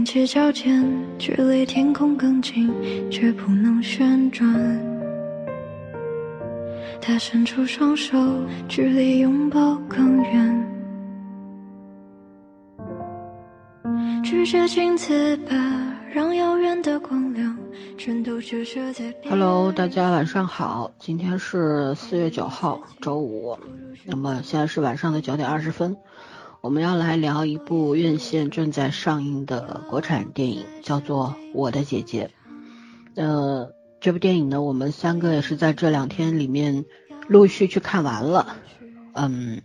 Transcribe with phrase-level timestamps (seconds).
[0.00, 0.82] 踮起脚尖，
[1.18, 2.72] 距离天空更近，
[3.10, 4.50] 却不能旋转。
[7.02, 8.16] 他伸出双手，
[8.66, 10.66] 距离拥抱更远。
[14.24, 15.54] 举着镜子，把
[16.10, 17.54] 让遥远的光亮
[17.98, 19.14] 全都折射在。
[19.28, 23.58] Hello，大家晚上好，今天是四月九号，周五。
[24.06, 25.94] 那么现在是晚上的九点二十分。
[26.62, 32.30] 我们要来聊一部院线正在上映的国产电影，叫做《我的姐姐》。
[33.20, 36.84] 呃，这部电影呢，我们三个也是在这两天里面
[37.28, 38.56] 陆续去看完了。
[39.14, 39.62] 嗯，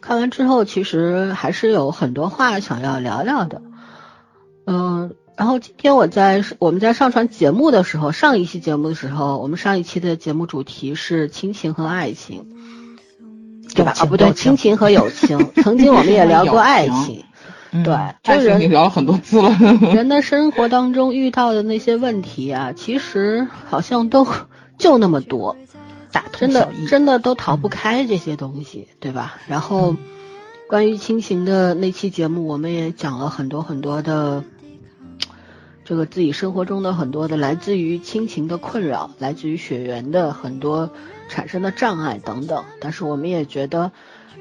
[0.00, 3.60] 看完之后，其实还是有很多话想要聊聊的。
[4.64, 12.46] 嗯，然后今天我在我们在上传节目的时候，上一期节目的时候，我们上一期的节目主题是亲情和爱情。
[13.74, 13.94] 对吧？
[13.98, 15.50] 啊，不对，亲情和友情。
[15.62, 17.24] 曾经我们也聊过爱情，
[17.84, 19.50] 对，就是聊了很多次了。
[19.94, 24.26] 人的生活当中遇到的那些问题啊，其实好像都
[24.78, 25.56] 就那么多，
[26.32, 29.36] 真的真的都逃不开这些东西，对吧？
[29.46, 29.96] 然后
[30.68, 34.42] 关于亲情的那期节目，我们也讲了很多很多的
[35.84, 40.90] 这个自己生活中的很多的来自于亲情的困扰，来自于血缘的很多。
[41.30, 43.92] 产生的障碍等等，但是我们也觉得，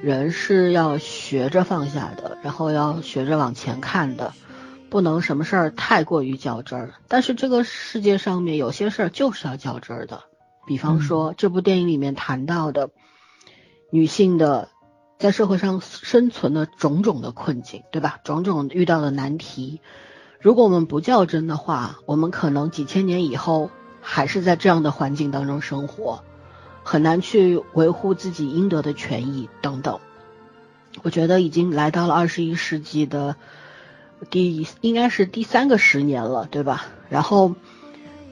[0.01, 4.33] 人是要学着放下的，然后要学着往前看的，
[4.89, 6.95] 不能什么事儿太过于较真儿。
[7.07, 10.23] 但是这个世界上面有些事儿就是要较真儿的，
[10.67, 12.89] 比方说这部电影里面谈到的
[13.91, 14.69] 女性的
[15.19, 18.19] 在社会上生存的种种的困境，对吧？
[18.23, 19.79] 种种遇到的难题，
[20.39, 23.69] 如果我们不较真的话，我们可能几千年以后
[24.01, 26.23] 还是在这样的环境当中生活。
[26.89, 29.99] 很难去维护自己应得的权益等等，
[31.03, 33.35] 我觉得已经来到了二十一世纪的
[34.31, 36.87] 第应该是第三个十年了，对吧？
[37.07, 37.53] 然后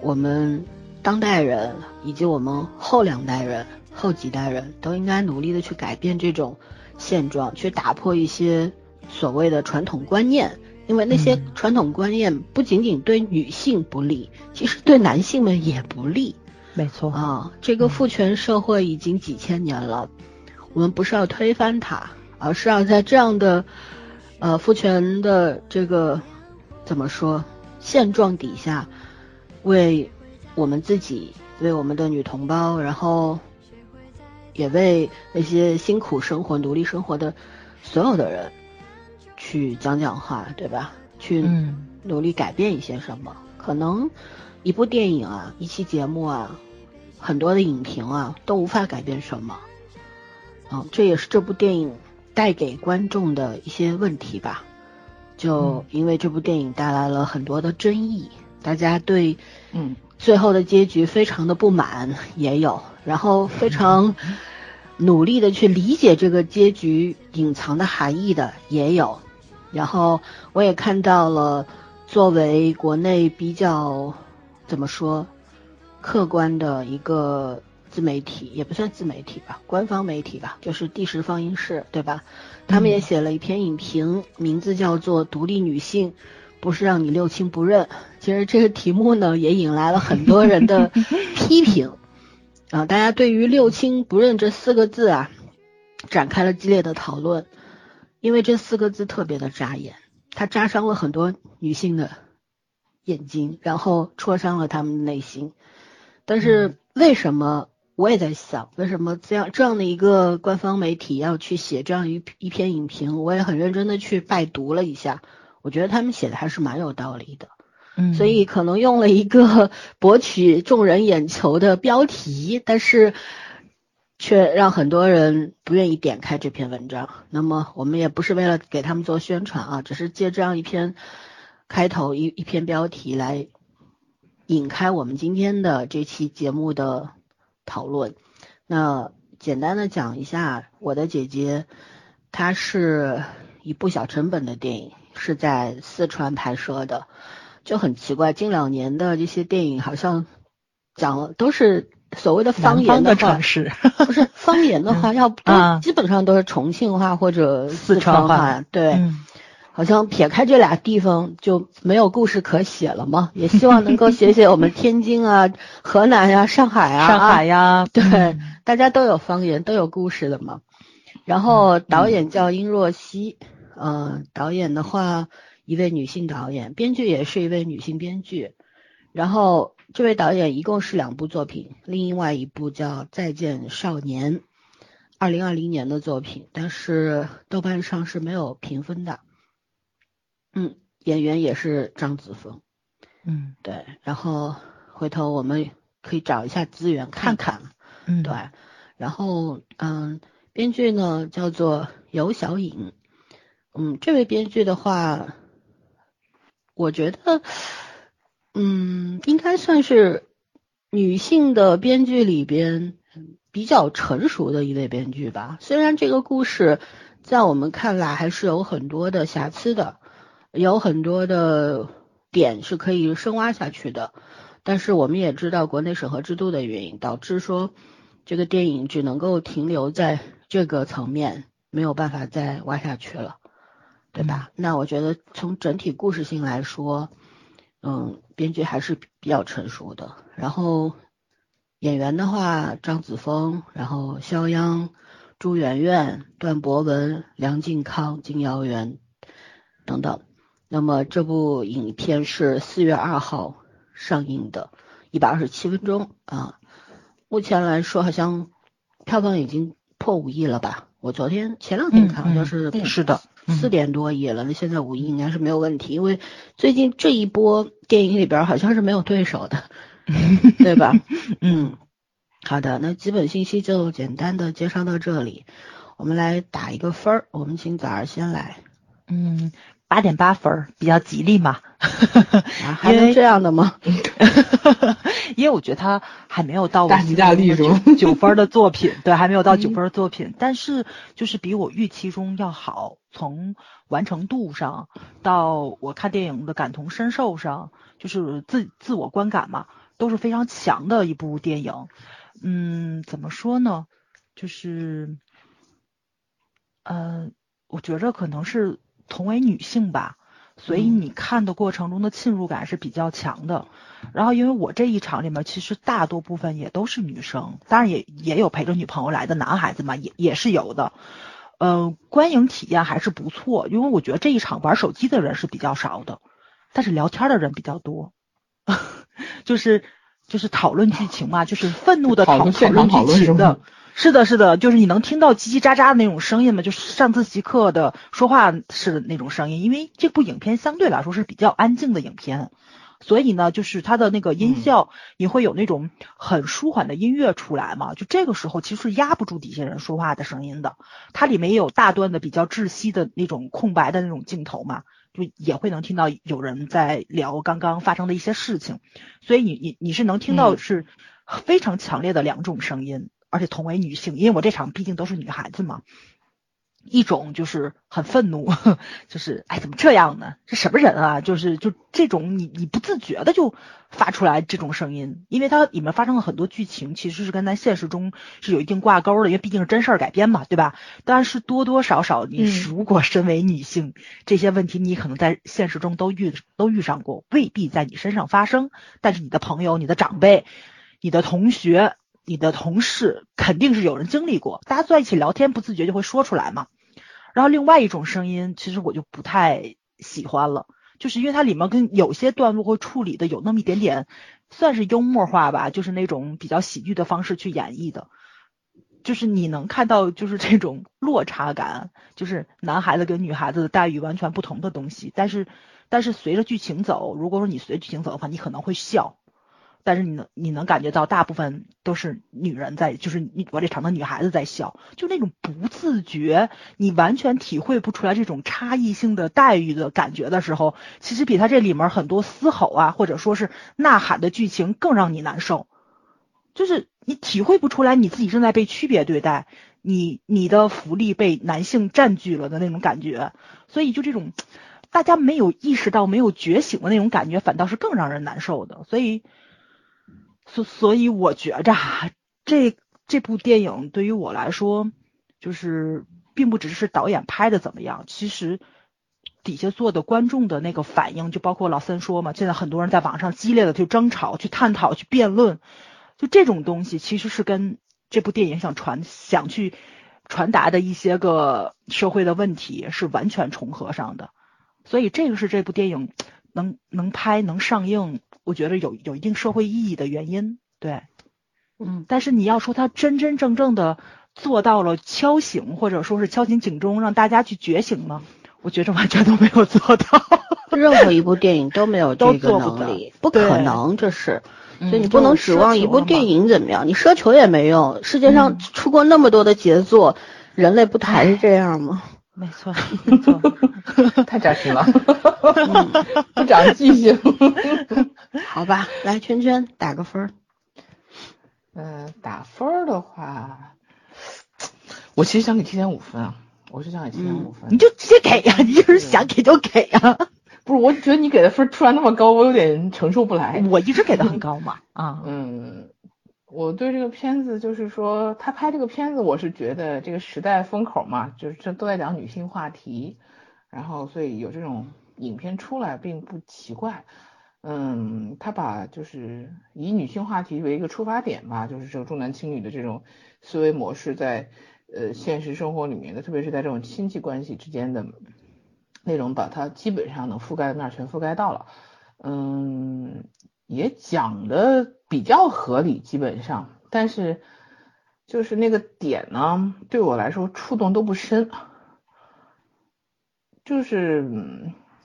[0.01, 0.66] 我们
[1.03, 6.57] 当代人以及我们后两代人、后几代人都应该努力的去改变这种
[6.97, 8.72] 现状，去打破一些
[9.07, 10.57] 所谓的传统观念，
[10.88, 16.35] 因为那些传统观念不仅仅对女性不利，其实对男性们也不利。
[16.77, 20.07] 没错啊，这个父权社会已经几千年了，
[20.73, 23.65] 我们不是要推翻它，而是要在这样的
[24.38, 26.21] 呃父权的这个
[26.85, 27.43] 怎么说
[27.79, 28.88] 现状底下，
[29.63, 30.11] 为
[30.53, 33.39] 我们自己，为我们的女同胞，然后
[34.53, 37.33] 也为那些辛苦生活、努力生活的
[37.81, 38.51] 所有的人
[39.35, 40.94] 去讲讲话，对吧？
[41.17, 41.44] 去
[42.03, 43.35] 努力改变一些什么？
[43.57, 44.11] 可能
[44.61, 46.55] 一部电影啊，一期节目啊。
[47.17, 49.57] 很多的影评啊都无法改变什么，
[50.72, 51.95] 嗯，这也是这部电影
[52.33, 54.63] 带给观众的一些问题吧。
[55.38, 58.29] 就因为这部电影带来了很多的争议，
[58.63, 59.38] 大家对
[59.72, 64.16] 嗯最后的结局非常的不满也有，然后非常
[64.97, 69.19] 努力的去理解这个结局隐藏的含义的也有，
[69.72, 70.22] 然后
[70.53, 71.67] 我也看到了
[72.07, 74.16] 作为国内比较
[74.66, 75.27] 怎么说。
[76.07, 82.23] 客观的一个自媒体也不算自媒体吧，官方媒体吧，就是第十放映室，对吧？
[82.66, 86.13] 他们也写了一篇影评，名字叫做《独立女性
[86.62, 87.84] 不是让你六亲不认》。
[88.22, 90.94] 其实这个题目呢，也引来了很多人的
[91.35, 91.91] 批评
[92.72, 95.29] 啊，大家对于“六亲不认”这四个字啊，
[96.09, 97.45] 展开了激烈的讨论，
[98.22, 99.95] 因为这四个字特别的扎眼，
[100.31, 102.12] 它扎伤了很多女性的
[103.03, 105.51] 眼睛，然后戳伤了她们的内心。
[106.27, 113.24] 但是为什么我也在想，为什么这样这样的一个官方媒体要去写这样一一篇影评？
[113.24, 115.21] 我也很认真的去拜读了一下，
[115.62, 117.47] 我觉得他们写的还是蛮有道理的。
[117.95, 123.13] 嗯，所以可能用了一个 博取众人眼球的标题，但是
[124.19, 127.07] 却让很多人不愿意点开这篇文章。
[127.29, 130.94] 那么我们也不是为了给他们做宣传啊，只是借这样一篇
[131.69, 133.47] 开头一一篇标题来。
[134.47, 137.09] 引开我们今天的这期节目的
[137.65, 138.15] 讨论，
[138.65, 141.65] 那简单的讲一下，我的姐姐，
[142.31, 143.23] 她是
[143.61, 147.07] 一部小成本的电影，是在四川拍摄的，
[147.65, 150.25] 就很奇怪，近两年的这些电影好像
[150.95, 155.43] 讲了都是所谓的方言的话，不是方言的话， 要都
[155.81, 159.01] 基本上都是重庆话或者四川话，对。
[159.77, 163.29] 好像撇开这俩地方就没有故事可写了嘛？
[163.38, 165.53] 也希望能够写写我们天津啊、
[165.85, 170.62] 河南呀、上海啊、上海呀，对，大家都有方言，都有故事的嘛。
[171.25, 173.38] 然后导演叫殷若曦，
[173.79, 175.27] 嗯，导演的话
[175.65, 178.53] 一位女性导演，编剧也是一位女性编剧。
[179.12, 184.39] 然后这位导演一共是两部作品，另外一部叫《再见少年》，
[185.19, 189.19] 二零二零年的作品，但是豆瓣上是没有评分的。
[190.53, 192.61] 嗯，演员也是张子枫。
[193.23, 193.85] 嗯，对。
[194.01, 194.55] 然后
[194.94, 195.71] 回头我们
[196.01, 197.61] 可以找一下资源看看。
[198.05, 198.33] 嗯，对。
[198.95, 200.21] 然后嗯，
[200.53, 202.94] 编剧呢叫做尤小颖。
[203.73, 205.35] 嗯，这位编剧的话，
[206.73, 207.41] 我觉得，
[208.55, 210.23] 嗯，应该算是
[210.89, 212.97] 女性的编剧里边
[213.51, 215.57] 比较成熟的一位编剧吧。
[215.61, 216.79] 虽然这个故事
[217.21, 220.00] 在我们看来还是有很多的瑕疵的，
[220.57, 221.88] 有很多的
[222.31, 224.13] 点是可以深挖下去的，
[224.63, 227.74] 但是我们也知道国内审核制度的原因，导致说
[228.25, 230.19] 这个电影只能够停留在
[230.50, 233.38] 这个层面，没有办法再挖下去了。
[234.13, 234.50] 对吧？
[234.56, 237.10] 那我觉得从整体故事性来说，
[237.83, 240.15] 嗯，编剧还是比较成熟的。
[240.36, 240.94] 然后
[241.77, 244.89] 演员的话，张子枫，然后肖央、
[245.38, 248.98] 朱媛媛、段博文、梁靖康、金瑶媛
[249.86, 250.21] 等等。
[250.69, 253.55] 那么这部影片是四月二号
[253.93, 254.69] 上映的，
[255.11, 256.59] 一百二十七分钟啊。
[257.29, 258.49] 目前来说，好像
[259.05, 260.87] 票房已经破五亿了吧？
[260.99, 263.21] 我昨天前两天看，好像是是的。
[263.47, 266.19] 四点多亿了，那现在五亿应该是没有问题，因为
[266.57, 269.63] 最近这一波电影里边好像是没有对手的，
[270.57, 270.91] 对吧？
[271.39, 271.77] 嗯，
[272.43, 275.45] 好的，那基本信息就简单的介绍到这里，
[275.95, 278.57] 我们来打一个分儿，我们请早儿先来。
[279.07, 279.53] 嗯。
[279.88, 283.75] 八点八分比较吉利嘛， 还能这样的吗？
[285.38, 287.56] 因为我觉得他还没有到大吉大利
[287.95, 290.86] 九分的作品， 对，还没有到九分的作品，但是
[291.16, 293.56] 就是比我预期中要好，从
[293.88, 294.89] 完成度上
[295.24, 299.68] 到我看电影的感同身受上，就是自自我观感嘛，
[299.98, 301.88] 都是非常强的一部电影。
[302.44, 303.86] 嗯，怎么说呢？
[304.36, 305.18] 就是，
[306.84, 307.30] 呃，
[307.68, 308.81] 我觉着可能是。
[309.07, 310.18] 同为女性吧，
[310.57, 313.65] 所以你看的过程中的侵入感是比较强的。
[314.13, 320.94] 然后，因为我这一场里面其实大多部分也都是女生，当然也也有陪着女朋友来的男孩子嘛，也也是有的。
[321.57, 326.19] 嗯，观影体验还是不错，因为我觉得这一场玩手机的人是比较少的，
[326.74, 328.13] 但是聊天的人比较多，
[329.44, 329.83] 就是
[330.27, 333.60] 就是讨论剧情嘛，就是愤怒的讨讨论剧情的。
[333.99, 336.61] 是的，是的，就是你能听到叽叽喳喳的那种声音吗？
[336.61, 339.63] 就是上自习课的说话是的那种声音。
[339.63, 342.51] 因为这部影片相对来说是比较安静的影片，
[343.01, 347.95] 所以呢，就是它的那个音效也会有那种很舒缓的音乐出来嘛。
[347.95, 350.75] 就这个时候其实是压不住底下人说话的声音的。
[351.11, 358.79] 它里面也有大段的比较窒息的那种空白的那种镜头嘛，就也会能听到有人在聊刚刚发生的一些事情。
[359.21, 360.85] 所以你你你是能听到是
[361.25, 363.10] 非常强烈的两种声音。
[363.29, 365.81] 而且同为女性，因为我这场毕竟都是女孩子嘛，
[366.84, 368.50] 一种就是很愤怒，
[369.10, 370.36] 就是哎怎么这样呢？
[370.46, 371.22] 这什么人啊？
[371.22, 373.53] 就是就这种你你不自觉的就
[373.89, 380.75] 发出来这种声音，因为它里面发生了很多剧情，其实是跟咱现实中是有一定挂钩的，因为毕竟是真事儿改编嘛，对吧？
[381.03, 383.93] 但是多多少少你如果身为女性，
[384.25, 390.46] 这些问题你可能在现实中都遇都遇上过，未必在你身上发生，但是你的朋友、你的长辈、
[391.01, 391.98] 你的同学。
[392.29, 396.67] 你的同事肯定是有人经历过，大家坐在一起聊天，不自觉就会说出来嘛。
[397.34, 400.67] 然后另外一种声音，其实我就不太喜欢了，
[401.00, 404.07] 就是因为它里面跟有些段落会处理的有那么一点点，
[404.50, 408.10] 算是幽默化吧，就是那种比较喜剧的方式去演绎的，
[409.03, 415.13] 就是你能看到就是这种落差感，就是男孩子跟女孩子的待遇完全不同的东西。
[415.15, 415.48] 但是
[415.88, 419.17] 但是随着剧情走，如果说你随剧情走的话，你可能会笑。
[419.88, 435.67] 但是你能你能感觉到大部分都是女人在，就是你我这场的女孩子在笑，就那种不自觉，你完全体会不出来这种差异性的待遇的感觉的时候，其实比他这里面很多嘶吼啊，或者说是呐喊的剧情更让你难受，
[436.53, 439.48] 就是你体会不出来你自己正在被区别对待，
[439.82, 443.32] 你你的福利被男性占据了的那种感觉，
[443.70, 444.34] 所以就这种
[444.91, 449.24] 大家没有意识到、没有觉醒的那种感觉，反倒是更让人难受的，所以。
[450.48, 451.75] 所所以，我觉着
[452.46, 452.75] 这
[453.06, 454.92] 这部电影对于我来说，
[455.39, 458.60] 就是并不只是导演拍的怎么样，其实
[459.44, 465.60] 底下坐的观众的那个反应，就包括老三说嘛，现在很多人在网上激烈的去争吵、去探讨、去辩论，
[466.18, 467.77] 就这种东西，其实是跟
[468.10, 469.74] 这部电影想传、想去
[470.27, 474.32] 传达的一些个社会的问题是完全重合上的。
[474.86, 476.13] 所以这个是这部电影
[476.54, 480.58] 能能拍能上映，我觉得有有一定社会意义的原因。
[480.80, 481.01] 对，
[481.80, 483.98] 嗯，但是你要说他真真正正的
[484.36, 488.22] 做到了敲醒，或者说是敲醒警钟，让大家去觉醒吗？
[488.62, 490.24] 我觉着完全都没有做到。
[490.72, 494.42] 任何一部电影都没有这个能力，不可能，这是。
[494.80, 498.01] 所以你不能指望一部电影怎么样，你奢求也没用。
[498.01, 500.16] 世界上出过那么多的杰作，
[500.56, 502.01] 人类不还是这样吗？
[502.39, 502.72] 没错，
[503.06, 503.41] 没错，
[504.25, 504.84] 太扎心了，
[506.36, 507.20] 不长记性。
[508.46, 510.32] 好吧，来圈圈打个分。
[511.74, 513.74] 嗯，打分的话，
[515.15, 516.36] 我其实想给七点五分啊，
[516.70, 517.72] 我是想给七点五分。
[517.72, 520.17] 你就直接给呀，你就是想给就给呀。
[520.63, 523.63] 不是，我觉得你给的分突然那么高，我有点承受不来。
[523.70, 524.75] 我一直给的很高嘛。
[524.94, 525.89] 啊，嗯，
[526.50, 533.20] 我对这个片子就是说，他拍这个片子，我是觉得这个时代风口嘛，就是这都在讲女性话题，
[533.70, 534.88] 然后所以有这种
[535.18, 537.06] 影片出来并不奇怪。
[537.62, 543.04] 嗯，他把就是以女性话题为一个出发点吧，就是这个重男轻女的这种
[543.42, 544.50] 思维模式，在
[544.96, 548.06] 呃现实生活里面的，特别是在这种亲戚关系之间的。
[549.04, 551.68] 内容把它基本上能覆盖的面全覆盖到了，
[552.22, 553.24] 嗯，
[553.67, 557.41] 也讲的比较合理，基本上，但是
[558.25, 561.51] 就是那个点呢，对我来说触动都不深，
[563.63, 564.25] 就是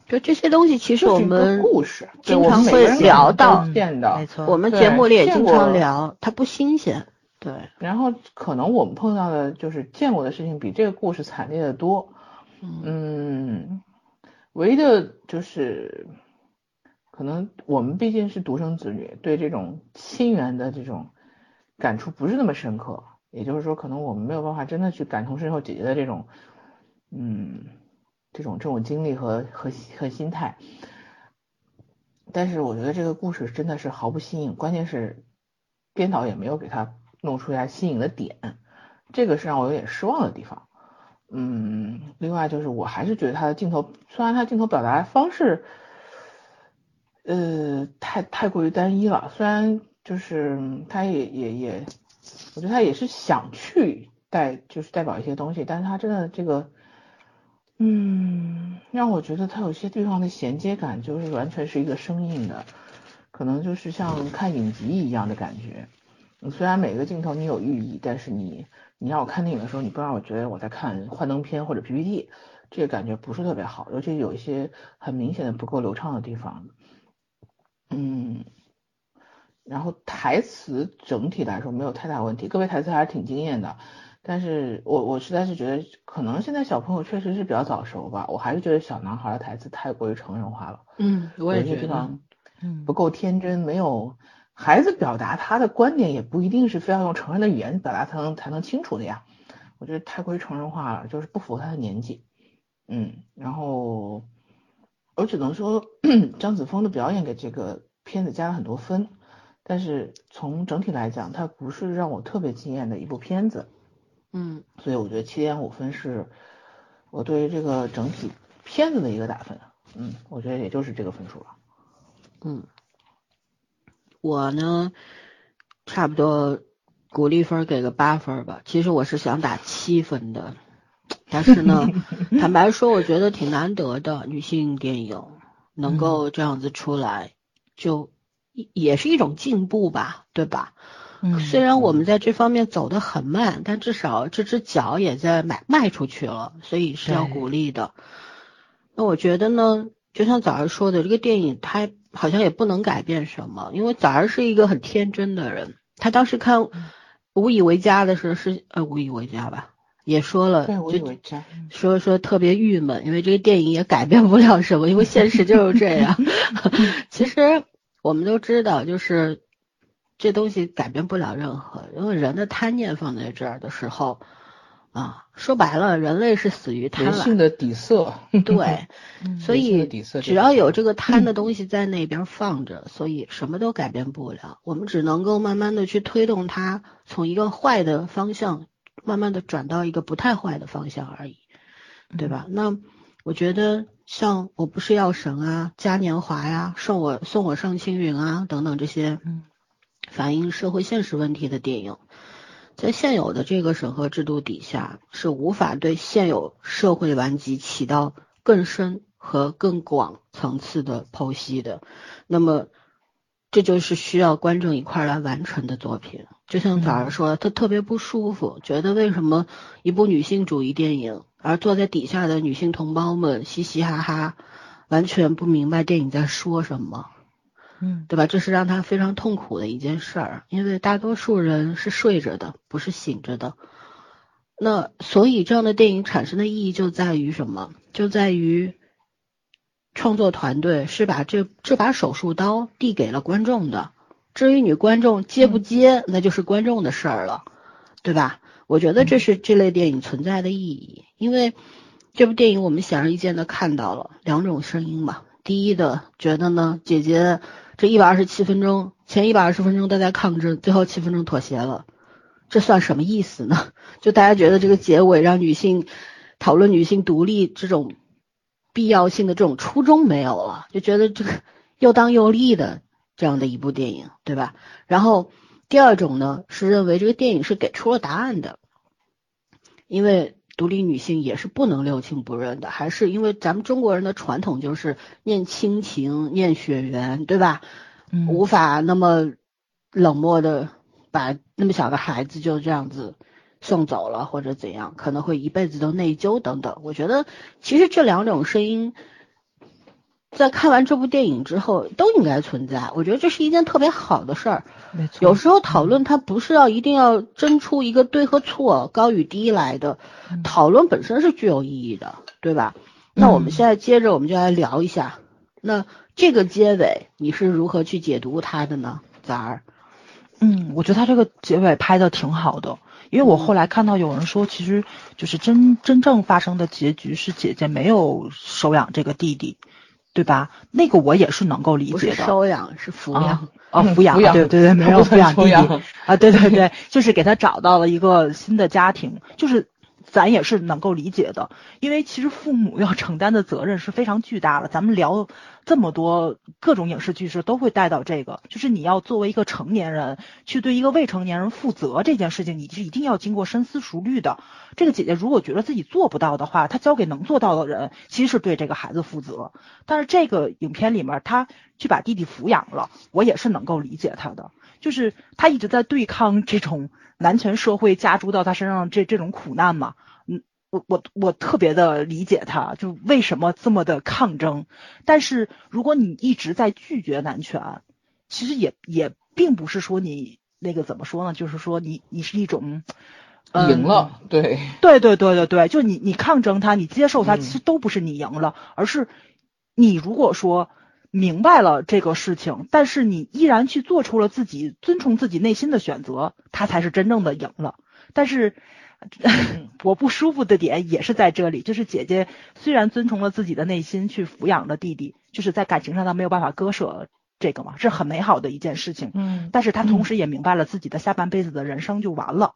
[0.07, 7.07] 就这些东西，其实我们故事经常会聊到，没错，我们节目里也经常聊，它不新鲜，
[7.39, 12.09] 对，然后可能我们碰到的就是见过的事情比这个故事惨烈的多，
[12.61, 13.83] 嗯。
[14.55, 16.07] 唯一的就是，
[17.13, 21.11] 可能我们毕竟是独生子女，对这种亲缘的这种
[21.79, 23.05] 感触不是那么深刻。
[23.31, 26.27] 也就是说，可能我们没有办法真的去感同身受姐姐的这种，
[27.11, 27.65] 嗯，
[28.33, 30.57] 这种这种经历和和和心态。
[32.33, 35.25] 但是我觉得这个故事真的是毫不新颖，关键是
[35.95, 38.37] 编导也没有给他弄出来新颖的点，
[39.13, 40.69] 这个是让我有点失望的地方。
[41.31, 45.65] 嗯，另外就是，我还是觉得他的镜头，虽然他镜头表达方式，
[47.25, 49.33] 呃，太太过于单一了。
[49.37, 51.87] 虽然就是他也也也，
[52.55, 56.71] 我觉得他也是想去代，就是代表一些东西，但是他真的这个，
[57.79, 62.65] 嗯，让我觉得他有些地方的衔接感就是完全是一个生硬的，
[63.31, 65.89] 可能就是像看影集一样的感觉。
[66.51, 68.67] 虽然每个镜头你有寓意，但是你。
[68.99, 72.29] 你让我看电影的时候，你不让我觉得我在看幻灯片或者 PPT，
[72.71, 76.69] 这个感觉不是特别好，尤其有一些很明显的不够流畅的地方。
[77.95, 78.45] 嗯，
[79.65, 83.77] 然后台词整体来说没有太大问题，各位台词还是挺惊艳的。
[84.23, 90.81] 但是我我实在是觉得，可能现在小朋友确实是比较早熟吧，我还是觉得小男孩的台词太过于成人化了。
[90.99, 92.11] 嗯，我也觉得，
[92.63, 94.17] 嗯，不够天真，没有。
[94.55, 99.25] 孩子表达他的观点也不一定是非要用成人的语言表达才能才能清楚的呀，
[99.79, 102.25] 我觉得太过于成人化了，就是不符合他的年纪。
[102.87, 104.25] 嗯，然后
[105.15, 105.85] 我只能说
[106.39, 109.09] 张子枫的表演给这个片子加了很多分，
[109.63, 113.69] 但是从整体来讲，它不是让我特别惊艳的一部片子。
[114.33, 116.27] 嗯，所以我觉得七点五分是
[117.11, 118.31] 我对于这个整体
[118.65, 119.61] 片子的一个打分。
[119.95, 121.47] 嗯，我觉得也就是这个分数了。
[122.43, 122.63] 嗯。
[124.23, 124.93] 我呢，
[125.85, 126.61] 差不多
[127.11, 128.63] 鼓励分给个八分吧。
[128.65, 130.55] 其实我是想打七分的，
[131.29, 131.89] 但是呢，
[132.41, 135.23] 坦白说，我觉得挺难得的女性电影
[135.75, 137.33] 能够这样子出来，
[137.77, 138.11] 就
[138.53, 140.75] 也是一种进步吧，对吧？
[141.21, 141.41] 嗯。
[141.41, 147.95] 虽然我们在这方面走得很慢，但至少这只脚也在迈迈出去了，所以是要鼓励的。
[148.95, 151.89] 那我觉得呢，就像早上说的，这个电影它。
[152.15, 155.77] 好像也不能改变什么，因为早儿是一个很天真的人。
[155.97, 156.61] 他当时看
[157.33, 159.71] 《无以为家》的时候是呃《无以为家》吧，
[160.05, 161.19] 也说了，就
[161.71, 166.17] 说说特别郁闷，因为这个电影也改变不了什么，因为现实就是这样。
[167.11, 167.65] 其实
[168.03, 169.43] 我们都知道，就是
[170.19, 174.21] 这东西改变不了任何，因为人的贪念放在这儿的时候。
[174.93, 177.11] 啊，说白了，人类是死于贪婪。
[177.13, 178.13] 人性的底色。
[178.45, 178.89] 对，
[179.41, 179.87] 所以
[180.21, 184.59] 只要有这个贪的东西在那边放着，所以什么都改变不了。
[184.65, 188.67] 我们只能够慢慢的去推动它，从一个坏的方向，
[189.05, 191.39] 慢慢的转到一个不太坏的方向而已，
[192.17, 192.47] 对吧？
[192.49, 192.77] 那
[193.25, 199.19] 我觉得像我不是药神啊、嘉年华呀、送我送我上青云啊等等这些，
[200.11, 201.97] 反映社会现实问题的电影。
[202.75, 211.83] 在现有的这个审核制度底下，是无法对现有社会顽疾起到更深和更广层次的剖析的。
[212.27, 212.69] 那么，
[213.51, 216.27] 这就是需要观众一块儿来完成的作品。
[216.53, 219.47] 就像早上说，他特别不舒服，觉得为什么
[219.83, 224.37] 一部女性主义电影，而坐在底下的女性同胞们嘻嘻哈哈，
[224.89, 227.07] 完全不明白电影在说什么。
[227.81, 228.27] 嗯，对吧？
[228.27, 233.55] 这是让他非常痛苦的一件事儿，因为大多数人是睡着的，不是醒着的。
[234.61, 237.73] 那所以这样的电影产生的意义就在于什么？
[237.95, 238.75] 就在于
[239.95, 243.93] 创作团队是把这这把手术刀递给了观众的。
[244.35, 247.43] 至于女观众接不接，那就是观众的事儿了，
[248.03, 248.41] 对吧？
[248.67, 251.55] 我觉得这是这类电影存在的意义，因为
[252.13, 255.23] 这部电影我们显而易见的看到了两种声音嘛。
[255.45, 257.41] 第一的觉得呢，姐姐。
[257.79, 261.85] 这一百二十七分钟，前一百二十分钟都在抗争，最后七分钟妥协了，
[262.49, 263.73] 这算什么意思呢？
[264.01, 265.87] 就大家觉得这个结尾让女性
[266.39, 267.95] 讨论女性独立这种
[268.73, 271.31] 必要性的这种初衷没有了，就觉得这个
[271.79, 272.83] 又当又立的
[273.23, 274.57] 这样的一部电影，对吧？
[274.89, 275.31] 然后
[275.69, 278.59] 第二种呢是认为这个电影是给出了答案的，
[279.87, 280.37] 因为。
[280.55, 287.63] 独立女性也是不能六亲不认的，还是因为咱们中国人的传统就是念亲情、念血缘，对吧？
[288.11, 289.33] 嗯，无法那么
[289.93, 290.69] 冷漠的
[291.11, 293.17] 把那么小的孩子就这样子
[293.63, 296.83] 送走了，或者怎样，可能会一辈子都内疚等等。
[296.83, 297.25] 我觉得
[297.63, 298.93] 其实这两种声音。
[300.35, 302.91] 在看完这部电影之后，都应该存在。
[302.95, 304.65] 我觉得这是一件特别好的事儿。
[304.93, 309.99] 没错，有时候讨论它不是要一定要争出一个对和错、高与低来的，
[310.43, 312.75] 讨论本身是具有意义的，对吧？
[313.15, 315.19] 那我们现在接着，我们就来聊一下，
[315.61, 315.85] 那
[316.17, 319.01] 这个结尾你是如何去解读它的呢？
[319.23, 319.63] 崽儿？
[320.41, 322.79] 嗯，我觉得他这个结尾拍的挺好的，
[323.11, 324.83] 因为我后来看到有人说，其实
[325.17, 329.59] 就是真真正发生的结局是姐姐没有收养这个弟弟。
[330.13, 330.51] 对吧？
[330.71, 332.27] 那个我也是能够理解的。
[332.27, 335.53] 收养是抚养哦，抚养，对对对，没有抚养弟弟
[336.05, 339.72] 啊，对对对，就是给他找到了一个新的家庭，就是。
[340.13, 341.49] 咱也是能够理解的，
[341.81, 344.69] 因为其实父母要承担的责任是非常巨大的。
[344.69, 345.27] 咱们聊
[345.65, 354.39] 这么多各种影视剧时，都会带到这个，就是你要作为一个成年人去对一个未成年人负责这件事情，你是一定要经过深思熟虑的。
[354.77, 359.53] 这个姐姐如果觉得自己做不到的话，她交给能做到的人，其实是对这个孩子负责。
[359.87, 361.49] 但是这个影片里面，她
[361.79, 364.51] 去把弟弟抚养了，我也是能够理解她的，
[364.83, 366.91] 就是她一直在对抗这种。
[367.23, 369.95] 男权社会加诸到他身上这这种苦难嘛，
[370.27, 374.67] 嗯，我我我特别的理解他，就为什么这么的抗争。
[375.07, 377.81] 但是如果你一直在拒绝男权，
[378.29, 382.83] 其实也也并不是说你那个怎么说呢，就是说你你是一种
[383.55, 389.09] 赢了，对对对对对对，就你你抗争他，你接受他，其实都不是你赢了，而是
[389.75, 390.69] 你如果说。
[391.13, 397.75] 明白了这个事情，但是你依然去做出了自己遵从自己内心的选择，他才是真正的赢了。
[398.15, 398.55] 但是
[399.85, 409.11] 我不舒服的点也是在这里，就是姐姐虽然遵从了自己的内心去抚养了弟弟，就是在感情上她没有办法割舍这个嘛，是很美好的一件事情。
[409.13, 412.55] 嗯，但是她同时也明白了自己的下半辈子的人生就完了，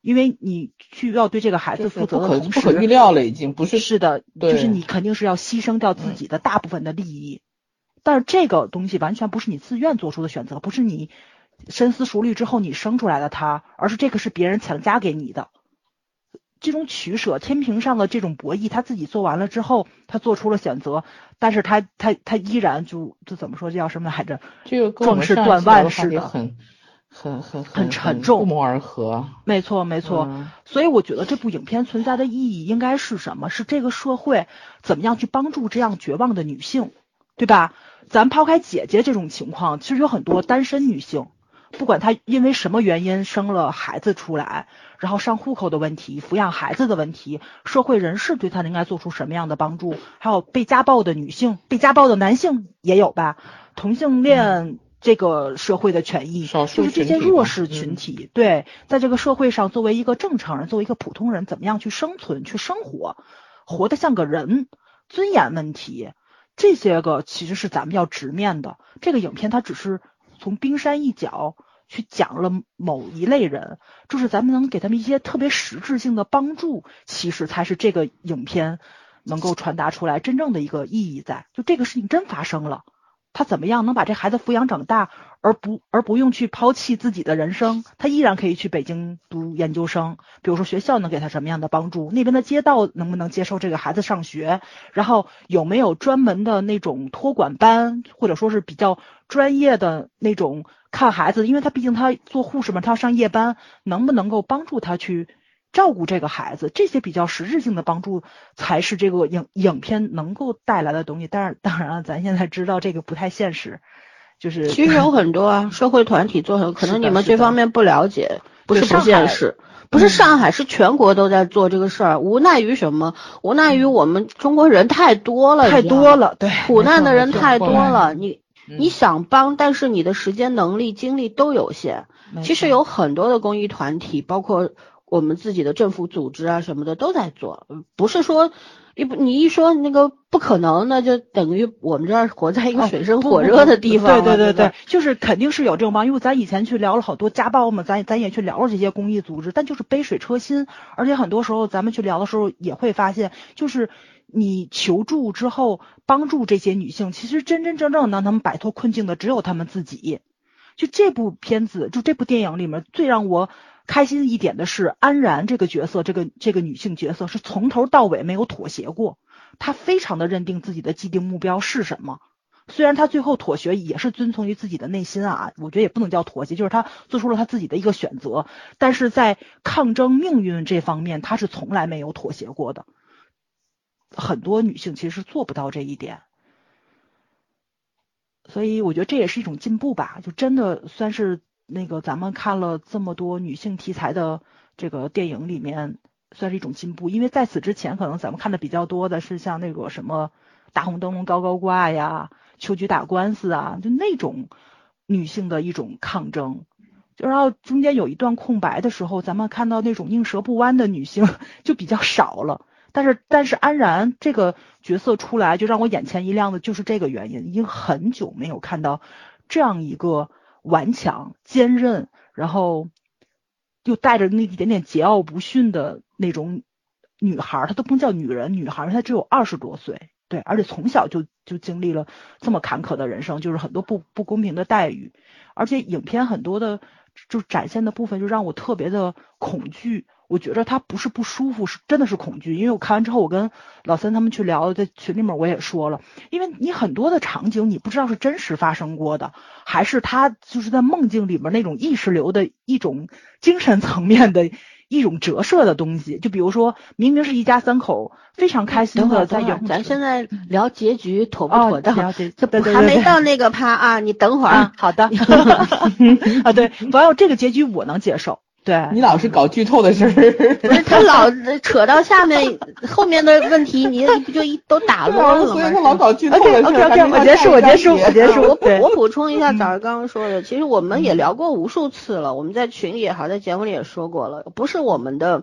[0.00, 7.42] 因为你去要对这个孩子负责的同时，不可预料了，已经不是是的，就是你肯定是要牺牲掉自己的大部分的利益。
[8.02, 11.10] 但是这个东西完全不是你自愿做出的选择，不是你
[11.68, 15.48] 深思熟虑之后你生出来的他，而是这个是别人强加给你的。
[16.60, 21.02] 这种取舍，天平上的这种博弈，他自己做完了之后，他做出了选择，
[21.40, 24.38] 但是他他他依然就就怎么说叫什么来着？
[24.64, 26.56] 这个壮士断腕似的，很
[27.08, 29.28] 很很很沉重，不谋而合。
[29.44, 33.48] 没错没错，所以我觉得这部影片存在的意义应该是什么？
[33.50, 34.46] 是这个社会
[34.82, 36.92] 怎么样去帮助这样绝望的女性，
[37.36, 37.72] 对吧？
[38.08, 41.28] 咱抛开姐姐这种情况，其实有很多单身女性，
[41.70, 44.68] 不管她因为什么原因生了孩子出来，
[44.98, 49.96] 然后上户口的问题、抚养孩子的问题，社会人士对她应该做出什么样的帮助？
[50.18, 53.38] 还有被家暴的女性、被家暴的男性也有吧？
[53.76, 63.16] 同性恋这个社会的权益，就是这些弱势群体，对，在这个社会上作为一个正常人、作为一个普通人，怎么样去生存、去生活，
[63.64, 64.68] 活得像个人，
[65.08, 66.10] 尊严问题。
[66.56, 68.78] 这些个其实是咱们要直面的。
[69.00, 70.00] 这个影片它只是
[70.38, 71.56] 从冰山一角
[71.88, 78.78] 去讲了某一类人，就是咱们能给他们一些特别实质性的帮助，其实才是这个影片
[79.24, 81.46] 能够传达出来真正的一个意义在。
[81.52, 82.84] 就这个事情真发生了，
[83.32, 90.18] 他怎么样能把这孩子抚养长大，而不而不用去抛弃自己的人生，他依然可以去北京读研究生。
[90.42, 94.60] 比如说学校能给他什么样的帮助，那边的街道能不能接受这个孩子上学，
[94.92, 105.28] 然后有没有专门的那种托管班，或者说是比较专业的那种看孩子，因为他毕竟他做护士嘛，他要上夜班，能不能够帮助他去？
[105.72, 108.22] 照顾这个孩子，这些比较实质性的帮助
[108.56, 111.28] 才是这个影影片能够带来的东西。
[111.28, 113.80] 但是当然了，咱现在知道这个不太现实，
[114.38, 119.56] 就是其实有很多啊，社会团体做的，可能你们这方面不了解，不是不现实，
[119.88, 122.18] 不是上海，是全国都在做这个事儿。
[122.18, 123.14] 无奈于什么？
[123.40, 128.12] 无奈于我们中国人太多了，太多了，对，苦难的人太多了。
[128.12, 132.04] 你你想帮，但是你的时间、能力、精力都有限。
[132.42, 134.70] 其实有很多的公益团体，包括。
[135.12, 138.50] 我们自己的政府组织啊什么的都在做，不是说
[138.94, 144.22] 一不你一说那个不可能，那就等于我们这儿活在一个水深火热的地方。
[144.22, 153.90] 对对对对，就是肯定是有这种帮，因为咱以前去聊了好多家暴嘛，咱咱也去聊了这些公益组织，但就是杯水车薪，而且很多时候咱们去聊的时候也会发现，就是
[154.26, 160.20] 你求助之后帮助这些女性，其实真真正正让他们摆脱困境的只有他们自己。
[160.74, 163.50] 就这部片子，就这部电影里面最让我。
[163.86, 169.18] 开心一点的是，安然这个角色，这个这个女性角色是从头到尾没有妥协过，
[169.58, 172.20] 她非常的认定自己的既定目标是什么。
[172.68, 178.46] 虽然她最后妥协也是遵从于自己的内心啊，我觉得也不能叫妥协，就是她做出了她自己的一个选择。
[178.78, 182.86] 但是在抗争命运这方面，她是从来没有妥协过的。
[184.16, 186.22] 很多女性其实是做不到这一点，
[188.48, 191.40] 所以我觉得这也是一种进步吧，就真的算是。
[191.74, 194.42] 那个咱们看了这么多女性题材的
[194.76, 195.96] 这个电影里面，
[196.32, 197.08] 算是一种进步。
[197.08, 200.30] 因为在此之前，可能咱们看的比较多的是像那个什么
[200.74, 204.48] 大红灯笼高高挂呀、秋菊打官司啊，就那种
[205.06, 206.66] 女性的一种抗争。
[207.16, 211.26] 就然后中间有一段空白的时候，咱们看到那种应舌不弯的女性
[211.64, 212.66] 就比较少了。
[212.92, 217.46] 但是但是安然这个角色出来，就让我眼前一亮的就是这个原因。
[217.48, 219.00] 已经很久没有看到
[219.48, 220.28] 这样一个。
[220.62, 222.88] 顽强、坚韧，然后
[223.84, 226.62] 又带着那一点点桀骜不驯的那种
[227.18, 232.06] 女孩，她都不能叫女人，女孩，她只有二十多岁，对，而且从小就就经历了
[232.38, 235.12] 这么坎坷的人生，就是很多不不公平的待遇，
[235.54, 236.80] 而且影片很多的
[237.28, 240.06] 就展现的部分就让我特别的恐惧。
[240.28, 242.54] 我觉得他不是不舒服，是真的是恐惧。
[242.54, 243.50] 因为我看完之后，我跟
[243.84, 249.34] 老三他们去聊，在群里面我也说了，因为你很多的场景你不知道是真实发生过的，
[249.66, 253.08] 还是他就是在梦境里面那种意识流的一种
[253.42, 254.50] 精神层面的
[254.98, 256.18] 一种折射的东西。
[256.18, 261.94] 就比如说明明是一家三口非常开心的在演，咱现在聊结局妥不妥当？
[262.36, 264.72] 这还没到 那个趴啊，你等会儿。
[264.76, 265.04] 好的。
[266.44, 268.40] 啊，对，不要这个结局我能接受。
[268.64, 270.12] 对你老是搞剧透的事儿，
[270.62, 271.28] 不是他老
[271.64, 275.52] 扯到下面后面的问题，你不就一都打乱了吗？
[275.52, 276.62] 所以他老搞剧透的事儿。
[276.62, 278.40] OK OK，我结束，我结束， 我结束。
[278.42, 285.42] 我我补充一下，早上刚刚说的，其实我们也聊过无数次了，我们在群里也好，在节目里也说过了，不是我们的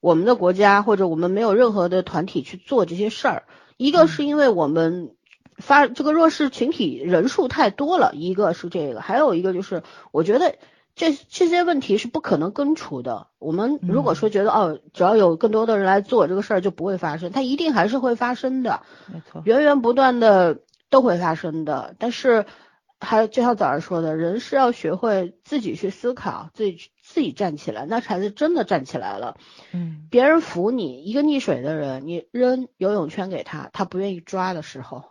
[0.00, 3.42] 我们的国家或者我们没有任何的团体去做这些事儿，
[3.76, 5.10] 一个是因为我们
[5.58, 10.56] 发这个弱势群体人数太多了，一个是这个，还有一个就是我觉得。
[10.98, 13.28] 这这些问题是不可能根除的。
[13.38, 18.82] 我们如果说觉得哦，只要有更多的人来做这个事儿，就不会发生，它一定还是会发生的。
[19.06, 20.58] 没错，源源不断的
[20.90, 21.94] 都会发生的。
[22.00, 22.46] 但是
[22.98, 29.36] 还就像早上说的，人是要学会自己去思考，自己自己站起来，那才是真的站起来了。
[29.70, 35.04] 嗯，别人扶你，一个溺水的人，你扔游泳圈给他，他不愿意抓的时候，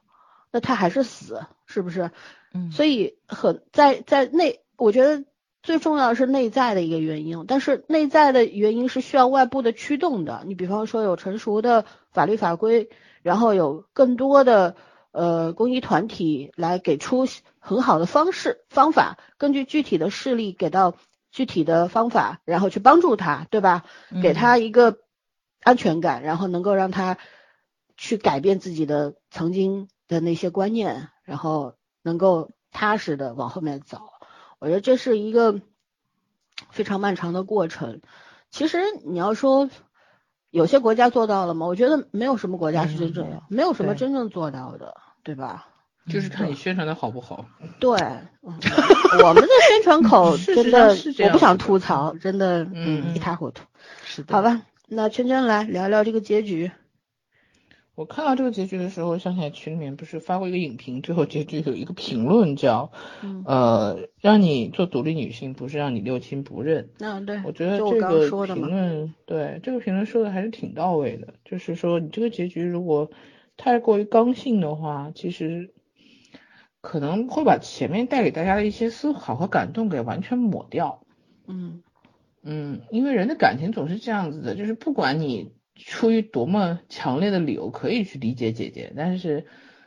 [0.51, 2.11] 那他还是死，是不是？
[2.53, 5.23] 嗯，所以很在在那，我觉得。
[5.67, 10.43] 最重要的是内在的一个原因，但是内在的原因是需要外部的驱动的。
[10.45, 12.89] 你比方说有成熟的法律法规，
[13.21, 14.77] 然后有更多的
[15.11, 17.27] 呃公益团体来给出
[17.59, 20.95] 很好的方式方法，根据具体的事例给到
[21.31, 23.83] 具体的方法，然后去帮助他，对吧？
[24.23, 24.99] 给他一个
[25.63, 27.17] 安全感，然后能够让他
[27.97, 33.99] 去改变自己的曾经的那些观念，然后能够踏实的往后面走。
[34.59, 35.61] 我觉得这是一个
[36.69, 38.01] 非常漫长的过程。
[38.49, 39.69] 其实你要说
[40.49, 41.65] 有些国家做到了吗？
[41.65, 45.67] 我觉得没有什么国家是真正，没有什么真正做到的，对吧？
[46.09, 47.45] 就是看你宣传的好不好。
[47.79, 47.91] 对，
[48.41, 53.63] 我们的宣传口真的，我不想吐槽，真的，嗯，一塌糊涂。
[54.05, 54.33] 是的。
[54.33, 56.71] 好吧，那圈圈来聊聊这个结局。
[57.97, 62.91] 我看到这个结局的时候，想起来群里面不是发过一个影评，最后结局有一个评论叫，
[63.23, 66.89] 嗯呃，让你做独立女性，不是让你六亲不认。
[66.99, 71.33] 那对，我觉得这个评论，对这个评论说的还是挺到位的。
[71.43, 73.09] 就是说，你这个结局如果
[73.57, 75.71] 太过于刚性的话，其实
[76.81, 81.01] 可能会把前面带给大家的一些思考和感动给完全抹掉。
[81.47, 81.81] 嗯
[82.43, 89.45] 嗯，因为人的感情总是这样子的，就是不管你出于多么强烈的理由可以去理解姐姐，但是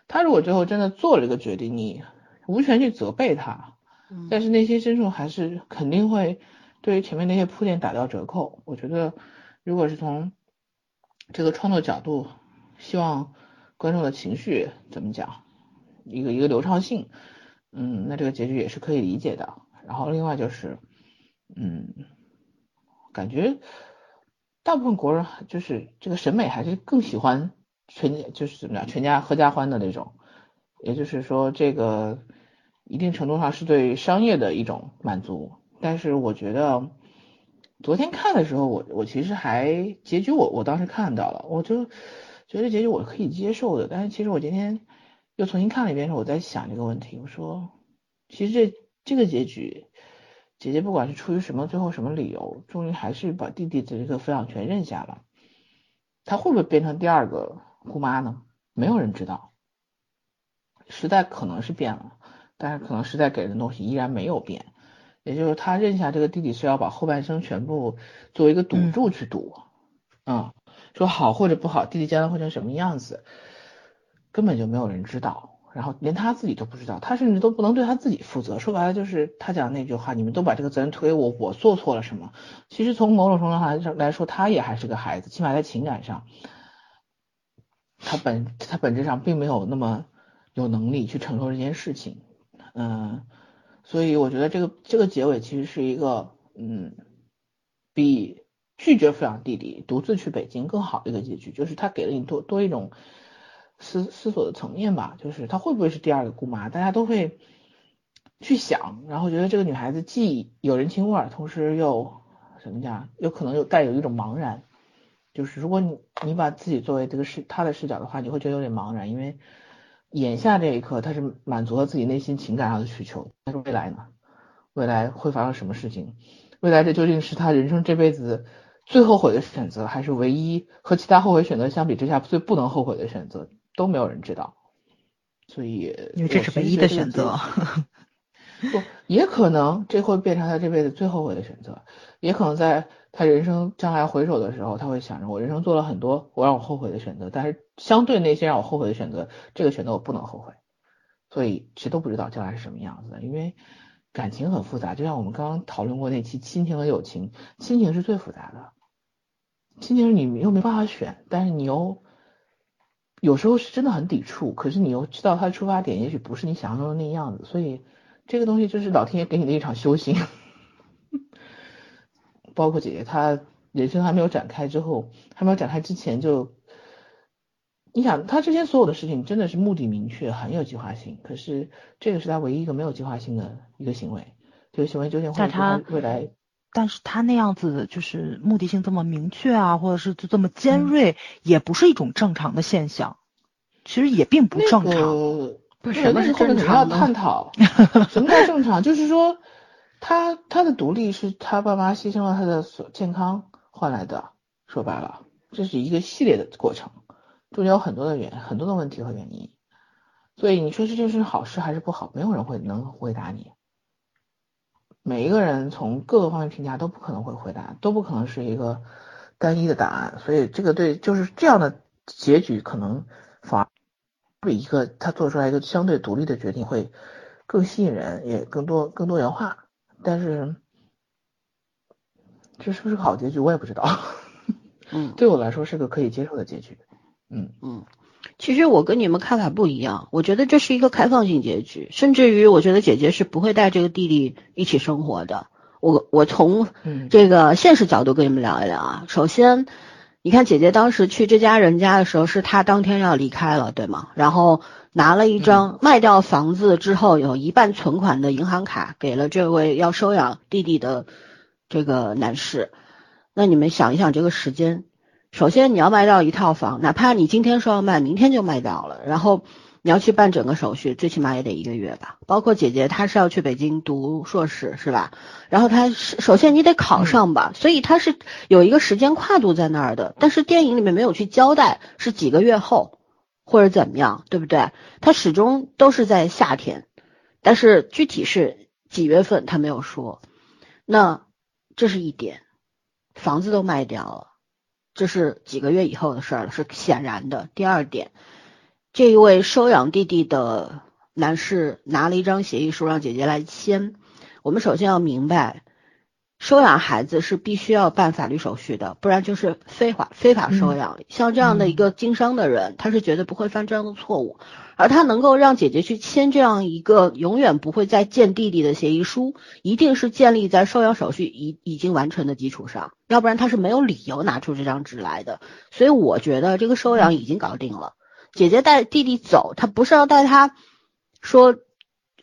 [0.08, 2.02] 她如果最后真的做了一个决定，你
[2.46, 3.74] 无权去责备她，
[4.10, 6.40] 嗯但是内心深处还是肯定会
[6.80, 8.62] 对于前面那些铺垫打掉折扣。
[8.64, 9.14] 我觉得，
[9.62, 10.32] 如果是从
[11.32, 12.26] 这个创作角度，
[12.78, 13.34] 希望
[13.76, 15.44] 观众的情绪怎么讲，
[16.04, 17.08] 一个一个流畅性，
[17.72, 19.60] 嗯，那这个结局也是可以理解的。
[19.86, 20.78] 然后另外就是，
[21.56, 21.94] 嗯，
[23.12, 23.58] 感觉
[24.62, 27.52] 大部分国人就是这个审美还是更喜欢
[27.88, 30.12] 全，就是怎么样，全家合家欢的那种。
[30.82, 32.18] 也就是说，这个
[32.84, 35.52] 一定程度上是对商业的一种满足。
[35.80, 36.90] 但是我觉得
[37.82, 41.86] 昨天看的时候，我我其实还结局我我当时看到了，我就
[42.46, 43.88] 觉得结局我可以接受的。
[43.88, 44.80] 但是其实我今天
[45.36, 47.70] 又重新看了一遍时候，我在想这个问题，我说
[48.28, 49.86] 其实这这个结局，
[50.60, 55.22] 姐姐不管是出于什么最后什么理由，终于还是把弟弟的这个抚养权认下了。
[56.26, 58.42] 她会不会变成第二个姑妈呢？
[58.74, 59.52] 没有人知道。
[60.86, 62.12] 时代可能是变了，
[62.58, 64.66] 但是可能时代给人的东西依然没有变。
[65.22, 67.96] 也就是他认下这个弟弟是要把后半生全部
[68.34, 69.54] 作为一个赌嗯注去赌，
[70.24, 70.52] 嗯，
[70.94, 73.24] 说好或者不好，弟弟将来会成什么样子，
[74.30, 78.58] 根本就没有人知道，然后连他自己都不知道，他甚至都不能对他自己负责。
[78.58, 82.32] 说白了就是他讲那句话，你们都把这个责任推给我，我做错了什么？
[82.68, 86.24] 其实从某种程度上来来说，他也还是个孩子，起码在情感上，
[87.98, 90.06] 他本他本质上并没有那么
[90.54, 92.22] 有能力去承受这件事情，
[92.74, 93.22] 嗯。
[93.82, 96.94] 所以我觉得这个这个结尾其实是一个，嗯，
[97.92, 98.42] 比
[98.76, 102.92] 拒绝抚养弟弟独自去北京更好的一个结局，就是他给了你多多一种
[103.80, 107.40] 思思索的层面吧，就是她会不会是第二个姑妈，大家都会
[108.38, 112.20] 去想，然后觉得这个女孩子既有人情味儿，同时又
[112.62, 114.62] 怎么讲，有可能又带有一种茫然，
[115.34, 119.38] 就是如果你你把自己作为这个视她的视角的话，你会觉得有点茫然，因为。
[120.12, 124.08] 眼下这一刻，她是满足了自己内心情感上的需求，但是未来呢？
[124.72, 126.16] 未来会发生什么事情？
[126.58, 128.44] 未来这究竟是她人生这辈子
[128.84, 133.50] 最后悔的选择，还是唯一和其他后悔选择相比之下最不能后悔的选择？
[133.80, 134.54] 都没有人知道。
[135.48, 137.40] 所以，因为这是唯一的选择。
[138.60, 141.80] 不，也可能这会变成他这辈子最后悔的选择，
[142.20, 150.52] 也可能在他人生将来回首的时候，他会想着我人生做了很多我让我后悔的选择，但是相对那些让我后悔的选择，这个选择我不能后悔，
[151.30, 153.54] 所以谁都不知道将来是什么样子的，因为
[154.12, 158.72] 感情很复杂，就像我们刚刚讨论过那期亲情和友情，亲情是最复杂的，
[159.80, 162.02] 亲情你又没办法选，但是你又
[163.20, 167.82] 有时候是真的很抵触，可是你又知道他的出发点也许不是你想象中的那样子，所以。
[168.26, 170.14] 这个东西就是老天爷给你的一场修行，
[172.54, 173.40] 包括姐姐她
[173.72, 176.54] 人生还没有展开之后，还没有展开之前就，
[177.92, 184.24] 你想她之前所有的事情真的是目的明确，很有计划性，可是这个是她唯一一个没有计划性的一个行为，
[184.70, 186.30] 这个行为究竟会对她未来，
[186.72, 193.16] 但是他那样子就是目的性这么明确啊，或者是就这么尖锐，嗯、也不是一种正常的现象，
[193.84, 194.84] 其实也并不正常。
[194.84, 197.52] 那个不是，那是后面可能要探讨
[198.10, 199.38] 什么叫正常，就是说
[199.98, 204.30] 他他的独立是他爸妈牺牲了他的所健康换来的，
[204.66, 206.90] 说白了，这是一个系列的过程，
[207.50, 209.50] 中间有很多的原很多的问题和原因，
[210.36, 213.50] 所以你说这件事好事还是不好，没有人会能回答你，
[215.02, 218.82] 每一个人从各个方面评价都不可能会回答，都不可能是一个
[219.38, 223.04] 单一的答案，所以这个对就是这样的结局可能
[223.42, 223.68] 反而。
[224.42, 226.90] 比一个他做出来一个相对独立的决定会
[227.44, 229.66] 更吸引人，也更多更多元化。
[230.02, 230.56] 但是
[232.58, 233.84] 这是不是个好结局，我也不知道。
[234.92, 236.78] 嗯，对我来说是个可以接受的结局。
[237.28, 237.84] 嗯嗯，
[238.40, 245.46] 其实我跟你们看法不一样，我觉得这是一个开放性结局，甚至于我觉得姐姐是不会带这个弟弟一起生活的。
[245.80, 246.66] 我我从
[247.08, 249.04] 这个现实角度跟你们聊一聊啊。
[249.06, 249.66] 首先。
[250.22, 254.08] 你看，姐姐当时去这家人家的时候，是她当天要离开了，对吗？
[254.14, 254.60] 然后
[254.92, 261.06] 拿了一张卖掉房子之后有一半存款的银行卡，给了这位要收养弟弟的
[261.70, 262.70] 这个男士。
[263.32, 264.84] 那你们想一想，这个时间，
[265.32, 269.44] 首先你要卖掉一套房，哪怕你今天说要卖，明天就卖掉了，然后
[269.80, 272.18] 你要去办整个手续，最起码也得一个月吧。
[272.26, 275.12] 包括姐姐她是要去北京读硕士是吧？
[275.48, 278.16] 然后她是首先你得考上吧，所以她是
[278.48, 280.14] 有一个时间跨度在那儿的。
[280.18, 282.98] 但是电影里面没有去交代是几个月后
[283.44, 284.72] 或者怎么样，对不对？
[285.00, 286.86] 她始终都是在夏天，
[287.40, 290.20] 但是具体是几月份她没有说。
[290.84, 291.22] 那
[291.76, 292.42] 这是一点，
[293.14, 294.29] 房子都卖掉了。
[295.00, 297.48] 这是几个月以后的事儿了，是显然的。
[297.54, 298.10] 第二点，
[298.92, 300.82] 这一位收养弟弟的
[301.14, 303.94] 男士拿了一张协议书让姐姐来签。
[304.42, 305.62] 我们首先要明白，
[306.40, 310.98] 收养孩子是必须要办法律手续的，不然就是非法非法收养。
[311.10, 314.38] 像这样的一个经商的人，他是绝对不会犯这样的错误。
[314.74, 325.40] 而他能够让姐姐去签这样一个永远不会再见弟弟的协议书，一定是建立在收养手续已已经完成的基础上，要不然他是没有理由拿出这张纸来的。
[325.70, 327.92] 所以我觉得这个收养已经搞定了。
[328.32, 330.54] 姐姐带弟弟走，他不是要带他，
[331.20, 331.54] 说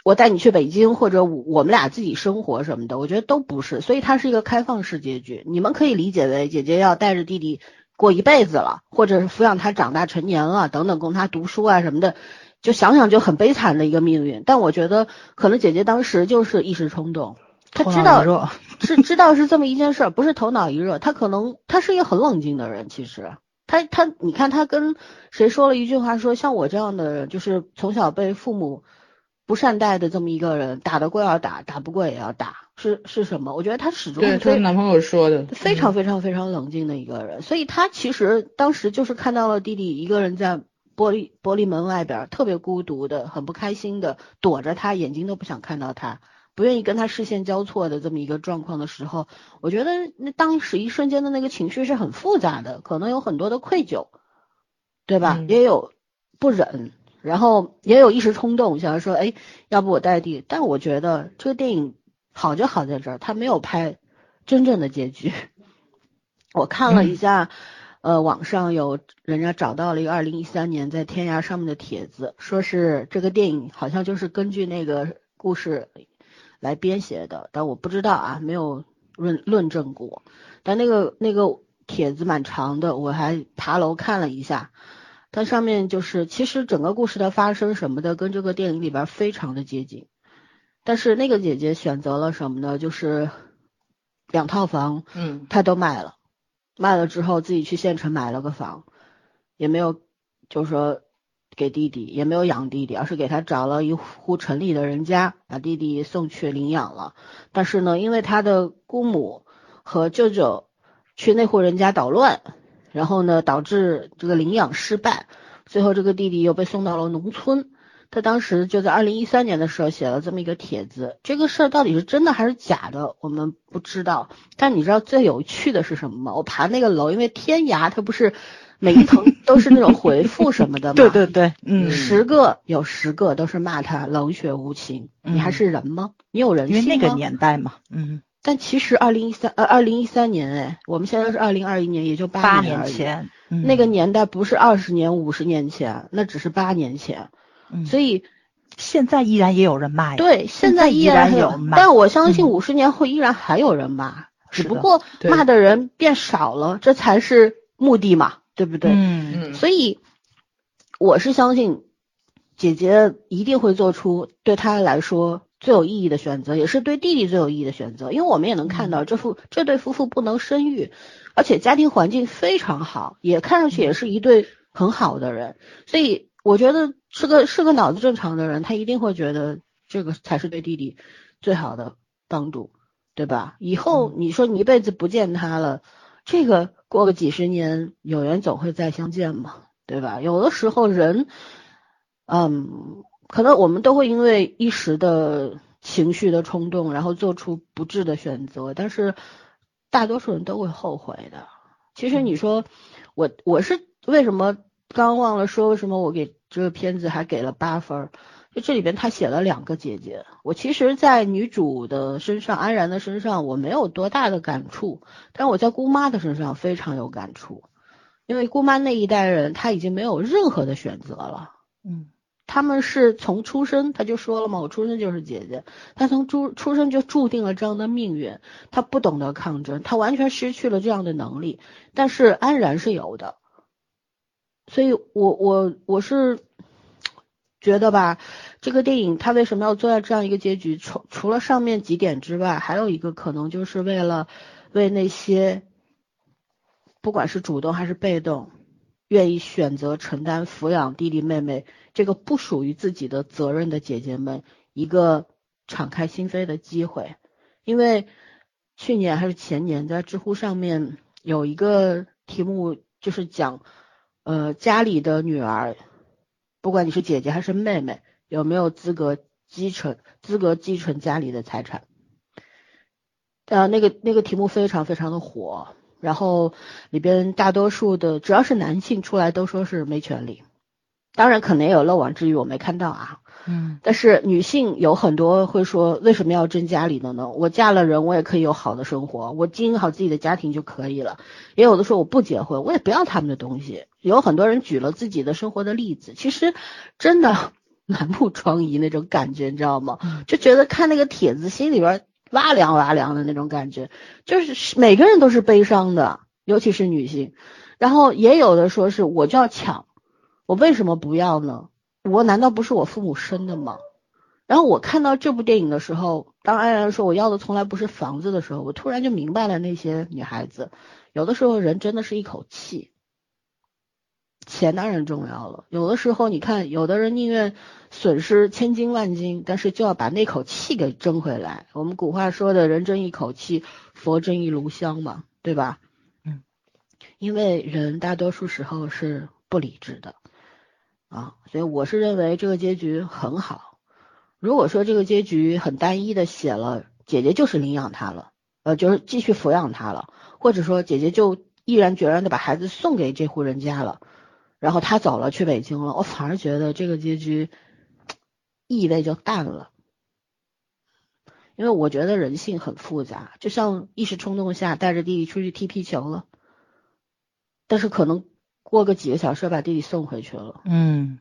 [0.08, 3.82] 我带你去北京或者我们俩自己生活什么的，我觉得都不是。
[3.82, 7.60] 所以它是一个开放式结局，你们可以理解为姐姐要带着弟弟
[7.98, 12.16] 过一辈子了，或者是抚养他长大成年了等等，供他读书啊什么的。
[12.62, 17.36] 就想想就很悲惨的一个命运，但我觉得可能姐姐当时就是一时冲动，
[17.74, 23.34] 她知道是知道是这么一件事，不是头脑一热，她可能她是一个很冷静的人，其实
[23.68, 24.96] 她她你看她跟
[25.32, 28.84] 谁说了一句话，说像我这样的人，就是从小被父母
[29.48, 33.56] 不善待的这么一个人，打得过要打，打不过也要打，是是什么？
[33.56, 40.62] 我觉得她始终对她男朋友说的，非常非常非常冷静的一个人，所以她其实当时就是看到了弟弟一个人在。
[40.98, 46.22] 玻璃玻璃门外边特别孤独的，很不开心的躲着他，眼睛都不想看到他，
[46.56, 49.28] 不愿意跟他视线交错的这么一个状况的时候，
[49.62, 54.08] 我觉得那当时一瞬间的那个情绪是很复杂的，可能有很多的愧疚，
[55.06, 55.38] 对吧？
[55.48, 55.92] 也有
[56.40, 56.94] 不忍，
[57.28, 59.34] 然后也有一时冲动，想要说，哎，
[59.70, 60.44] 要不我代替？
[60.48, 61.94] 但我觉得这个电影
[62.34, 63.98] 好就好在这儿，他没有拍
[64.46, 65.32] 真正的结局。
[66.54, 67.50] 我看了一下。
[68.02, 75.90] 呃，网上有人家找到了一个二零一三年在天涯上面的帖子，说是这个电影好像就是根据那个故事
[76.62, 78.86] 来编写的，但我不知道啊，没有
[79.18, 80.24] 论论证过。
[80.64, 84.72] 但那个那个帖子蛮长的，我还爬楼看了一下，
[85.32, 90.08] 它上面就是其实整个故事的发生什么的跟这个电影里边非常的接近，
[90.84, 92.78] 但是那个姐姐选择了什么呢？
[92.78, 93.30] 就是
[94.28, 96.16] 两套房，嗯，她都卖了。
[96.80, 98.86] 卖了之后，自己去县城买了个房，
[99.58, 100.00] 也没有，
[100.48, 101.02] 就是说
[101.56, 107.16] 给弟弟，也没有养弟弟，而是给他找了一户城里的人家，把弟弟送去领养了。
[107.52, 109.46] 但是呢，因为他的姑母
[109.82, 110.70] 和舅舅
[111.16, 112.42] 去那户人家捣乱，
[112.98, 115.28] 然后呢，导致这个领养失败，
[115.68, 117.70] 最后这个弟弟又被送到了农村。
[118.10, 124.30] 他当时就在二零一三年的时候写了这么一个帖子，这个事儿到底是真的还是假的，我们不知道。
[124.56, 126.34] 但你知道最有趣的是什么吗？
[126.34, 128.34] 我爬那个楼，因为天涯它不是
[128.80, 130.96] 每一层都是那种回复什么的 吗？
[130.96, 136.12] 对对对，嗯，十个有十个都是骂他冷血无情，你还是人吗？
[136.32, 136.82] 你有人性吗？
[136.82, 138.24] 因为那个年代嘛，嗯。
[138.48, 147.28] 但其实二零一三呃二零一三年哎，我们现在是二零二一年，也就八年前，那个年代不是二十年五十年前，那只是八年前。
[147.86, 148.24] 所以
[148.78, 150.16] 现在依然也有人骂呀。
[150.16, 158.92] 对，现在依然有骂，但我相信五十年后依然还有人骂，只不过骂的人变少了，这才是目的嘛，对不对？
[158.92, 159.54] 嗯嗯。
[159.56, 160.00] 所以
[161.00, 161.84] 我是相信
[162.56, 168.12] 姐姐一定会做出对她来说最有意义的选择，也是对弟弟最有意义的选择。
[168.12, 170.92] 因为我们也能看到这夫这对夫妇不能生育，
[171.36, 176.28] 而且家庭环境非常好，也看上去也是一对很好的人，所以。
[176.44, 179.60] 我觉得是个是个脑子正常的人，他一定会觉得
[179.90, 180.96] 这个才是对弟弟
[181.42, 181.98] 最好的
[182.30, 182.72] 帮助，
[183.16, 183.58] 对吧？
[183.60, 185.82] 以后你说你一辈子不见他了，
[186.24, 189.56] 这个过个几十年，有缘总会再相见嘛，
[189.86, 190.22] 对吧？
[190.22, 191.28] 有的时候人，
[192.26, 199.16] 嗯，可能我们都会因为一时的情绪的冲动，然后做出不智的选择，但是
[199.90, 201.48] 大多数人都会后悔的。
[201.96, 202.66] 其实你说
[203.16, 204.58] 我我是为什么？
[204.90, 208.10] 刚忘了说，为什么我给这个片子还给了八分？
[208.56, 215.02] 就这里边他写了两个姐姐，我其实，在女主的身上，安然的身上，我没有多大的感触，
[215.34, 217.66] 但我在姑妈的身上非常有感触，
[218.28, 221.52] 因为姑妈那一代人，她已经没有任何的选择了，
[221.84, 222.08] 嗯，
[222.48, 228.40] 他们是从出生他就说了嘛，我出生就是姐姐，他从出出生就注定了这样的命运，
[228.72, 231.60] 他不懂得抗争，他完全失去了这样的能力。
[231.94, 233.36] 但是安然是有的，
[234.72, 236.40] 所以我我我是
[237.60, 238.18] 觉得吧，
[238.62, 240.78] 这个电影它为什么要做到这样一个结局？
[240.78, 244.28] 除除了上面几点之外，还有一个可能就是为了
[244.72, 245.64] 为那些
[247.02, 248.52] 不管是主动还是被动。
[249.08, 254.44] 愿意选择承担抚养弟弟妹妹这个不属于自己的责任的姐姐们
[254.74, 255.28] 一个
[255.66, 257.16] 敞开心扉的机会，
[257.64, 258.08] 因为
[258.76, 263.64] 去年还是前年在知乎上面有一个题目就是讲，
[264.24, 265.76] 呃家里的女儿，
[266.62, 271.88] 不管你是姐姐还是妹妹，有没有资格继承资格继承家里的财产，
[273.46, 275.76] 呃那个那个题目非常非常的火。
[276.00, 276.54] 然后
[276.90, 280.44] 里边大多数的只要是男性出来都说是没权利，
[281.16, 287.30] 当然可能也有漏网之鱼我没看到啊，嗯，但是女性有很多会说为什么要争家里的呢？
[287.30, 291.18] 我嫁了人我也可以有好的生活，我经营好自己的家庭就可以了。
[291.56, 296.54] 也有的说我不结婚我也不要他们的东西，有很多人举了自己的生活的例子，其实
[297.00, 297.52] 真的
[297.88, 299.98] 满目疮痍那种感觉你知道吗？
[300.28, 302.04] 就觉得看那个帖子心里边。
[302.32, 303.90] 哇凉哇凉的那种感觉，
[304.26, 307.34] 就是每个人都是悲伤的，尤其是女性。
[307.78, 309.86] 然后也有的说是我就要抢，
[310.46, 311.70] 我为什么不要呢？
[312.04, 313.78] 我难道不是我父母生的吗？
[314.48, 320.72] 然后我看到这部电影的时候，当安然说我要的从来不是房子的时候，我突然就明白了那些女孩子，
[321.14, 322.92] 有的时候人真的是一口气。
[324.48, 327.54] 钱当然重要了，有的时候你看，有的人宁愿
[327.92, 331.68] 损失千金万金，但是就要把那口气给争回来。
[331.74, 335.80] 我们古话说的人争一口气，佛争一炉香嘛，对吧？
[336.24, 336.44] 嗯，
[337.20, 340.16] 因为人大多数时候是不理智的
[341.10, 343.78] 啊，所以我是认为这个结局很好。
[344.40, 348.32] 如果说这个结局很单一的写了姐姐就是领养他了，
[348.64, 350.08] 呃，就是继续抚养他了，
[350.40, 354.00] 或者说姐姐就毅然决然的把孩子送给这户人家了。
[354.60, 355.94] 然后他走了，去北京了。
[355.94, 357.50] 我反而觉得这个结局
[358.68, 359.70] 意味就淡了，
[361.56, 366.26] 因为我觉得人性很复杂，就像一时冲动下带着弟弟出去踢皮球了，
[367.68, 368.26] 但是可能
[368.64, 370.62] 过个几个小时把弟弟送回去了。
[370.66, 371.20] 嗯，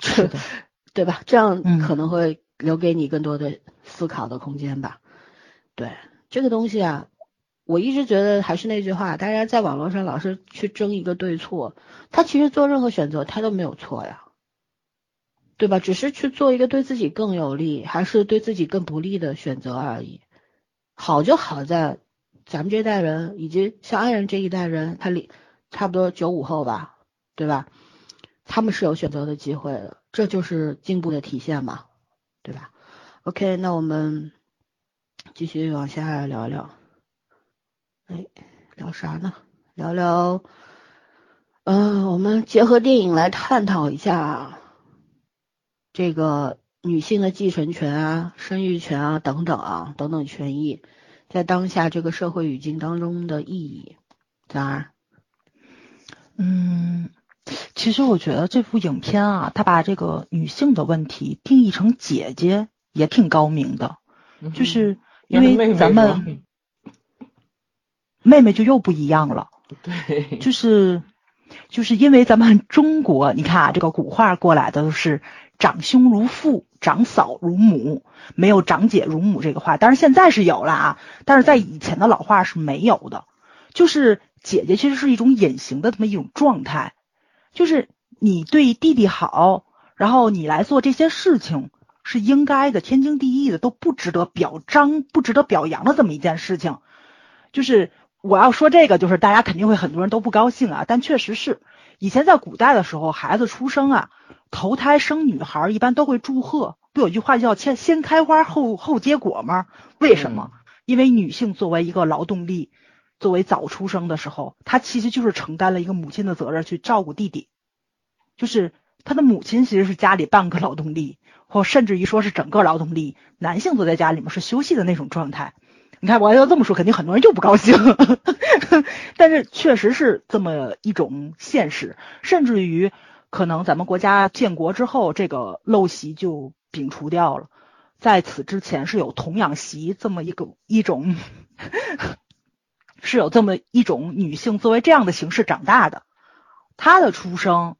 [0.00, 0.38] 是的，
[0.92, 1.22] 对吧？
[1.26, 5.00] 这样可能会留给你更多的思考的空间吧。
[5.74, 5.96] 对
[6.28, 7.06] 这个东西啊。
[7.70, 11.76] 我一直觉得还是那句话，大家在网络上老是去争一个对错，
[12.10, 14.24] 他其实做任何选择他都没有错呀，
[15.56, 15.78] 对吧？
[15.78, 20.20] 只是去做一个对自己更有利还是对自己更不利的选择而已。
[20.94, 21.98] 好就好在
[22.44, 25.30] 咱们这代人以及像安然这一代人，他里
[25.70, 26.96] 差不多九五后吧，
[27.36, 27.68] 对吧？
[28.44, 31.84] 他们是有选择的机会的，这就是进步的体现嘛，
[32.42, 32.72] 对吧
[33.22, 34.32] ？OK，那我们
[35.34, 36.70] 继续往下聊聊。
[38.10, 38.26] 哎，
[38.74, 39.32] 聊啥呢？
[39.74, 40.42] 聊聊，
[41.62, 44.58] 嗯，我们结合电影来探讨一下
[45.92, 50.82] 这个女性的继承权啊、生育权啊等等啊等等权益，
[51.28, 53.96] 在当下这个社会语境当中的意义。
[54.48, 54.90] 咋儿？
[56.36, 57.10] 嗯，
[57.76, 63.98] 其实我觉得这部影片啊，它把这个女性的问题定义成姐姐，也挺高明的，
[64.52, 64.98] 就是
[65.28, 66.42] 因为咱们。
[68.22, 69.48] 妹妹就又不一样了，
[69.82, 71.02] 对，就是
[71.68, 75.22] 就是因为咱们中国，你看啊，这个古话过来的都是
[75.58, 78.04] 长兄如父，长嫂如母，
[78.34, 83.24] 没有长姐如母这个话，但是现在是有了啊，但是在以前的老话是没有的，
[83.72, 86.92] 就是姐姐其实是一种隐形的这么一种状态，
[87.54, 89.64] 就是你对弟弟好，
[89.96, 91.70] 然后你来做这些事情
[92.04, 96.78] 是应该的，天经地义的，都不值得表彰，不值得表扬的这么一件事情，
[97.52, 97.90] 就是。
[98.22, 101.60] 我要说这个，就是大家肯定会很多人都不高兴啊，但确实是
[101.98, 104.10] 以前在古代的时候，孩子出生啊，
[104.50, 109.66] 头胎生女孩一般都会祝贺，不有句话叫先先开花后后结果吗？
[109.98, 110.50] 为什么？
[110.84, 112.70] 因为女性作为一个劳动力，
[113.18, 117.48] 作为早出生的时候，她其实就是承担了一个母亲的责任去照顾弟弟，
[118.36, 125.54] 就是她的母亲其实是家里半个劳动力，或甚至于说是整个劳动力，男性坐在家里面是休息的那种状态。
[126.02, 127.74] 你看，我要这么说，肯定很多人就不高兴。
[129.18, 132.90] 但是确实是这么一种现实，甚至于
[133.28, 137.48] 可能咱们国家建国之后，这个陋习就摒除掉了。
[137.98, 141.16] 在此之前是有童养媳这么一个一种，
[143.02, 146.04] 是有这么一种女性作为这样的形式长大的。
[146.78, 147.76] 她的出生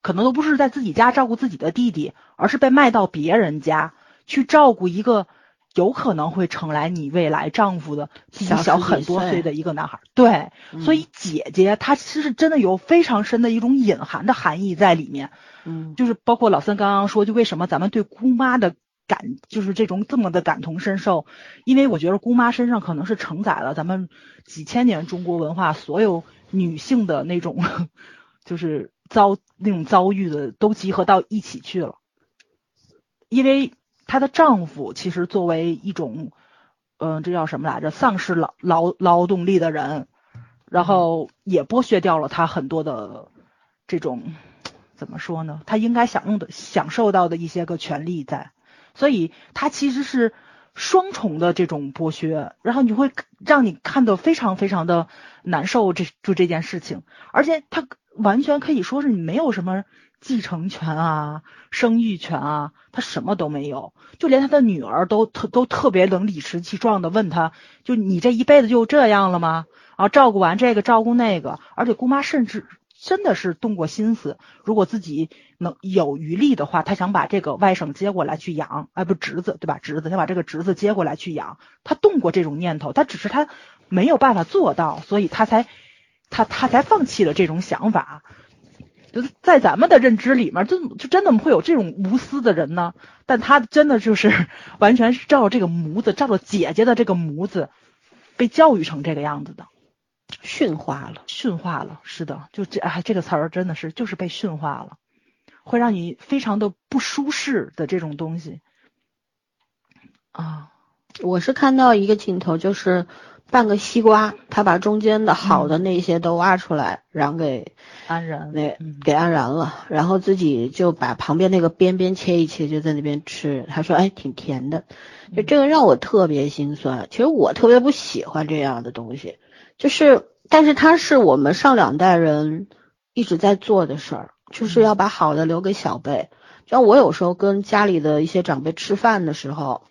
[0.00, 3.92] 可能都不是在自己家照顾自己的弟弟，而是被卖到别人家
[4.26, 5.26] 去照顾一个
[5.74, 10.00] 有可能会成来你未来丈夫的比你小很多岁岁的一个男孩。
[10.14, 15.30] 对，嗯所以姐姐她其实真的有非常深的一种隐含的含义在里面。
[15.64, 18.74] 嗯就是包括老三刚刚说，就为什么咱们对姑妈的
[19.06, 19.18] 感，
[19.48, 21.26] 就是这种这么的感同身受，
[21.64, 24.08] 因为我觉得姑妈身上可能是承载了咱们
[24.44, 27.64] 几千年中国文化所有女性的那种，
[28.44, 31.96] 就是遭那种遭遇的都集合到一起去了。
[33.28, 33.72] 因为
[34.06, 36.30] 她的丈夫其实作为一种，
[36.98, 37.90] 嗯、这叫什么来着？
[37.90, 40.08] 丧失劳劳劳动力的人，
[40.66, 43.28] 然后也剥削掉了她很多的
[43.86, 44.34] 这种
[44.96, 45.60] 怎么说呢？
[45.66, 48.52] 她应该享用的、享受到的一些个权利在，
[48.94, 50.32] 所以她其实是
[50.74, 53.12] 双重的这种剥削，然后你会
[53.44, 55.08] 让你看得非常非常的
[55.42, 57.02] 难受这，就这件事情，
[57.32, 57.86] 而且她
[58.16, 59.84] 完全可以说是你没有什么
[60.20, 67.52] 继承权啊、生育权啊，她什么都没有，就连她的女儿都特都特别能理直气壮的问她，
[67.82, 69.66] 就你这一辈子就这样了吗？
[69.96, 72.66] 然后照顾完这个，照顾那个，而且姑妈甚至
[72.98, 79.78] 真的是动过心思，如果自己能有余力的话，她想把这个外甥接过来去养，哎，不侄子对吧？
[79.82, 83.48] 侄子想把这个侄子接过来去养，她动过这种念头，她只是她
[83.88, 85.66] 没有办法做到，所以她才
[86.34, 88.24] 她她才放弃了这种想法。
[89.12, 92.94] 就是在咱们的认知里面，就就真的会有这种无私的人呢？
[93.26, 94.48] 但他真的就是
[94.80, 97.68] 完全是照着这个模子，照着姐姐的这个模子，
[98.36, 99.68] 被教育成这个样子的。
[100.42, 101.22] 驯化了。
[101.28, 104.96] 驯化了，是的，就这哎，这个词儿真的是就是被驯化了，
[105.62, 108.62] 会让你非常的不舒适的这种东西
[110.32, 110.72] 啊，
[111.22, 113.06] 我是看到一个镜头，就是
[113.50, 117.72] 半个西瓜，他把中间的好的那些都挖出来，让给
[118.08, 123.64] 安然，那嗯给安然了，然后自己就把旁边那个边边切一切，就在那边吃。
[123.68, 124.84] 他说：“哎，挺甜的。”
[125.36, 127.06] 就这个让我特别心酸。
[127.10, 129.38] 其实我特别不喜欢这样的东西，
[129.78, 132.66] 就是，但是它是我们上两代人
[133.12, 136.28] 一直在做的事儿，就是要把好的留给小辈。
[136.66, 139.82] 像我有时候跟家里的一些长辈吃饭的时候，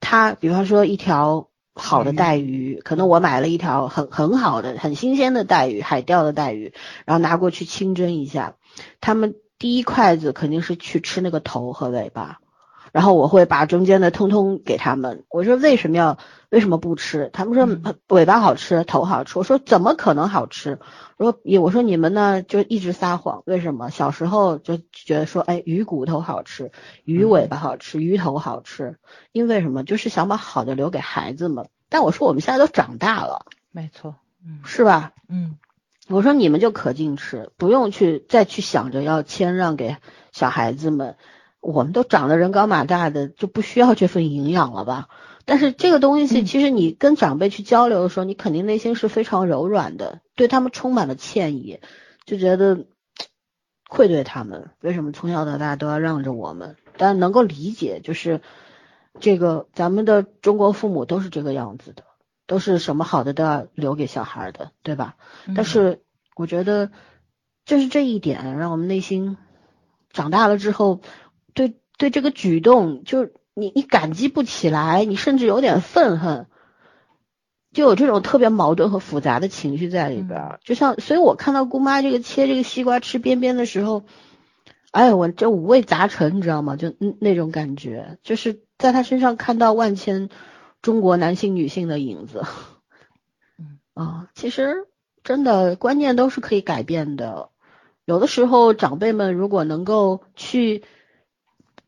[0.00, 1.48] 他比方说一条
[1.80, 6.72] 好的带鱼，可能我买了一条很很好的、很新鲜的带鱼，海钓的带鱼，
[7.06, 8.54] 然后拿过去清蒸一下。
[9.00, 12.40] 他们第一筷子肯定是去吃那个头和尾巴，
[12.92, 15.24] 然后我会把中间的通通给他们。
[15.28, 16.18] 我说为什么要
[16.48, 17.30] 为什么不吃？
[17.32, 19.38] 他们说尾巴好吃，头好吃。
[19.38, 20.78] 我说怎么可能好吃？
[21.16, 23.90] 我说也我说你们呢就一直撒谎，为什么？
[23.90, 26.72] 小时候就觉得说，哎，鱼骨头好吃，
[27.04, 28.98] 鱼尾巴好吃，鱼头好吃，
[29.32, 29.84] 因为什么？
[29.84, 31.68] 就是想把好的留给孩子们。
[31.88, 34.14] 但我说我们现在都长大了，没错，
[34.44, 35.12] 嗯是吧？
[35.28, 35.56] 嗯
[36.08, 39.96] 我说你们就可劲吃，不用去再去想着要谦让给
[40.32, 41.16] 小孩子们。
[41.60, 45.08] 我们都长得人高马大的，就不需要这份营养了吧？
[45.44, 51.80] 但是这个东西，嗯其实你跟长辈去交流的时候，你肯定内心是非常柔软的，对他们充满了歉意，
[52.24, 52.86] 就觉得
[53.88, 56.76] 愧对他们，为什么从小到大都要让着我们？
[56.96, 58.40] 但能够理解，就是
[59.18, 62.04] 这个咱们的中国父母都是这个样子的，
[62.46, 65.16] 都是什么好的都要留给小孩的，对吧？
[65.46, 66.02] 嗯但是
[66.36, 66.90] 我觉得，
[67.64, 69.36] 就是这一点让我们内心
[70.12, 71.00] 长大了之后，
[72.00, 76.46] 对对这个举动，就你你感激不起来，你甚至有点愤恨，
[77.74, 80.60] 就有这种特别矛盾和复杂的情绪在里边儿。
[80.64, 84.04] 就像，所以我看到姑妈这个切这个西瓜吃边边的时候，
[84.92, 86.76] 哎呀，我这五味杂陈，你知道吗？
[86.76, 90.30] 就嗯那种感觉，就是在她身上看到万千
[90.80, 92.44] 中国男性女性的影子。
[93.58, 94.88] 嗯啊，其实
[95.22, 97.50] 真的观念都是可以改变的。
[98.06, 100.82] 有的时候，长辈们如果能够去，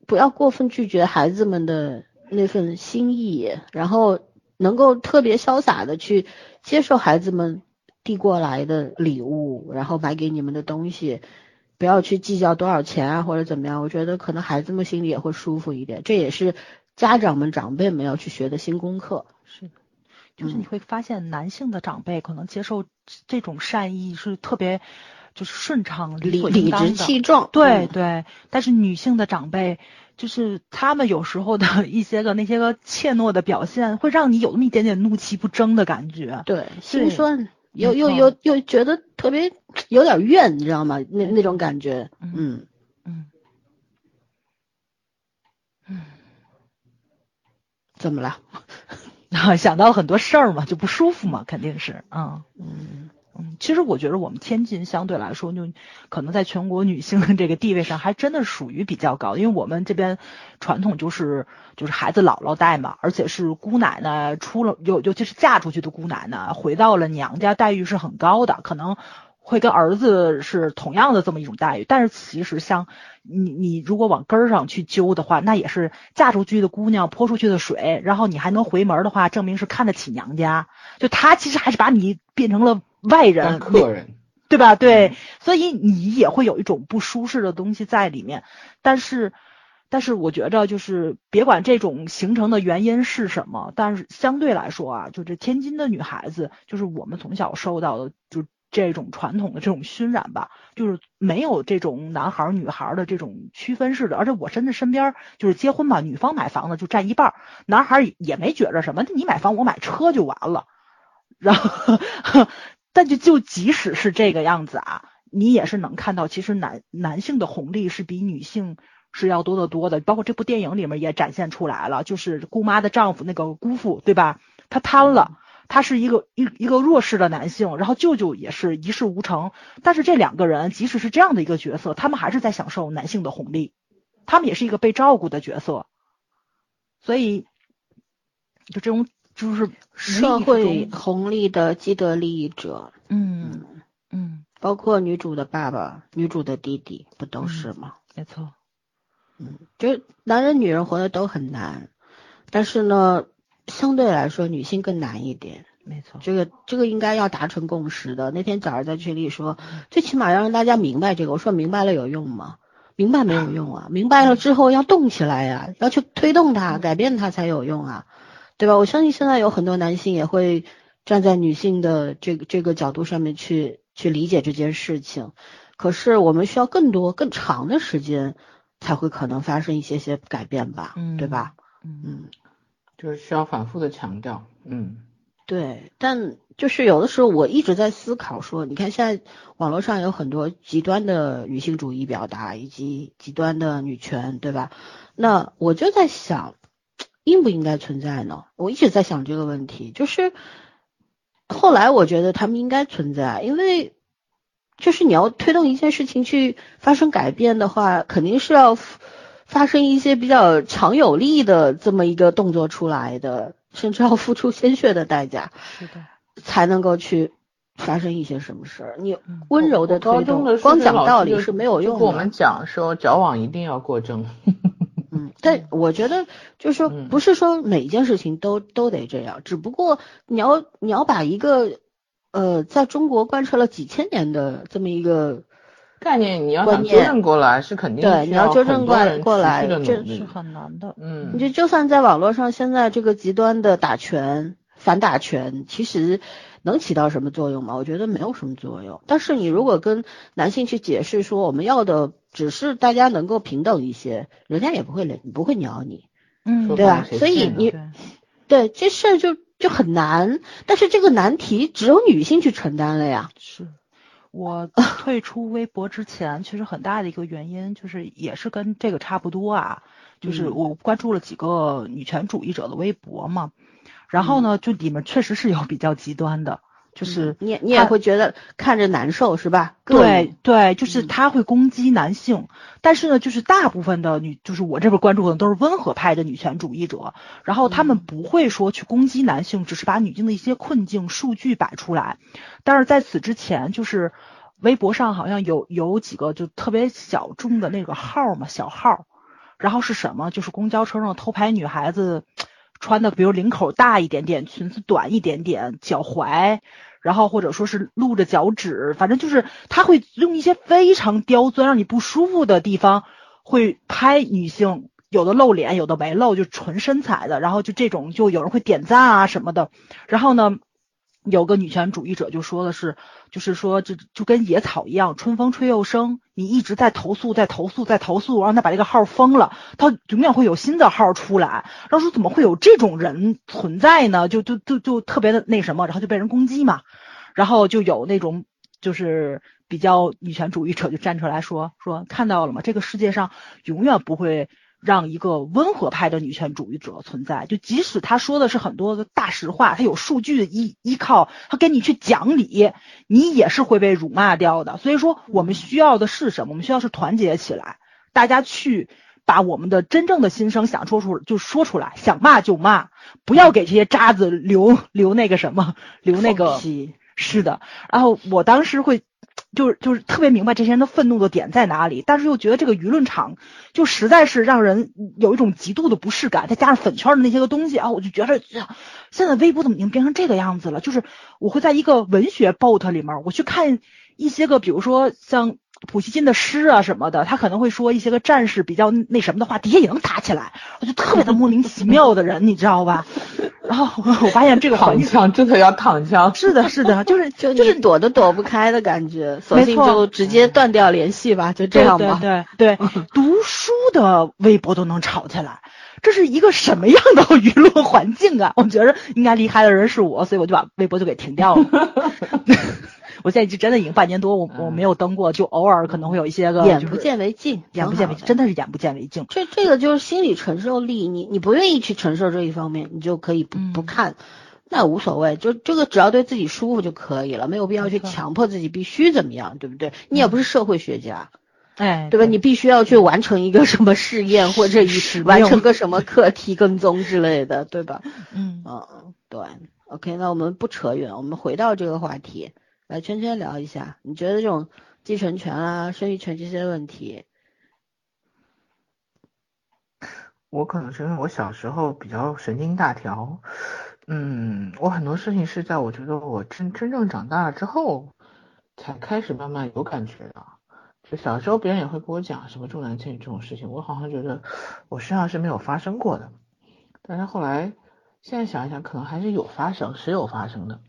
[0.07, 4.19] 不要过分拒绝孩子们的那份心意，然后
[4.57, 6.27] 能够特别潇洒的去
[6.63, 7.63] 接受孩子们
[8.05, 11.21] 递过来的礼物，然后买给你们的东西，
[11.79, 16.03] 不要去计较多少钱啊或者怎么样，我觉得可能孩子们心里也会舒服一点。
[16.05, 16.55] 这也是
[16.97, 19.27] 家长们、长辈们要去学的新功课。
[19.45, 19.71] 是，
[20.37, 22.85] 就是你会发现男性的长辈可能接受
[23.27, 24.81] 这种善意是特别
[25.35, 29.79] 就是顺畅、理理直气壮，嗯对对，但是女性的长辈，
[30.17, 36.43] 就是他们有时候的 一些个那些个怯懦的表现，会让你有那么一点点怒气不争的感觉。
[36.47, 39.53] 对，心酸，又又又又觉得特别
[39.89, 40.99] 有点怨，你知道吗？
[41.11, 42.67] 那那种感觉，嗯嗯，
[43.05, 43.27] 嗯
[45.89, 46.01] 嗯，
[47.97, 48.39] 怎么了？
[49.57, 55.73] 想到很多事儿嘛，就不舒服嘛，肯定是，嗯嗯，嗯，其实我觉得我们天津相对来说，就
[56.11, 60.19] 可能在全国女性的这个地位上，还真的属于比较高，因为我们这边
[60.61, 68.99] 传统就是就是孩子姥姥带嘛，而且是姑奶奶出了，尤尤其是嫁出去的姑奶奶回到了娘家，待遇是很高的，可能
[69.39, 71.87] 会跟儿子是同样的这么一种待遇。
[71.89, 72.87] 但是其实像
[73.23, 80.69] 你你如果往根儿上去揪的话，那也是嫁出去的姑娘泼出去的水，然后你还能回门的话，证明是看得起娘家。
[80.99, 82.83] 就他其实还是把你变成了。
[83.03, 84.15] 外人客人，
[84.49, 84.75] 对吧？
[84.75, 88.45] 对，所以你也会有一种不舒适的东西在里面。
[88.81, 89.33] 但是，
[89.89, 104.17] 但是我觉着就是别管这种形成的原因是什么，但是相对来说啊，就这天津的女孩子，就是我们从小受到的就这种传统的这种熏染吧，就是没有这种男孩女孩的这种区分式的。
[104.17, 107.35] 而且我真的身边就是结婚吧，女方买房子就占一半，
[107.67, 110.67] 男孩也没觉着什么，你买房我买车就完了，
[111.39, 111.99] 然后。
[112.93, 118.77] 但就就即使是这个样子啊，你也是能看到，其实男男性的红利是比女性
[119.13, 120.01] 是要多得多的。
[120.01, 124.41] 包括这部电影里面也展现出来了，就是姑妈的丈夫那个姑父，对吧？
[124.69, 125.39] 他贪了，
[125.69, 129.53] 他是一个一一个弱势的男性，然后舅舅也是一事无成。
[129.83, 133.73] 但是这两个人，即使是这样的一个角色，他们还是在享受男性的红利，
[134.27, 135.87] 他们也是一个被照顾的角色。
[137.01, 137.47] 所以，
[138.67, 139.07] 就这种。
[139.35, 143.63] 就是社会红利的既得利益者，嗯
[144.11, 147.95] 嗯，包括女主的爸爸、女主的弟弟，不都是吗？
[148.15, 148.53] 没错，
[149.39, 151.89] 嗯，就男人女人活的都很难，
[152.51, 153.25] 但是呢，
[153.67, 155.65] 相对来说女性更难一点。
[155.85, 158.31] 没错，这个这个应该要达成共识的。
[158.31, 159.59] 那天早上在群里说，
[159.91, 161.33] 最起码要让大家明白这个。
[161.33, 162.57] 我说明白了有用吗？
[162.95, 163.87] 明白没有用啊！
[163.91, 168.07] 明白了之后要动起来呀，要去推动它、改变它才有用啊。
[168.63, 168.77] 对吧？
[168.77, 170.65] 我相信现在有很多男性也会
[171.05, 175.33] 站在女性的这个这个角度上面去去理解这件事情，
[175.77, 178.37] 可是我们需要更多更长的时间
[178.79, 180.93] 才会可能发生一些些改变吧？
[180.95, 181.55] 嗯，对吧？
[181.83, 182.27] 嗯，
[182.97, 184.47] 就是需要反复的强调。
[184.65, 184.99] 嗯，
[185.47, 185.91] 对。
[185.99, 189.25] 但就是有的时候我一直在思考说，你看现在
[189.57, 194.71] 网络上有很多极端的女性主义表达以及极端的女权，对吧？
[195.17, 196.55] 那我就在想。
[197.25, 198.45] 应不应该存在呢？
[198.57, 200.33] 我一直在想这个问题，就是
[201.49, 203.95] 后来我觉得他们应该存在，因为
[204.77, 208.77] 就是你要推动一件事情去发生改变的话，肯定是要
[209.45, 215.93] 发生一些比较强有力的这么一个动作出来的，甚至要付出鲜血的代价，是的，
[216.43, 217.33] 才能够去
[217.77, 218.97] 发生一些什么事儿。
[218.99, 219.17] 你
[219.49, 222.05] 温柔的推动，光讲道理是没有用的。
[222.05, 224.27] 我们讲说矫枉一定要过正。
[225.27, 226.27] 嗯，但我觉得
[226.59, 231.79] 就是说，不是说每一件事情都都得这样，只不过你要你要把一个
[232.31, 235.43] 呃，在中国贯彻了几千年的这么一个
[236.01, 240.95] 概念，你要想纠正过来是肯定对，你要纠正过来过来，这是很难的。
[240.99, 246.21] 嗯，你就就算在网络上，现在这个极端的打拳、反打拳，其实。
[246.65, 247.75] 能起到什么作用吗？
[247.75, 249.01] 我觉得没有什么作用。
[249.09, 250.05] 但是你如果跟
[250.35, 256.09] 男性去解释说，我们要的只是大家能够平等一些，人家也不会不会鸟你，
[256.45, 257.07] 嗯，对吧？
[257.19, 257.75] 所以你
[258.49, 260.41] 对这事儿就就很难。
[260.67, 263.31] 但是这个难题只有女性去承担了呀。
[263.39, 263.69] 是
[264.31, 269.83] 我退出微博之前，其实很大的一个原因就是也是跟这个差不多啊，
[270.21, 273.53] 就是我关注了几个女权主义者的微博嘛。
[274.09, 276.61] 然后呢，就里面确实是有比较极端的，
[276.95, 279.77] 就是你你也会觉得看着难受是吧？
[279.85, 282.49] 对对，就是他会攻击男性，
[282.83, 287.15] 但是呢，就是大部分的女，就是我这边关注的都是温和派的女权主义者，
[287.45, 292.19] 然后他们不会说去攻击男性，只是把女性的一些困境数据摆出来。
[292.63, 294.13] 但是在此之前，就是
[294.61, 299.07] 微博上好像有有几个就特别小众的那个号嘛，小号，
[299.59, 300.31] 然后是什么？
[300.31, 302.25] 就是公交车上偷拍女孩子。
[302.83, 306.59] 穿的比如领口大一点点，裙子短一点点，脚踝，
[307.01, 313.05] 然后或者说是露着脚趾，反正就是他会用一些非常刁钻、让你不舒服的地方，
[313.43, 319.71] 会拍女性，有的露脸，有的没露，就纯身材的，然后就这种就有人会点赞啊什么的，
[320.09, 320.59] 然后呢。
[321.25, 322.97] 有个女权主义者就说的是，
[323.31, 326.21] 就是说，这就跟野草一样，春风吹又生。
[326.35, 331.71] 你一直在投诉，在投诉，在投诉，让他把这个号封了，他永远会有新的号出来。
[331.91, 334.29] 然后说怎么会有这种人存在呢？
[334.29, 336.81] 就就就就特别的那什么，然后就被人攻击嘛。
[337.35, 338.45] 然后就有那种
[338.81, 342.63] 就是比较女权主义者就站出来说说看到了吗？
[342.63, 343.31] 这个世界上
[343.65, 344.49] 永远不会。
[344.83, 347.47] 让一个温和派的女权主义者存在。
[347.47, 352.73] 就即使他说的是很多的大实话，他有数据依依靠，他跟你去讲理，
[353.07, 354.77] 你也是会被辱骂掉的。
[354.77, 356.53] 所以说，我们需要的是什么？
[356.53, 357.79] 我们需要是团结起来，
[358.13, 358.89] 大家去
[359.25, 362.89] 把我们的真正的心声想说出就说出来，想骂就骂，
[363.25, 366.61] 不要给这些渣子留留那个什么，留那个。
[367.15, 367.61] 是的，
[367.91, 369.03] 然后我当时会。
[369.55, 373.37] 就是就是特别明白这些人的愤怒的点在哪里，但是又觉得这个舆论场
[373.73, 378.41] 就实在是让人有一种极度的不适感，再加上粉圈的那些个东西啊，我就觉得
[379.11, 380.81] 现在微博怎么已经变成这个样子了？
[380.81, 381.03] 就是
[381.39, 383.79] 我会在一个文学 bot 里面，我去看
[384.17, 385.57] 一些个，比如说像。
[385.87, 393.05] 普希金的诗啊什么的，他可能会说一些个战士比较那什么的话，底下也能打起来，我就特别的莫名其妙的人， 你知道吧？
[393.69, 402.19] 然后我发现这个躺枪真的要躺枪， 是的，是的，就是就就是躲都躲不开的感觉，索性就直接断掉联系吧，就这样吧。
[402.21, 405.61] 对对对，读书的微博都能吵起来，
[406.03, 408.53] 这是一个什么样的舆论环境啊？
[408.57, 411.65] 我觉得应该离开的人是我，所以我就把微博就给停掉了。
[413.25, 419.27] 我现在就真的已经半年多，我我没有登过，就偶尔可能会有一些个眼不见为净，眼不见为净，真的是眼不见为净。
[419.29, 424.17] 这这个就是心理承受力，你你不愿意去承受这一方面，你就可以不不看，
[424.69, 429.93] 那无所谓，就这个只要对自己舒服就可以了，没有必要去强迫自己必须怎么样，对不对？
[430.09, 431.31] 你也不是社会学家，
[431.77, 432.27] 哎，对吧？
[432.27, 434.81] 你必须要去完成一个什么试验或者
[435.25, 438.03] 完成个什么课题跟踪之类的，对吧？
[438.35, 439.41] 嗯嗯，对
[439.87, 442.53] ，OK，那我们不扯远，我们回到这个话题。
[442.93, 444.69] 来圈圈聊一下，你觉得这种
[445.03, 447.25] 继承权啊、生育权这些问题？
[450.51, 453.41] 我可能是因为我小时候比较神经大条，
[454.09, 458.13] 嗯，我很多事情是在我觉得我真真正长大了之后，
[458.77, 460.45] 才开始慢慢有感觉的。
[461.03, 464.43] 就小时候别人也会跟我讲什么重男轻女这种事情，我好像觉得
[464.91, 466.31] 我身上是没有发生过的。
[467.01, 467.73] 但是后来
[468.21, 470.83] 现在想一想，可能还是有发生，是有发生的，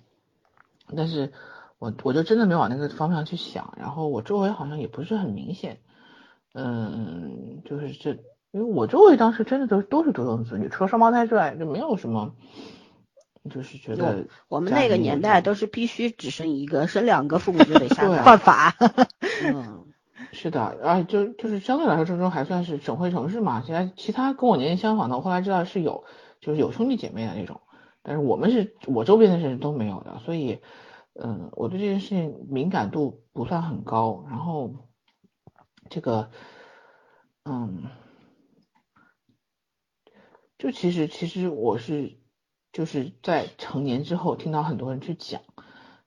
[0.97, 1.32] 但是。
[1.84, 5.80] 我我就真的没往那个方向去想，然后我周围好像也不是很明显，
[6.54, 8.12] 嗯，就是这，
[8.52, 12.36] 因为我周围当时真的都都是独生子女，除了双胞胎之外就没有什么，
[13.52, 18.74] 就是觉得我们那个年代都是必须只生一个，生两个父母就得 下犯法。
[19.44, 19.84] 嗯，
[20.32, 23.62] 是的，而且就就是相对来说，郑州还算是省会城市嘛。
[23.66, 26.06] 现在其他跟我年龄相仿的，我后来知道是有，
[26.40, 27.60] 就是有兄弟姐妹的那种，
[28.04, 30.60] 但是我们是我周边的人都没有的，所以。
[31.16, 34.89] 嗯，我对这件事情敏感度不算很高，然后
[35.91, 36.32] 这个，
[37.43, 37.84] 嗯，
[40.57, 42.18] 就其实其实我是
[42.72, 45.43] 就是在成年之后听到很多人去讲，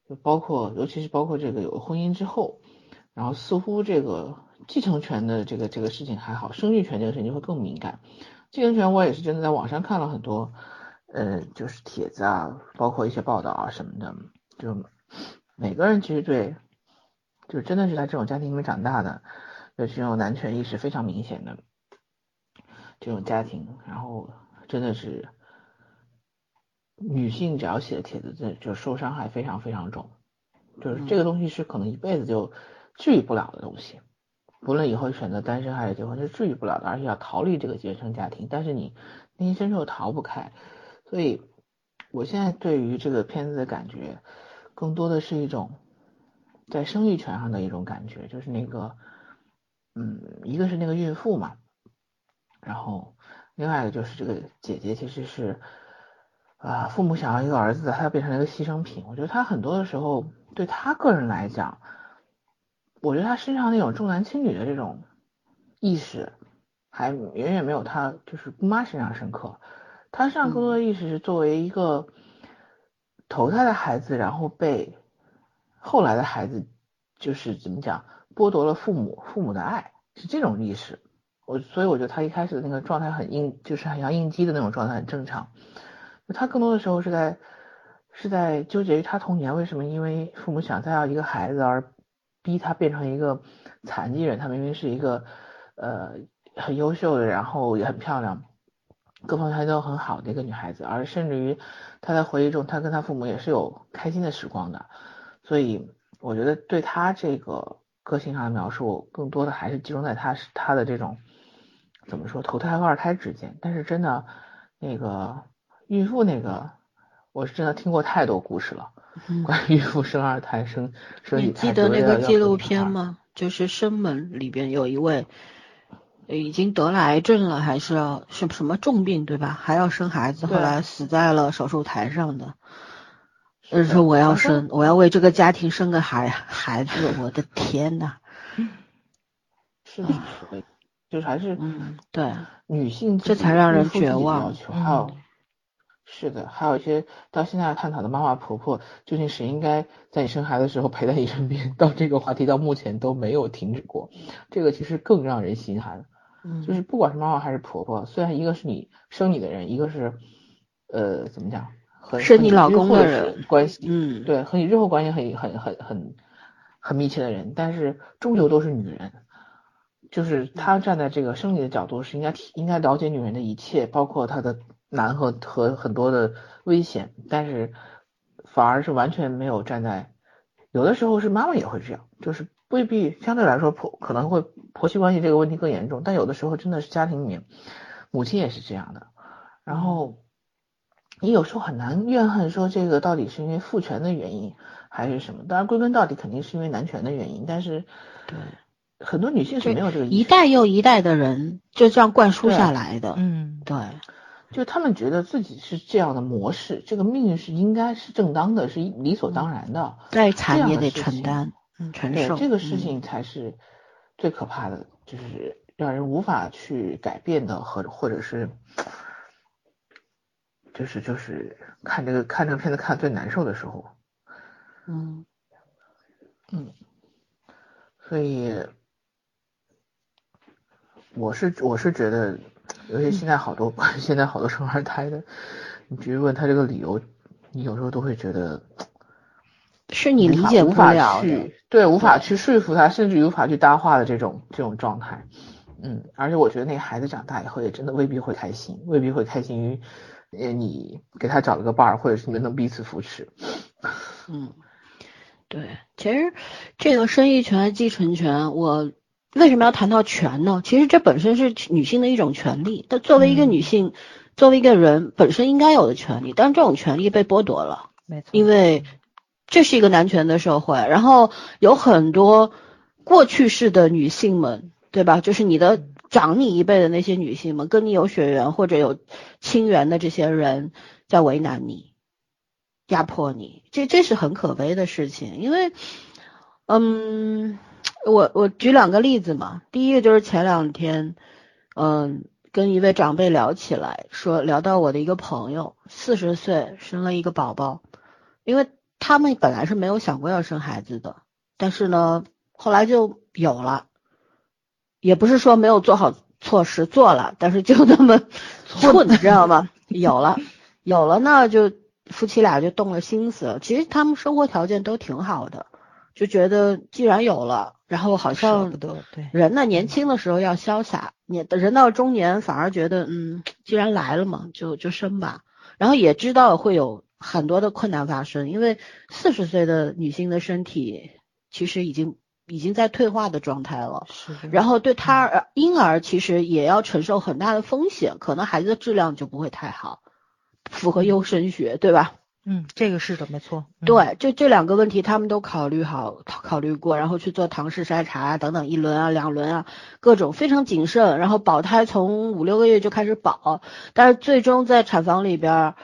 [0.08, 2.60] 就包括尤其是包括这个有婚姻之后，
[3.14, 4.34] 然后似乎这个
[4.66, 8.00] 继承权的这个这个事情还好，生育权这个事情就会更敏感。
[8.50, 10.52] 继承权我也是真的在网上看了很多，
[11.14, 14.12] 呃，就是帖子啊，包括一些报道啊什么的，
[14.58, 14.84] 就。
[15.58, 16.54] 每个人其实对，
[17.48, 19.22] 就真的是在这种家庭里面长大的，
[19.78, 21.56] 就是这种男权意识非常明显的
[23.00, 24.28] 这种家庭，然后
[24.68, 25.30] 真的是
[26.96, 30.10] 女性只要写的帖子，这就受伤害非常非常重，
[30.82, 32.52] 就是这个东西是可能一辈子就
[32.98, 34.00] 治愈不了的东西，
[34.60, 38.94] 不论以后选择单身还是结婚是治愈不了的，而且要逃离这个原生家庭，但是你
[39.38, 40.52] 内心深处逃不开，
[41.08, 41.40] 所以
[42.10, 44.18] 我现在对于这个片子的感觉。
[44.76, 45.70] 更多的是一种
[46.70, 48.94] 在生育权上的一种感觉，就是那个，
[49.94, 51.56] 嗯，一个是那个孕妇嘛，
[52.60, 53.16] 然后
[53.54, 55.58] 另外一个就是这个姐姐其实是
[56.58, 59.06] 啊，父母想要一个儿子，她要变成了一个牺牲品。
[59.08, 61.78] 我觉得她很多的时候对她个人来讲，
[63.00, 65.04] 我觉得她身上那种重男轻女的这种
[65.80, 66.34] 意识，
[66.90, 69.58] 还远远没有她就是姑妈身上深刻。
[70.12, 72.06] 她身上更多的意识是作为一个。
[73.28, 74.96] 投胎的孩子，然后被
[75.78, 76.66] 后来的孩子，
[77.18, 78.04] 就是怎么讲，
[78.34, 81.00] 剥夺了父母父母的爱，是这种意识。
[81.46, 85.52] 我所以我觉得他一开始的那个状态很应，就是很像应激的那种状态，很正常。
[86.34, 87.38] 他更多的时候是在
[88.12, 91.92] 是在纠结于他童年为什么因为父母想再要一个孩子而
[92.42, 93.42] 逼他变成一个
[93.84, 94.38] 残疾人。
[94.38, 95.24] 他明明是一个
[95.76, 96.14] 呃
[96.56, 98.42] 很优秀的，然后也很漂亮。
[99.24, 101.56] 各方面都很好的一个女孩子，而甚至于
[102.02, 104.86] 她在回忆中，她跟她父母也是有开心的时光的，
[105.42, 105.90] 所以
[106.20, 111.16] 我觉得对她这个个性上的描述，更多的还是集中在她是她的这种
[112.06, 113.56] 怎么说头胎和二胎之间。
[113.62, 114.26] 但是真的
[114.78, 115.42] 那个
[115.86, 116.70] 孕妇那个，
[117.32, 118.90] 我是真的听过太多故事了，
[119.46, 120.92] 关于孕妇生二胎生
[121.22, 123.18] 生你记得那个纪录片吗？
[123.34, 125.26] 就是《生门》里边有一位。
[126.28, 129.58] 已经得了癌症了，还是要什什么重病对吧？
[129.60, 132.54] 还要生孩子，后来死在了手术台上的。
[133.70, 138.16] 呃，是说我要生，我要为这个家庭生个孩孩子，我的天呐。
[139.84, 140.62] 是的，是的，
[141.10, 142.34] 就是还是嗯，对，
[142.66, 145.16] 女性这才让人绝望还有嗯
[146.08, 151.74] 是的，还有一些到现在探讨的妈妈婆婆，究竟谁应该在你生孩子的时候陪在你身边？
[151.74, 154.10] 到这个话题到目前都没有停止过，
[154.50, 156.04] 这个其实更让人心寒。
[156.48, 160.12] 嗯，就是不管是妈妈还是婆婆，虽然一个是你生你的人，一个是
[160.92, 161.66] 呃怎么讲，
[162.00, 166.14] 和和是你老公的人关系，嗯，对，和你日后关系很很很很
[166.78, 169.12] 很密切的人，但是终究都是女人。
[170.08, 177.72] 就是她站在这个生理的角度，是应该应该了解女人的一切，包括她的难和和很多的危险，但是
[178.44, 180.12] 反而是完全没有站在。
[180.70, 184.42] 有的时候是妈妈也会这样，就是未必相对来说婆可能会
[184.72, 187.44] 婆媳关系这个问题更严重，但有的时候真的是家庭里面
[188.10, 189.06] 母亲也是这样的。
[189.64, 190.18] 然后
[191.20, 194.54] 你有时候很难怨恨说这个到底是因为父权的原因
[194.88, 197.84] 还是什么，当然归根到底肯定是因为男权的原因，但是
[198.26, 198.36] 对，
[198.98, 203.14] 很多女性是没有这个一，代又一代的人就这样灌输下来的。
[203.16, 203.76] 嗯，对，
[204.52, 209.96] 就他们觉得自己是这样的模式，这个命运是应该是正当的，是理所当然的。
[210.10, 213.58] 再惨也得承担，嗯，承对这个事情才是
[214.18, 218.48] 最可怕的，就是让人无法去改变的，和或者是，
[220.74, 223.84] 就是就是看这个看这个片子看最难受的时候，
[226.52, 226.72] 嗯。
[228.08, 228.54] 所以
[231.14, 232.38] 我是我是觉得，
[232.88, 235.24] 尤其现在好多、 现在好多生二胎的，
[235.88, 237.00] 你直接问他这个理由，
[237.50, 238.62] 你有时候都会觉得
[239.90, 241.28] 是你理解不法无法了的。
[241.28, 245.26] 去对无法去说服他，甚至于无法去搭话的这种这种状态。
[245.82, 249.80] 嗯，而且我觉得那个孩子长大以后也真的未必会开心，未必会开心于
[250.36, 253.28] 呃你给他找了个伴儿，或者是你们能彼此扶持。
[254.28, 254.52] 嗯，
[255.48, 256.32] 对，其实
[256.78, 258.90] 这个生育权、继承权，我
[259.34, 260.62] 为什么要谈到权呢？
[260.64, 263.92] 其实这本身是女性的一种权利，但作为一个嗯女性，
[264.34, 267.90] 作为一个人本身应该有的权利，但是这种权利被剥夺了。
[268.06, 268.84] 没错，因为
[269.46, 272.52] 这是一个男权的社会，然后有很多
[273.04, 275.20] 过去式的女性们，对吧？
[275.20, 278.98] 就是你的长你一辈的那些女性们，跟你有血缘或者有
[279.40, 280.72] 亲缘的这些人，
[281.08, 281.92] 在为难你、
[282.88, 285.36] 压迫你，这这是很可悲的事情。
[285.40, 285.72] 因为，
[286.66, 287.58] 嗯，
[288.04, 291.16] 我我举两个例子嘛，第一个就是前两天，
[291.74, 292.24] 嗯。
[292.52, 297.82] 跟一位长辈聊起来，说聊到我的一个朋友，四十岁生了一个宝宝，
[298.44, 298.66] 因为
[299.06, 301.14] 他们本来是没有想过要生孩子的，
[301.56, 303.86] 但是呢，后来就有了，
[304.98, 308.20] 也不是说没有做好措施做了，但是就那么
[308.68, 309.70] 混，知道吗？
[309.86, 310.40] 有了，
[310.82, 311.70] 有了呢，就
[312.06, 313.60] 夫妻俩就动了心思了。
[313.60, 315.66] 其实他们生活条件都挺好的，
[316.16, 318.72] 就觉得既然有了，然后好像
[319.30, 325.42] 人呢，年轻的时候要潇洒，年人到中年反而觉得，嗯，既然来了嘛，就就生吧。
[325.78, 331.12] 然后也知道会有很多的困难发生，因为四十岁的女性的身体
[331.50, 334.06] 其实已经已经在退化的状态了。
[334.10, 334.34] 是。
[334.50, 340.00] 然后对她而婴儿其实也要承受很大的风险，可能孩子的质量就不会太好，
[340.70, 342.14] 符合优生学，对吧？
[342.48, 343.64] 嗯，这个是的，没错。
[343.80, 349.66] 嗯，对，就这两个问题，他们都考虑好、考考虑过，然后去做唐氏筛查啊，等等一轮啊、两轮啊，
[349.98, 351.18] 各种非常谨慎。
[351.18, 353.62] 然后保胎从五六个月就开始保，
[353.94, 355.74] 但是最终在产房里边儿，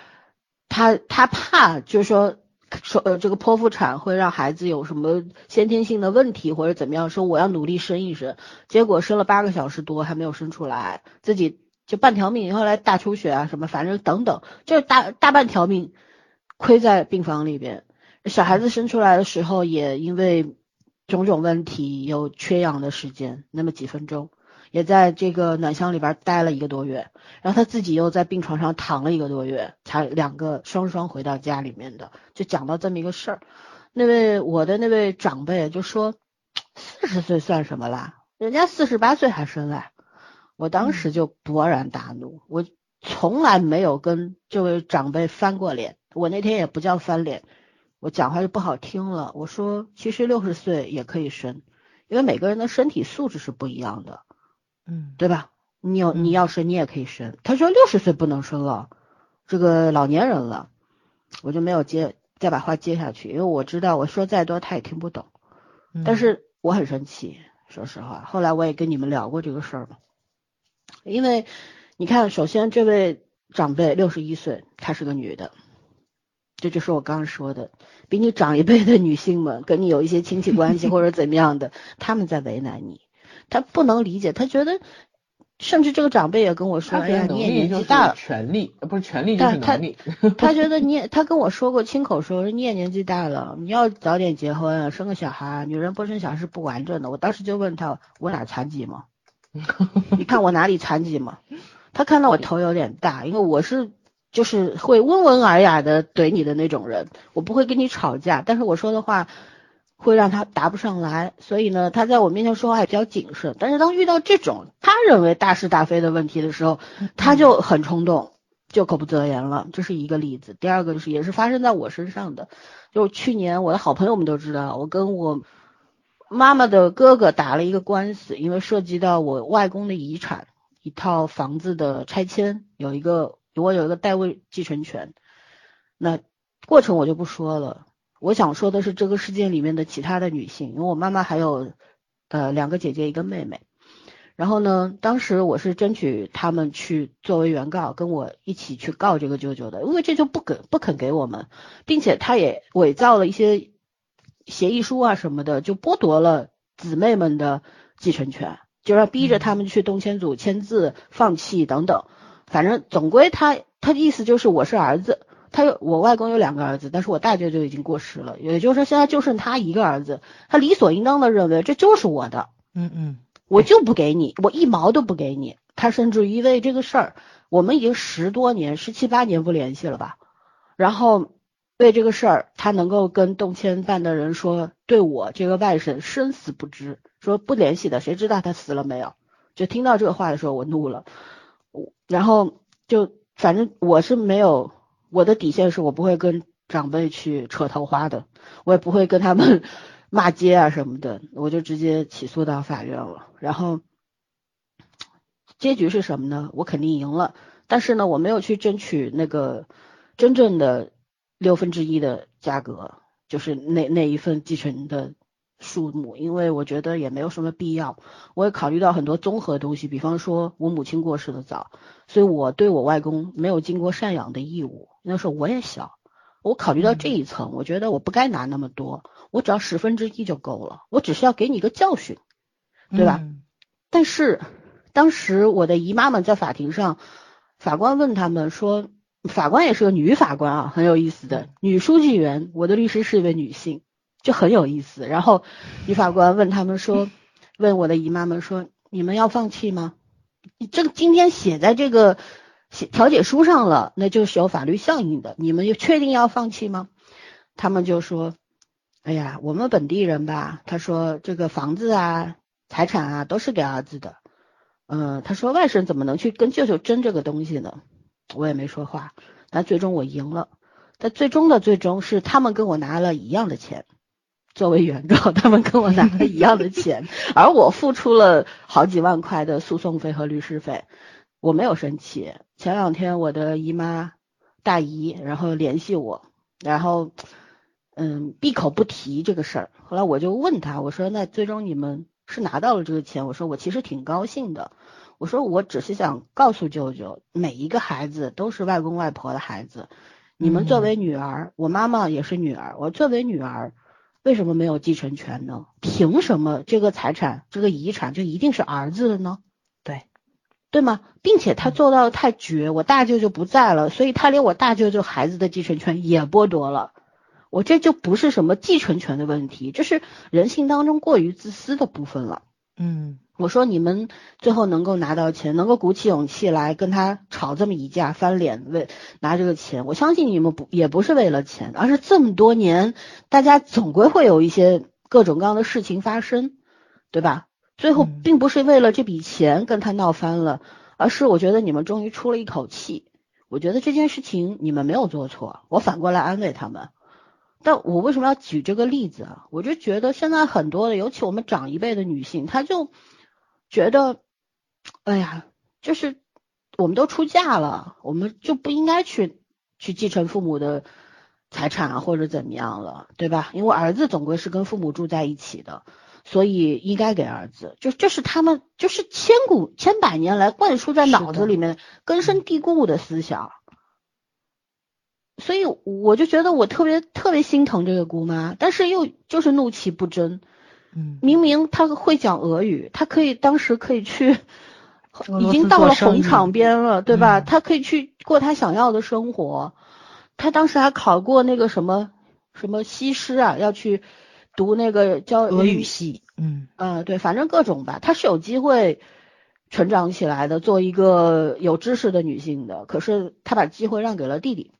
[0.72, 2.36] 他他怕就是说
[2.82, 8.36] 说呃这个剖腹产会让孩子有什么先天性的问题或者怎么样，说我要努力生一生，
[8.68, 15.92] 结果生了八个小时多还没有生出来，自己就半条命，后来大出血啊什么，反正等等，就大大半条命。
[16.56, 17.82] 亏在病房里边，
[18.24, 20.54] 小孩子生出来的时候也因为
[21.08, 24.30] 种种问题有缺氧的时间，那么几分钟，
[24.72, 27.10] 也在这个暖箱里边待了一个多月，
[27.42, 33.40] 然后他自己又在病床上躺了一个多月，才两个双双回到家里面的，就讲到这么一个事儿。
[33.92, 36.14] 那位我的那位长辈就说，
[36.74, 38.24] 四十岁算什么啦？
[38.38, 39.84] 人家四十八岁还生嘞。
[40.56, 42.64] 我当时就勃然大怒，我
[43.00, 45.96] 从来没有跟这位长辈翻过脸。
[46.14, 47.42] 我那天也不叫翻脸，
[48.00, 49.32] 我讲话就不好听了。
[49.34, 51.62] 我说，其实六十岁也可以生，
[52.08, 54.20] 因为每个人的身体素质是不一样的，
[54.86, 55.50] 嗯，对吧？
[55.80, 57.36] 你有嗯你要生，你也可以生。
[57.42, 58.88] 他说六十岁不能生了，
[59.46, 60.68] 这个老年人了，
[61.42, 65.26] 我就没有接再把话接下去，因为我知道我说再多他也听不懂。
[65.92, 67.36] 嗯但是我很生气，
[67.68, 68.24] 说实话。
[68.26, 69.98] 后来我也跟你们聊过这个事儿嘛，
[71.04, 71.44] 因为
[71.96, 75.52] 你看，首先这位长辈六十一岁，她是个女的，
[76.56, 77.70] 这就是我刚刚说的，
[78.08, 83.01] 比你长一辈的女性们，跟你有一些亲戚关系或者怎么样的，他们在为难你，
[83.52, 84.80] 她不能理解，他觉得。
[85.58, 89.96] 甚至这个长辈也跟我说：“哎呀，你也年纪大了，权利不是权利就是能力。”
[90.36, 95.64] 他 觉得你也，他跟我说过，亲口说你也年纪大了，你要早点结婚，生个小孩。
[95.66, 97.10] 女人不生小孩是不完整的。
[97.10, 99.04] 我当时就问他：“我哪残疾吗？
[100.18, 101.38] 你看我哪里残疾吗？”
[101.94, 103.92] 他看到我头有点大，因为我是
[104.32, 109.28] 就是会温文尔雅的怼你的那种人，我不会跟你吵架，但是我说的话。
[110.02, 113.54] 会让他答不上来，所以呢，他在我面前说话也比较谨慎。
[113.58, 116.80] 但是当遇到这种他认为大是大非的问题的时候，
[117.16, 118.32] 他就很冲动，
[118.68, 119.68] 就口不择言了。
[119.72, 120.54] 这是一个例子。
[120.58, 122.48] 第二个就是也是发生在我身上的，
[122.92, 125.40] 就去年我的好朋友们都知道，我跟我
[126.28, 130.48] 妈妈的哥哥打了一个官司，因为涉及到我外公的遗产，
[130.82, 135.14] 一套房子的拆迁，有一个我有一个代位继承权。
[135.96, 136.18] 那
[136.66, 137.86] 过程我就不说了。
[138.22, 141.72] 我想说的是这个事件里面的其他的女性，因为我妈妈还有
[142.28, 143.62] 呃两个姐姐一个妹妹，
[144.36, 151.48] 然后呢，当时我是争取他们去作为原告跟我一起去告这个舅舅的，因为这就不肯不肯给我们，
[151.84, 153.70] 并且他也伪造了一些
[154.46, 157.62] 协议书啊什么的，就剥夺了姊妹们的
[157.98, 162.04] 继承权，就让逼着他们去动迁组签字放弃等等，
[162.46, 165.26] 反正总归他他的意思就是我是儿子。
[165.52, 175.56] 他有我外公有两个儿子，但是我大舅舅已经过世了，也就是说现在就剩他一个儿子，他理所应当的认为这就是我的，嗯嗯，我就不给你，我一毛都不给你。
[175.76, 177.14] 他甚至于为这个事儿，
[177.48, 180.16] 我们已经十多年、十七八年不联系了吧，
[180.76, 181.32] 然后
[181.78, 189.14] 为这个事儿，他能够跟动迁办的人说，对我这个外甥生死不知，说不联系的，谁知道他死了没有？
[189.54, 191.04] 就听到这个话的时候，我怒了，
[191.72, 194.70] 我然后就反正我是没有。
[195.12, 198.24] 我的底线是我不会跟长辈去扯头花的，
[198.64, 199.62] 我也不会跟他们
[200.08, 203.28] 骂街啊什么的，我就直接起诉到法院了。
[203.38, 203.80] 然后
[205.58, 206.48] 结局是什么呢？
[206.54, 207.34] 我肯定赢了，
[207.66, 209.66] 但是呢，我没有去争取那个
[210.16, 210.92] 真正的
[211.36, 212.94] 六分之一的价格，
[213.28, 215.12] 就是那那一份继承的。
[215.62, 217.96] 数目，因为我觉得也没有什么必要。
[218.34, 221.70] 我也考虑到很多综合东西，比方说我母亲过世的早，
[222.08, 224.88] 所以我对我外公没有尽过赡养的义务。
[225.02, 225.92] 那时候我也小，
[226.42, 230.82] 我考虑到这一层，我觉得我不该拿那么多，我只要十分之一就够了。
[230.90, 232.18] 我只是要给你一个教训，
[232.90, 233.22] 对吧？
[233.88, 234.40] 但是
[234.92, 236.98] 当时我的姨妈们在法庭上，
[237.58, 238.88] 法官问他们说，
[239.24, 242.50] 法官也是个女法官啊，很有意思的女书记员。
[242.54, 243.82] 我的律师是一位女性。
[244.22, 245.06] 就很有意思。
[245.06, 245.44] 然后
[245.86, 247.08] 女法官问他们说
[247.58, 249.94] ：“问我的姨妈们说，你们要放弃吗？
[250.58, 252.16] 你这个今天写在这个
[252.70, 255.34] 写调解书上了，那就是有法律效应的。
[255.38, 256.88] 你们又确定要放弃吗？”
[257.54, 258.34] 他们就说
[259.02, 262.36] ：“哎呀，我们本地人吧，他说这个房子啊、
[262.68, 264.16] 财产啊都是给儿子的。
[264.86, 267.82] 嗯，他说外甥怎么能去跟舅舅争这个东西呢？
[268.34, 269.12] 我也没说话。
[269.50, 270.48] 但最终我赢了。
[270.98, 273.84] 但最终的最终是他们跟我拿了一样的钱。”
[274.54, 280.84] 作为原告， 他们跟我拿了一样的钱， 而我付出了好几万块的诉讼费和律师费，
[281.40, 282.34] 我没有生气。
[282.56, 284.12] 前两天我的姨妈、
[284.62, 286.22] 大姨然后联系我，
[286.62, 287.12] 然后
[287.94, 289.70] 嗯闭口不提这个事儿。
[289.84, 293.26] 后来我就问他，我说那最终你们是拿到了这个钱？
[293.26, 294.72] 我说我其实挺高兴的。
[295.18, 299.88] 我说我只是想告诉舅舅，每一个孩子都是外公外婆的孩子。
[300.36, 303.72] 你们作为女儿，我妈妈也是女儿，我作为女儿。
[304.22, 305.66] 为什么没有继承权呢？
[305.80, 309.38] 凭什么这个财产、这个遗产就一定是儿子的呢？
[309.82, 310.04] 对，
[310.70, 311.00] 对吗？
[311.22, 316.92] 并且他做到的太绝，我大舅舅不在了，所以他连我大舅舅孩子的继承权也剥夺了。
[317.50, 322.42] 我这就不是什么继承权的问题，这是人性当中过于自私的部分了。
[322.76, 323.18] 嗯。
[323.38, 324.08] 我说你们
[324.38, 328.88] 最后能够拿到钱，能够鼓起勇气来跟他吵这么一架，翻脸为
[329.20, 332.94] 拿这个钱，我相信你们不也不是为了钱，而是这么多年
[333.30, 336.52] 大家总归会有一些各种各样的事情发生，
[337.10, 337.46] 对吧？
[337.78, 340.60] 最后并不是为了这笔钱跟他闹翻了，
[340.98, 343.06] 而是我觉得你们终于出了一口气。
[343.48, 346.90] 我觉得这件事情你们没有做错，我反过来安慰他们。
[347.64, 349.46] 但我为什么要举这个例子啊？
[349.50, 352.90] 我就觉得现在很多的，尤其我们长一辈的女性，她就。
[353.72, 354.20] 觉得，
[355.02, 355.46] 哎呀，
[355.80, 356.16] 就是
[356.76, 359.40] 我们都出嫁了，我们就不应该去
[359.78, 360.84] 去继承父母的
[361.50, 363.48] 财产或者怎么样了，对吧？
[363.54, 365.86] 因为儿子总归是跟父母住在一起的，
[366.22, 367.74] 所以应该给儿子。
[367.80, 373.52] 就这是他们就是千古千百年来灌输在脑子里面根深蒂固的思想。
[375.42, 380.42] 所以我就觉得我特别特别心疼这个姑妈，但是又就是怒其不争。
[380.94, 384.36] 嗯，明明他会讲俄语，他可以当时可以去，
[385.40, 387.40] 已经到了红场边了，对吧？
[387.40, 389.72] 他可以去过他想要的生活。
[390.36, 392.10] 他当时还考过那个什么
[392.54, 394.02] 什么西师啊，要去
[394.56, 396.22] 读那个教俄语系。
[396.36, 399.00] 嗯嗯，对，反正各种吧，他是有机会
[399.70, 402.84] 成长起来的，做一个有知识的女性的。
[402.86, 404.72] 可是他把机会让给了弟弟。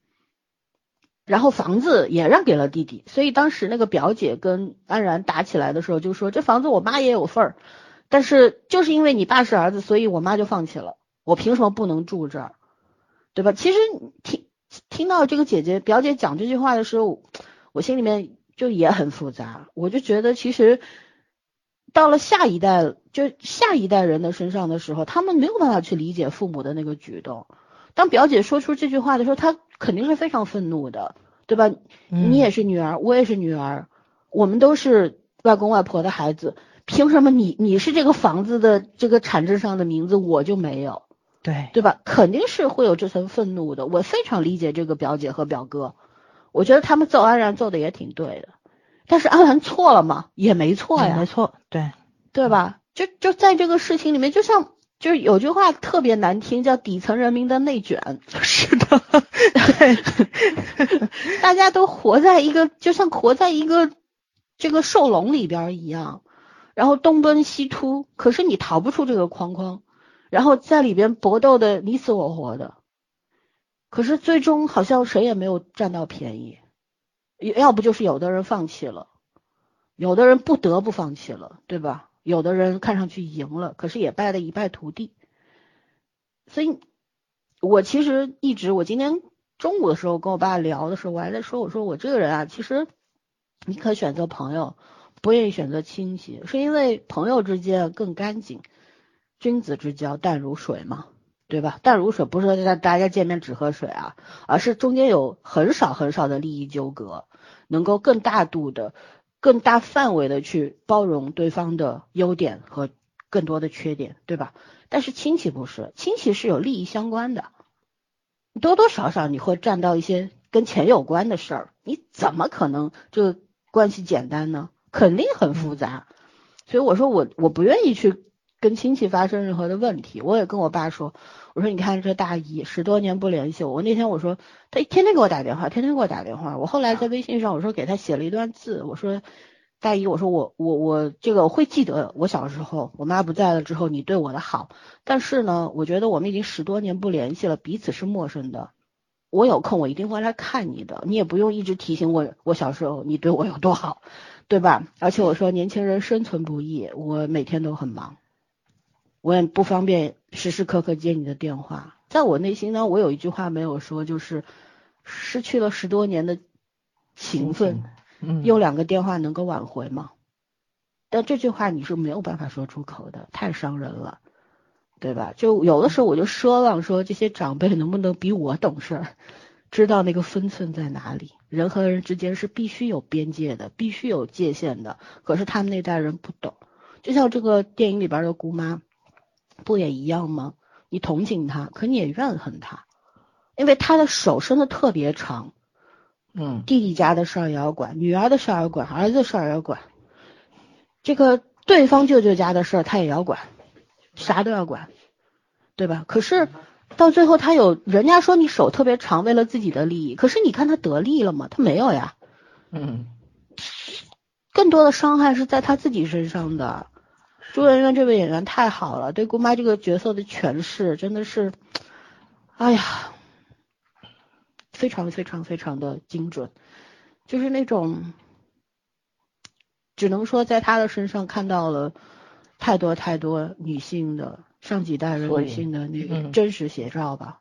[1.24, 7.56] 然后房子也让给了弟弟，所以当时那个表姐跟安然打起来的时候，就说这房子我妈也有份儿，
[8.08, 12.54] 但是就是因为你爸是儿子，所以我妈就放弃了，我凭什么不能住这儿，
[13.34, 13.52] 对吧？
[13.52, 13.78] 其实
[14.24, 14.46] 听
[14.90, 17.22] 听到这个姐姐表姐讲这句话的时候，
[17.72, 20.80] 我心里面就也很复杂，我就觉得其实
[21.92, 27.46] 到了下一代，就下一代人的身上的时候，他们没有办法去理解父母的那个举动。
[27.94, 31.14] 当表姐说出这句话的时候，她肯定是非常愤怒的，
[31.46, 31.70] 对吧？
[32.08, 33.86] 你也是女儿，我也是女儿，
[34.30, 41.02] 我们都是外公外婆的孩子，凭什么你你是这个房子的这个产证上的名字，我就没有？
[41.42, 42.00] 对对吧？
[42.04, 43.86] 肯定是会有这层愤怒的。
[43.86, 45.94] 我非常理解这个表姐和表哥，
[46.52, 48.48] 我觉得他们揍安然揍的也挺对的，
[49.06, 50.26] 但是安然错了吗？
[50.34, 51.90] 也没错呀，没错，对
[52.32, 52.78] 对吧？
[52.94, 54.68] 就就在这个事情里面，就像。
[55.02, 58.20] 就是有句话特别难听，叫底层人民的内卷。
[58.40, 59.02] 是的，
[61.42, 63.90] 大家都活在一个，就像活在一个
[64.56, 66.22] 这个兽笼里边一样，
[66.74, 69.82] 然后东奔西突，可是你逃不出这个框框，
[70.30, 72.74] 然后在里边搏斗的你死我活的，
[73.90, 76.60] 可是最终好像谁也没有占到便宜，
[77.56, 79.08] 要不就是有的人放弃了，
[79.96, 82.08] 有的人不得不放弃了，对吧？
[82.22, 85.12] 有的人看上去赢了，可是也败得一败涂地。
[86.46, 86.80] 所以，
[87.60, 89.22] 我其实一直，我今天
[89.58, 92.86] 中午的时候跟我爸聊的时候，我还在说，我说我这个人啊，其实
[93.66, 94.76] 你可选择朋友，
[95.20, 98.60] 不愿意选择亲戚，是因为朋友之间更干净，
[99.38, 101.06] 君子之交淡如水嘛，
[101.48, 101.78] 对吧？
[101.82, 104.16] 淡如水不是说大大家见面只喝水啊，
[104.46, 107.24] 而是中间有很少很少的利益纠葛，
[107.68, 108.94] 能够更大度的。
[109.42, 112.88] 更大范围的去包容对方的优点和
[113.28, 114.54] 更多的缺点，对吧？
[114.88, 117.46] 但是亲戚不是，亲戚是有利益相关的，
[118.60, 123.38] 多多少少你会占到一些跟钱有关的事儿，你怎么可能这个
[123.72, 124.70] 关系简单呢？
[124.92, 126.06] 肯定很复杂。
[126.66, 128.22] 所以我说我我不愿意去
[128.62, 130.22] 跟亲戚发生任何的问题。
[130.22, 131.12] 我也跟我爸说。
[131.54, 134.38] 我说你看这大姨十多年不联系我，我那天我说
[134.70, 136.56] 他天天给我打电话，天天给我打电话。
[136.56, 139.20] 我后来在微信上我说给他写了一段字，我说
[139.80, 144.70] 大姨，我说我我我这个会记得我小时候我妈不在了之后你对我的好，
[145.04, 148.70] 但是呢，我觉得我们已经十多年不联系了，彼此是陌生的。
[149.28, 154.00] 我有空我一定会来看你的，你也不用一直提醒我我小时候你对我有多好，
[154.48, 154.86] 对吧？
[155.00, 158.16] 而且我说年轻人生存不易，我每天都很忙。
[159.22, 164.42] 我也不方便时时刻刻接你的电话，在我内心呢，我有一句话没有说，就是
[165.04, 166.38] 失去了十多年的
[167.14, 167.84] 情分，
[168.42, 170.10] 用两个电话能够挽回吗？
[171.08, 174.18] 但这句话你是没有办法说出口的，太伤人了，
[174.98, 175.32] 对吧？
[175.36, 179.06] 就有的时候我就奢望说，这些长辈能不能比我懂事，
[179.70, 181.30] 知道那个分寸在哪里？
[181.48, 184.98] 人和人之间是必须有边界的，必须有界限的。
[185.22, 186.54] 可是他们那代人不懂，
[187.02, 188.82] 就像这个电影里边的姑妈。
[189.64, 190.54] 不也一样吗？
[190.88, 192.84] 你同情他，可你也怨恨他，
[193.56, 195.52] 因为他的手伸的特别长。
[196.34, 199.80] 嗯，弟弟家的事儿也要管，女儿的事儿要管，儿子事儿要管，
[201.02, 203.38] 这个对方舅舅家的事儿他也要管，
[204.14, 204.88] 啥都要管，
[205.76, 206.04] 对吧？
[206.06, 206.48] 可是
[206.96, 211.48] 到最后他有人家说你手特别长，为了自己的利益，可是你看他得利了吗？
[211.50, 212.14] 他没有呀。
[212.70, 213.06] 嗯，
[214.52, 216.86] 更多的伤害是在他自己身上的。
[217.52, 221.52] 朱媛媛这位演员太好了，对姑妈这个角色的诠释真的是，
[222.56, 223.12] 哎呀，
[224.72, 226.50] 非常非常非常的精准，
[227.26, 228.14] 就是那种，
[229.96, 231.92] 只能说在她的身上看到了
[232.58, 237.40] 太多太多女性的上几代人女性的那个真实写照吧。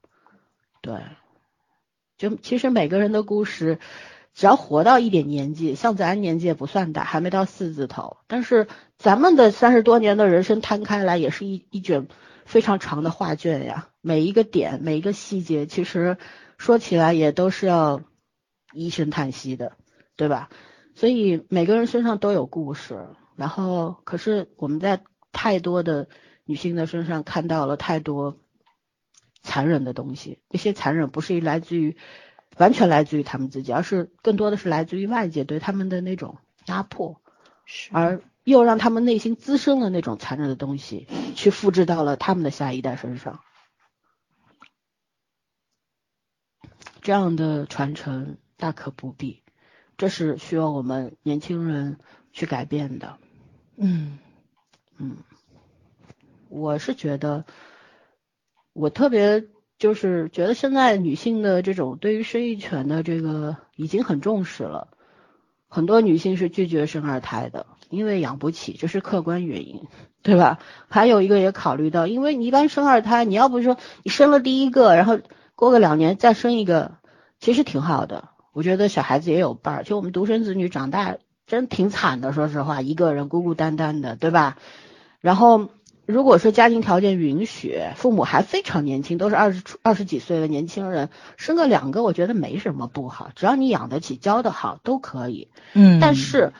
[0.81, 1.01] 对，
[2.17, 3.79] 就其实每个人的故事。
[4.33, 8.67] 只要活到一点年纪，像咱年纪也不算大，还没到四字头，但是
[8.97, 12.07] 咱们的三十多年的人生摊开来，也是一一卷
[12.45, 13.89] 非常长的画卷呀。
[14.01, 16.17] 每一个点，每一个细节，其实
[16.57, 18.01] 说起来也都是要
[18.73, 19.73] 一声叹息的，
[20.15, 20.49] 对吧？
[20.95, 25.01] 所以每个人身上都有故事，然后可是我们在
[25.31, 26.07] 太多的
[26.45, 28.37] 女性的身上看到了太多
[29.43, 31.97] 残忍的东西，这些残忍不是来自于
[32.57, 37.22] 完全来自于他们自己，而是更多的是来自于外界对他们的那种压迫，
[37.91, 43.40] 而又让他们内心滋生了那种残忍的东西，去复制到了他们的下一代身上。
[47.02, 49.41] 这样的传承大可不必，
[49.98, 51.98] 这是需要我们年轻人
[52.32, 53.18] 去改变的。
[53.76, 54.19] 嗯
[54.98, 55.18] 嗯，
[56.48, 57.45] 我是觉得，
[58.73, 59.45] 我特别
[59.81, 64.89] 就是觉得现在女性的这种对于生育权的这个已经很重视了，
[65.67, 69.81] 很多女性是拒绝生二胎的，因为养不起，这是客观原因，
[70.21, 70.59] 对吧？
[70.87, 75.19] 还有一个也考虑到，因为你一般生二胎，你要不说你生了第一个，然后。
[75.53, 76.93] 过个两年再生一个，
[77.39, 78.29] 其实挺好的。
[78.51, 84.57] 我觉得小孩子也有伴儿，就我们独生子女长大真挺惨的，说实话，一个人孤孤单单的，对吧？
[85.19, 85.69] 然后
[86.06, 95.49] 如果说家庭条件允许，父母还非常年轻，都是二十出二十几岁的年轻人，生个两个，我觉得没什么不好，只要你养得起，教得好都可以。
[95.73, 95.99] 嗯。
[95.99, 96.53] 但是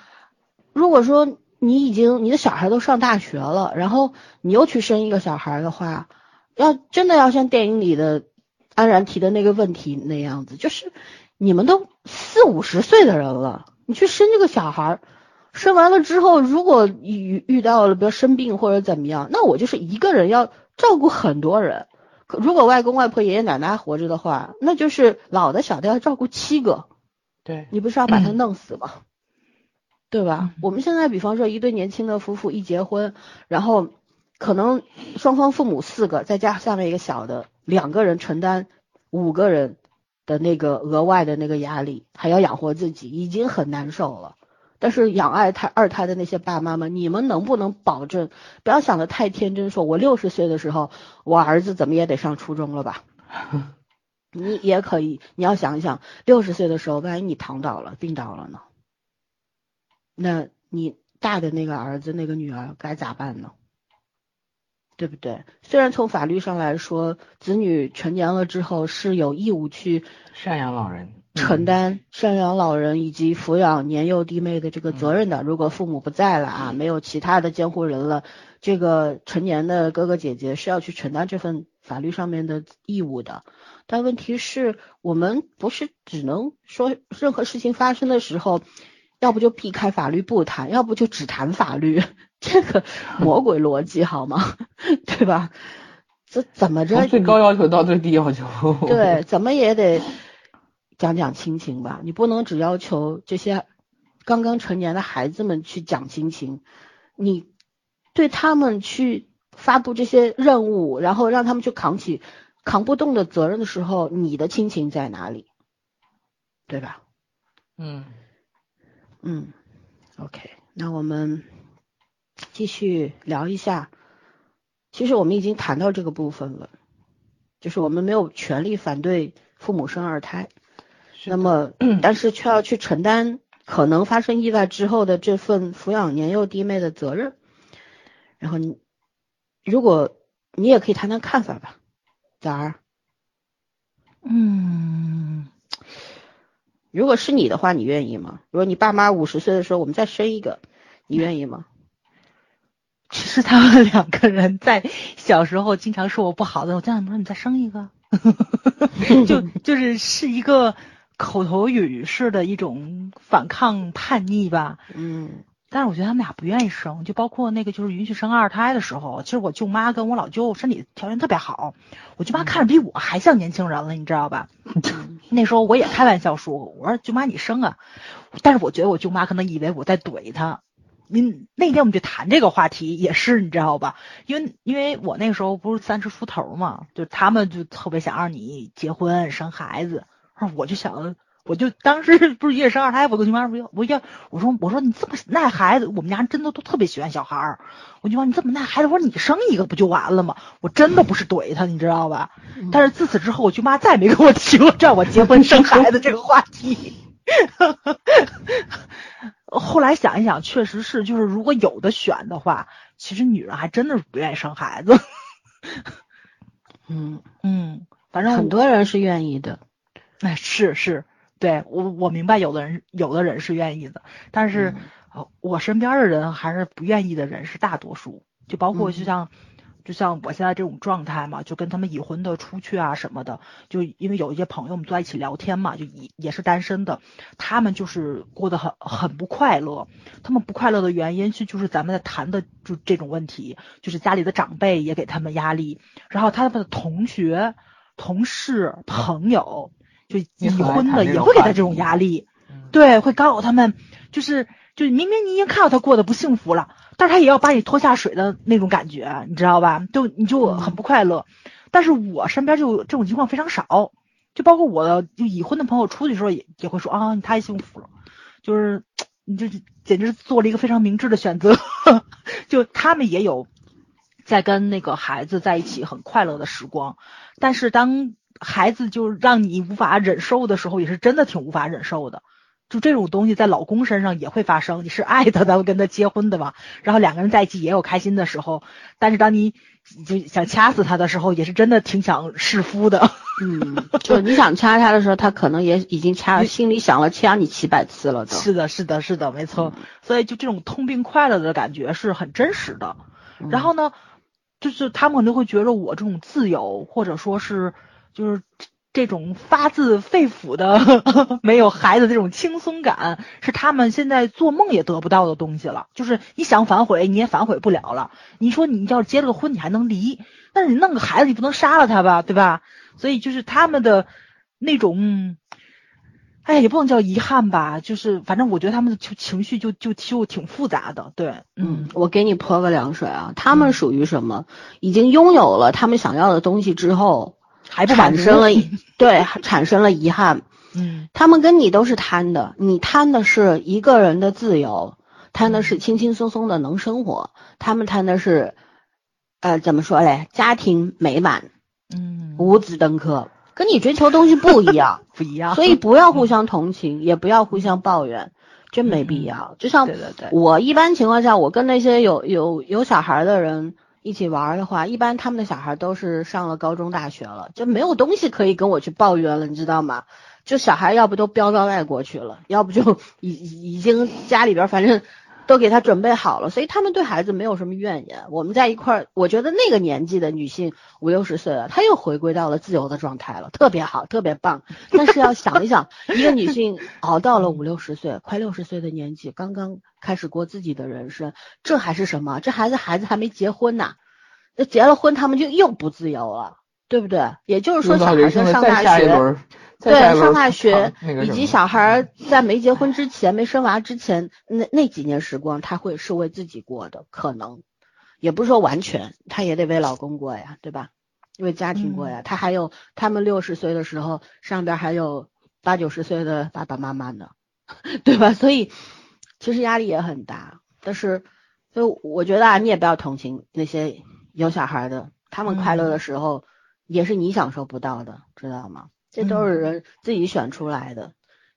[0.74, 6.08] 如果说你已经你的小孩都上大学了，然后你又去生一个小孩的话，
[6.56, 8.24] 要真的要像电影里的。
[8.74, 10.94] 安然提的那个问题那样子，就是
[11.38, 15.02] 你们都四五十岁的人了，你去生这个小孩，
[15.54, 20.48] 生完了之后，如果遇遇到了比如生病或者怎么样，那我就是一个人要
[20.78, 21.88] 照顾很多人。
[22.28, 26.86] 如果外公外婆爷爷奶奶活着的话，那就是老的小的要照顾七个。
[27.44, 28.92] 对，你不是要把他弄死吗？
[30.10, 30.52] 对吧？
[30.62, 33.14] 我们现在比方说一对年轻的夫妇一结婚，
[33.48, 33.90] 然后
[34.38, 34.82] 可能
[35.18, 37.46] 双方父母四个，再加下面一个小的。
[37.66, 38.68] 两个人承担
[39.10, 39.78] 五个人
[40.26, 44.36] 的那个额外的那个压力，还要养活自己，已经很难受了。
[44.82, 48.32] 但是养二胎二胎的那些爸妈们，你们能不能保证？
[48.64, 50.90] 不要想的太天真，说我六十岁的时候，
[51.24, 53.04] 我儿子怎么也得上初中了吧？
[54.34, 58.62] 你也可以，你要想一想，六十岁的时候，万一你躺倒了、病倒了呢？
[60.16, 63.52] 那你大的那个儿子、那个女儿该咋办呢？
[64.98, 65.44] 对不对？
[65.62, 70.06] 虽然从法律上来说，子女成年了之后是有义务去
[70.36, 75.44] 赡养老人、承担赡养老人以及抚养年幼弟妹的这个责任的。
[75.44, 78.24] 如果父母不在了啊，没有其他的监护人了，
[78.60, 83.44] 这个成年的哥哥姐姐是要去承担这份法律上面的义务的。
[83.88, 88.62] 但问题是我们不是只能说任何事情发生的时候，
[89.20, 92.04] 要不就避开法律不谈，要不就只谈法律。
[92.40, 92.84] 这个
[93.20, 94.56] 魔鬼逻辑好吗？
[95.06, 95.52] 对吧？
[96.30, 96.96] 这怎么着？
[96.96, 98.46] 从最高要求到最低要求。
[98.88, 100.02] 对，怎么也得
[101.02, 102.00] 讲讲亲情吧？
[102.04, 103.66] 你不能只要求这些
[104.24, 106.62] 刚刚成年的孩子们去讲亲情，
[107.16, 107.50] 你
[108.14, 112.22] 对他们去发布这些任务，然后让他们去扛起
[112.64, 115.48] 扛不动的责任的时候，你的亲情在哪里？
[116.68, 117.02] 对吧？
[117.78, 118.06] 嗯
[119.24, 119.52] 嗯
[120.18, 121.44] ，OK，那我们。
[122.54, 123.92] 继续聊一下，
[124.92, 126.72] 其实我们已经谈到这个部分了，
[127.60, 130.50] 就是我们没有权利反对父母生二胎，
[131.26, 131.72] 那么
[132.02, 137.36] 但是却要去承担可能发生意外之后的这份抚养年幼弟妹的责任。
[138.40, 138.80] 然后你，
[139.64, 140.18] 如果
[140.54, 141.76] 你也可以谈谈看法吧，
[142.40, 142.76] 咋儿？
[144.24, 145.48] 嗯，
[146.90, 148.40] 如果是你的话，你愿意吗？
[148.50, 150.60] 如果你爸妈五十岁的时候我们再生一个，
[151.08, 151.66] 你愿意吗？
[153.12, 154.84] 其实他们两个人在
[155.18, 157.90] 小时候经常说我不好的，我家长说你再生一个，
[159.28, 160.76] 就 就是是一个
[161.22, 164.80] 口头语式的一种反抗叛逆吧。
[164.96, 171.76] 嗯，但是我觉得他们俩不愿意生，就包括那个就是允许生二胎的时候，其实我舅妈跟我老舅身体条件特别好，
[172.18, 174.50] 我舅妈看着比我还像年轻人了，你知道吧？
[175.30, 177.78] 那时候我也开玩笑说，我说舅妈你生啊，
[178.42, 180.62] 但是我觉得我舅妈可能以为我在怼她。
[181.14, 183.96] 您那天我们就谈这个话题，也是你知道吧？
[184.26, 190.06] 因为因为我那时候不是三十出头嘛，就他们就特别想让你结婚生孩子，
[190.56, 197.60] 我就想，我就当时不是一生二胎，我跟舅妈说，我要我说我说你这么耐孩子，我们家真的都特别喜欢小孩儿，
[198.02, 200.36] 我就说你这么耐孩子，我说你生一个不就完了吗？
[200.60, 202.32] 我真的不是怼他，你知道吧？
[202.72, 206.98] 但是自此之后，我舅妈再没跟我提过让我结婚生孩子这个话题。
[209.46, 215.00] 后来想一想，确实是，就是如果有的选的话，其实女人还真的是不愿意生孩子。
[216.88, 219.60] 嗯嗯，反正很多人是愿意的。
[220.26, 221.06] 哎，是是，
[221.40, 224.76] 对我我明白有的人有的人是愿意的，但是、
[225.14, 229.30] 呃我身边的人还是不愿意的人是大多数，就包括就像。
[229.84, 237.02] 就像我现在这种状态嘛，就跟他们已婚的出去啊什么的，就因为有一些朋友们坐在一起聊天嘛，就也也是单身的，
[237.40, 239.88] 他们就是过得很很不快乐。
[240.22, 245.82] 他们不快乐的原因是就是咱们在谈的就这种问题，就是家里的长辈也给他们压力，
[246.12, 247.56] 然后他们的同学、
[247.98, 249.72] 同事、朋友
[250.12, 253.74] 就已婚的也会给他这种压力，嗯对，会干扰他们，
[254.12, 259.82] 就是就明明你已经看到他过得不幸福了，但是他也要把你拖下水的那种感觉，你知道吧？
[259.94, 261.26] 就你就很不快乐。
[261.72, 263.92] 但是我身边就这种情况非常少，
[264.36, 267.90] 就包括我的就已婚的朋友出去的时候也也会说啊，你太幸福了，
[268.42, 268.84] 就是
[269.24, 269.50] 你这
[269.86, 271.58] 简直是做了一个非常明智的选择，
[272.50, 273.48] 就他们也有
[274.26, 276.98] 在跟那个孩子在一起很快乐的时光，
[277.40, 282.24] 但是当孩子就让你无法忍受的时候，也是真的挺无法忍受的。
[282.70, 286.54] 就这种东西在老公身上也会发生，你是爱他才会跟他结婚的嘛，
[286.84, 288.64] 然后两个人在一起也有开心的时候，
[288.98, 289.54] 但是当你
[290.06, 293.12] 就想掐死他的时候，也是真的挺想弑夫的。
[293.44, 298.38] 嗯，就你想掐他的时候，他可能也已经掐，心里想了掐你几百次了都。
[298.38, 299.74] 是的，是的，是的，没错。
[300.02, 302.96] 所以就这种痛并快乐的感觉是很真实的。
[303.50, 303.92] 然后呢，
[304.62, 307.74] 就是他们可能会觉得我这种自由，或者说是
[308.14, 308.42] 就是
[308.94, 311.04] 这种发自肺腑的
[311.44, 315.88] 没有孩子这种轻松感，是他们现在做梦也得不到的东西了。
[315.94, 318.12] 就是你想反悔，你也反悔不了了。
[318.38, 320.20] 你说你要是结了个婚，你还能离，
[320.54, 322.62] 但是你弄个孩子，你不能杀了他吧，对吧？
[322.98, 324.08] 所以就是他们的
[324.60, 325.38] 那种。
[326.44, 334.46] 哎，也不能叫遗憾吧，就是反正我觉得他们的情情绪就就就挺复杂的，对，嗯，我给你泼个凉水啊，他们属于什么？
[334.80, 337.38] 已经拥有了他们想要的东西之后，
[337.72, 338.48] 还不满足产生了
[338.98, 340.42] 对产生了遗憾。
[340.74, 344.96] 嗯他们跟你都是贪的，你贪的是一个人的自由，
[345.34, 348.54] 贪的是轻轻松松的能生活，他们贪的是，
[349.42, 350.28] 呃，怎么说嘞？
[350.32, 351.52] 家庭美满，
[351.94, 355.02] 嗯，五子登科，跟你追求东西不一样。
[355.14, 358.32] 不一样，所以不要互相同情，也不要互相抱怨，
[358.72, 359.56] 真没必要。
[359.60, 370.04] 就像对对对，我一般情况下，我跟那些有有有小孩的人一起玩的话，一般他们的小孩都是上了高中、大学了，就没有东西可以跟我去抱怨了，你知道吗？
[370.44, 373.30] 就小孩要不都飙到外国去了，要不就已
[373.76, 375.02] 已经家里边反正
[375.52, 378.24] 都给他准备好了，所以他们对孩子没有什么怨言。
[378.30, 380.72] 我们在一块儿，我觉得那个年纪的女性
[381.02, 384.62] 五六十岁了，她又回归到了自由的状态了，特别好，特别棒。
[384.92, 391.34] 但是要想一想，一个女性熬到了五六十岁，快六十岁的年纪，刚刚开始过自己的人生，
[391.64, 392.40] 这还是什么？
[392.40, 393.96] 这孩子孩子还没结婚呢，
[394.56, 397.32] 那结了婚他们就又不自由了，对不对？
[397.46, 399.36] 也就是说，小孩子上大学。
[399.82, 400.94] 对上大学
[401.24, 407.64] 以及小孩儿在没结婚之前、没生娃之前，那那几年时光，他会是为自己过的，可能
[408.20, 410.90] 也不是说完全，他也得为老公过呀，对吧？
[411.40, 412.22] 为家庭过呀。
[412.24, 415.30] 他还有他们六十岁的时候，上边还有
[415.64, 417.30] 八九十岁的爸爸妈妈呢，
[418.04, 418.34] 对吧？
[418.34, 418.72] 所以
[419.40, 420.60] 其实压力也很大。
[420.84, 421.24] 但是，
[421.74, 424.04] 所以我觉得啊，你也不要同情那些
[424.34, 426.44] 有小孩的，他们快乐的时候
[426.86, 428.88] 也是你享受不到的，知道吗？
[429.12, 431.14] 这都是人自己选出来的，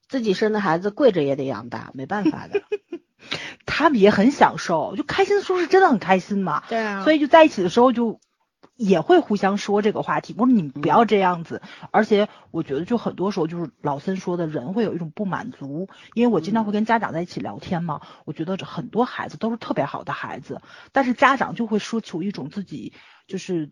[0.08, 2.62] 自己生的孩子跪着也得养大，没办法的。
[3.64, 8.20] 他们也很享受，就开心的时候是真的很开心嘛，对啊所以就在一起的时候就
[8.76, 20.60] 也会互相说这个话题，我说你们不要这样子，而且我觉得就很多时候就是老森说的人会有一种不满足，因为我经常会跟家长在一起聊天嘛，我觉得这很多孩子都是特别好的孩子，
[20.92, 22.92] 但是家长就会说求一种自己
[23.26, 23.70] 就是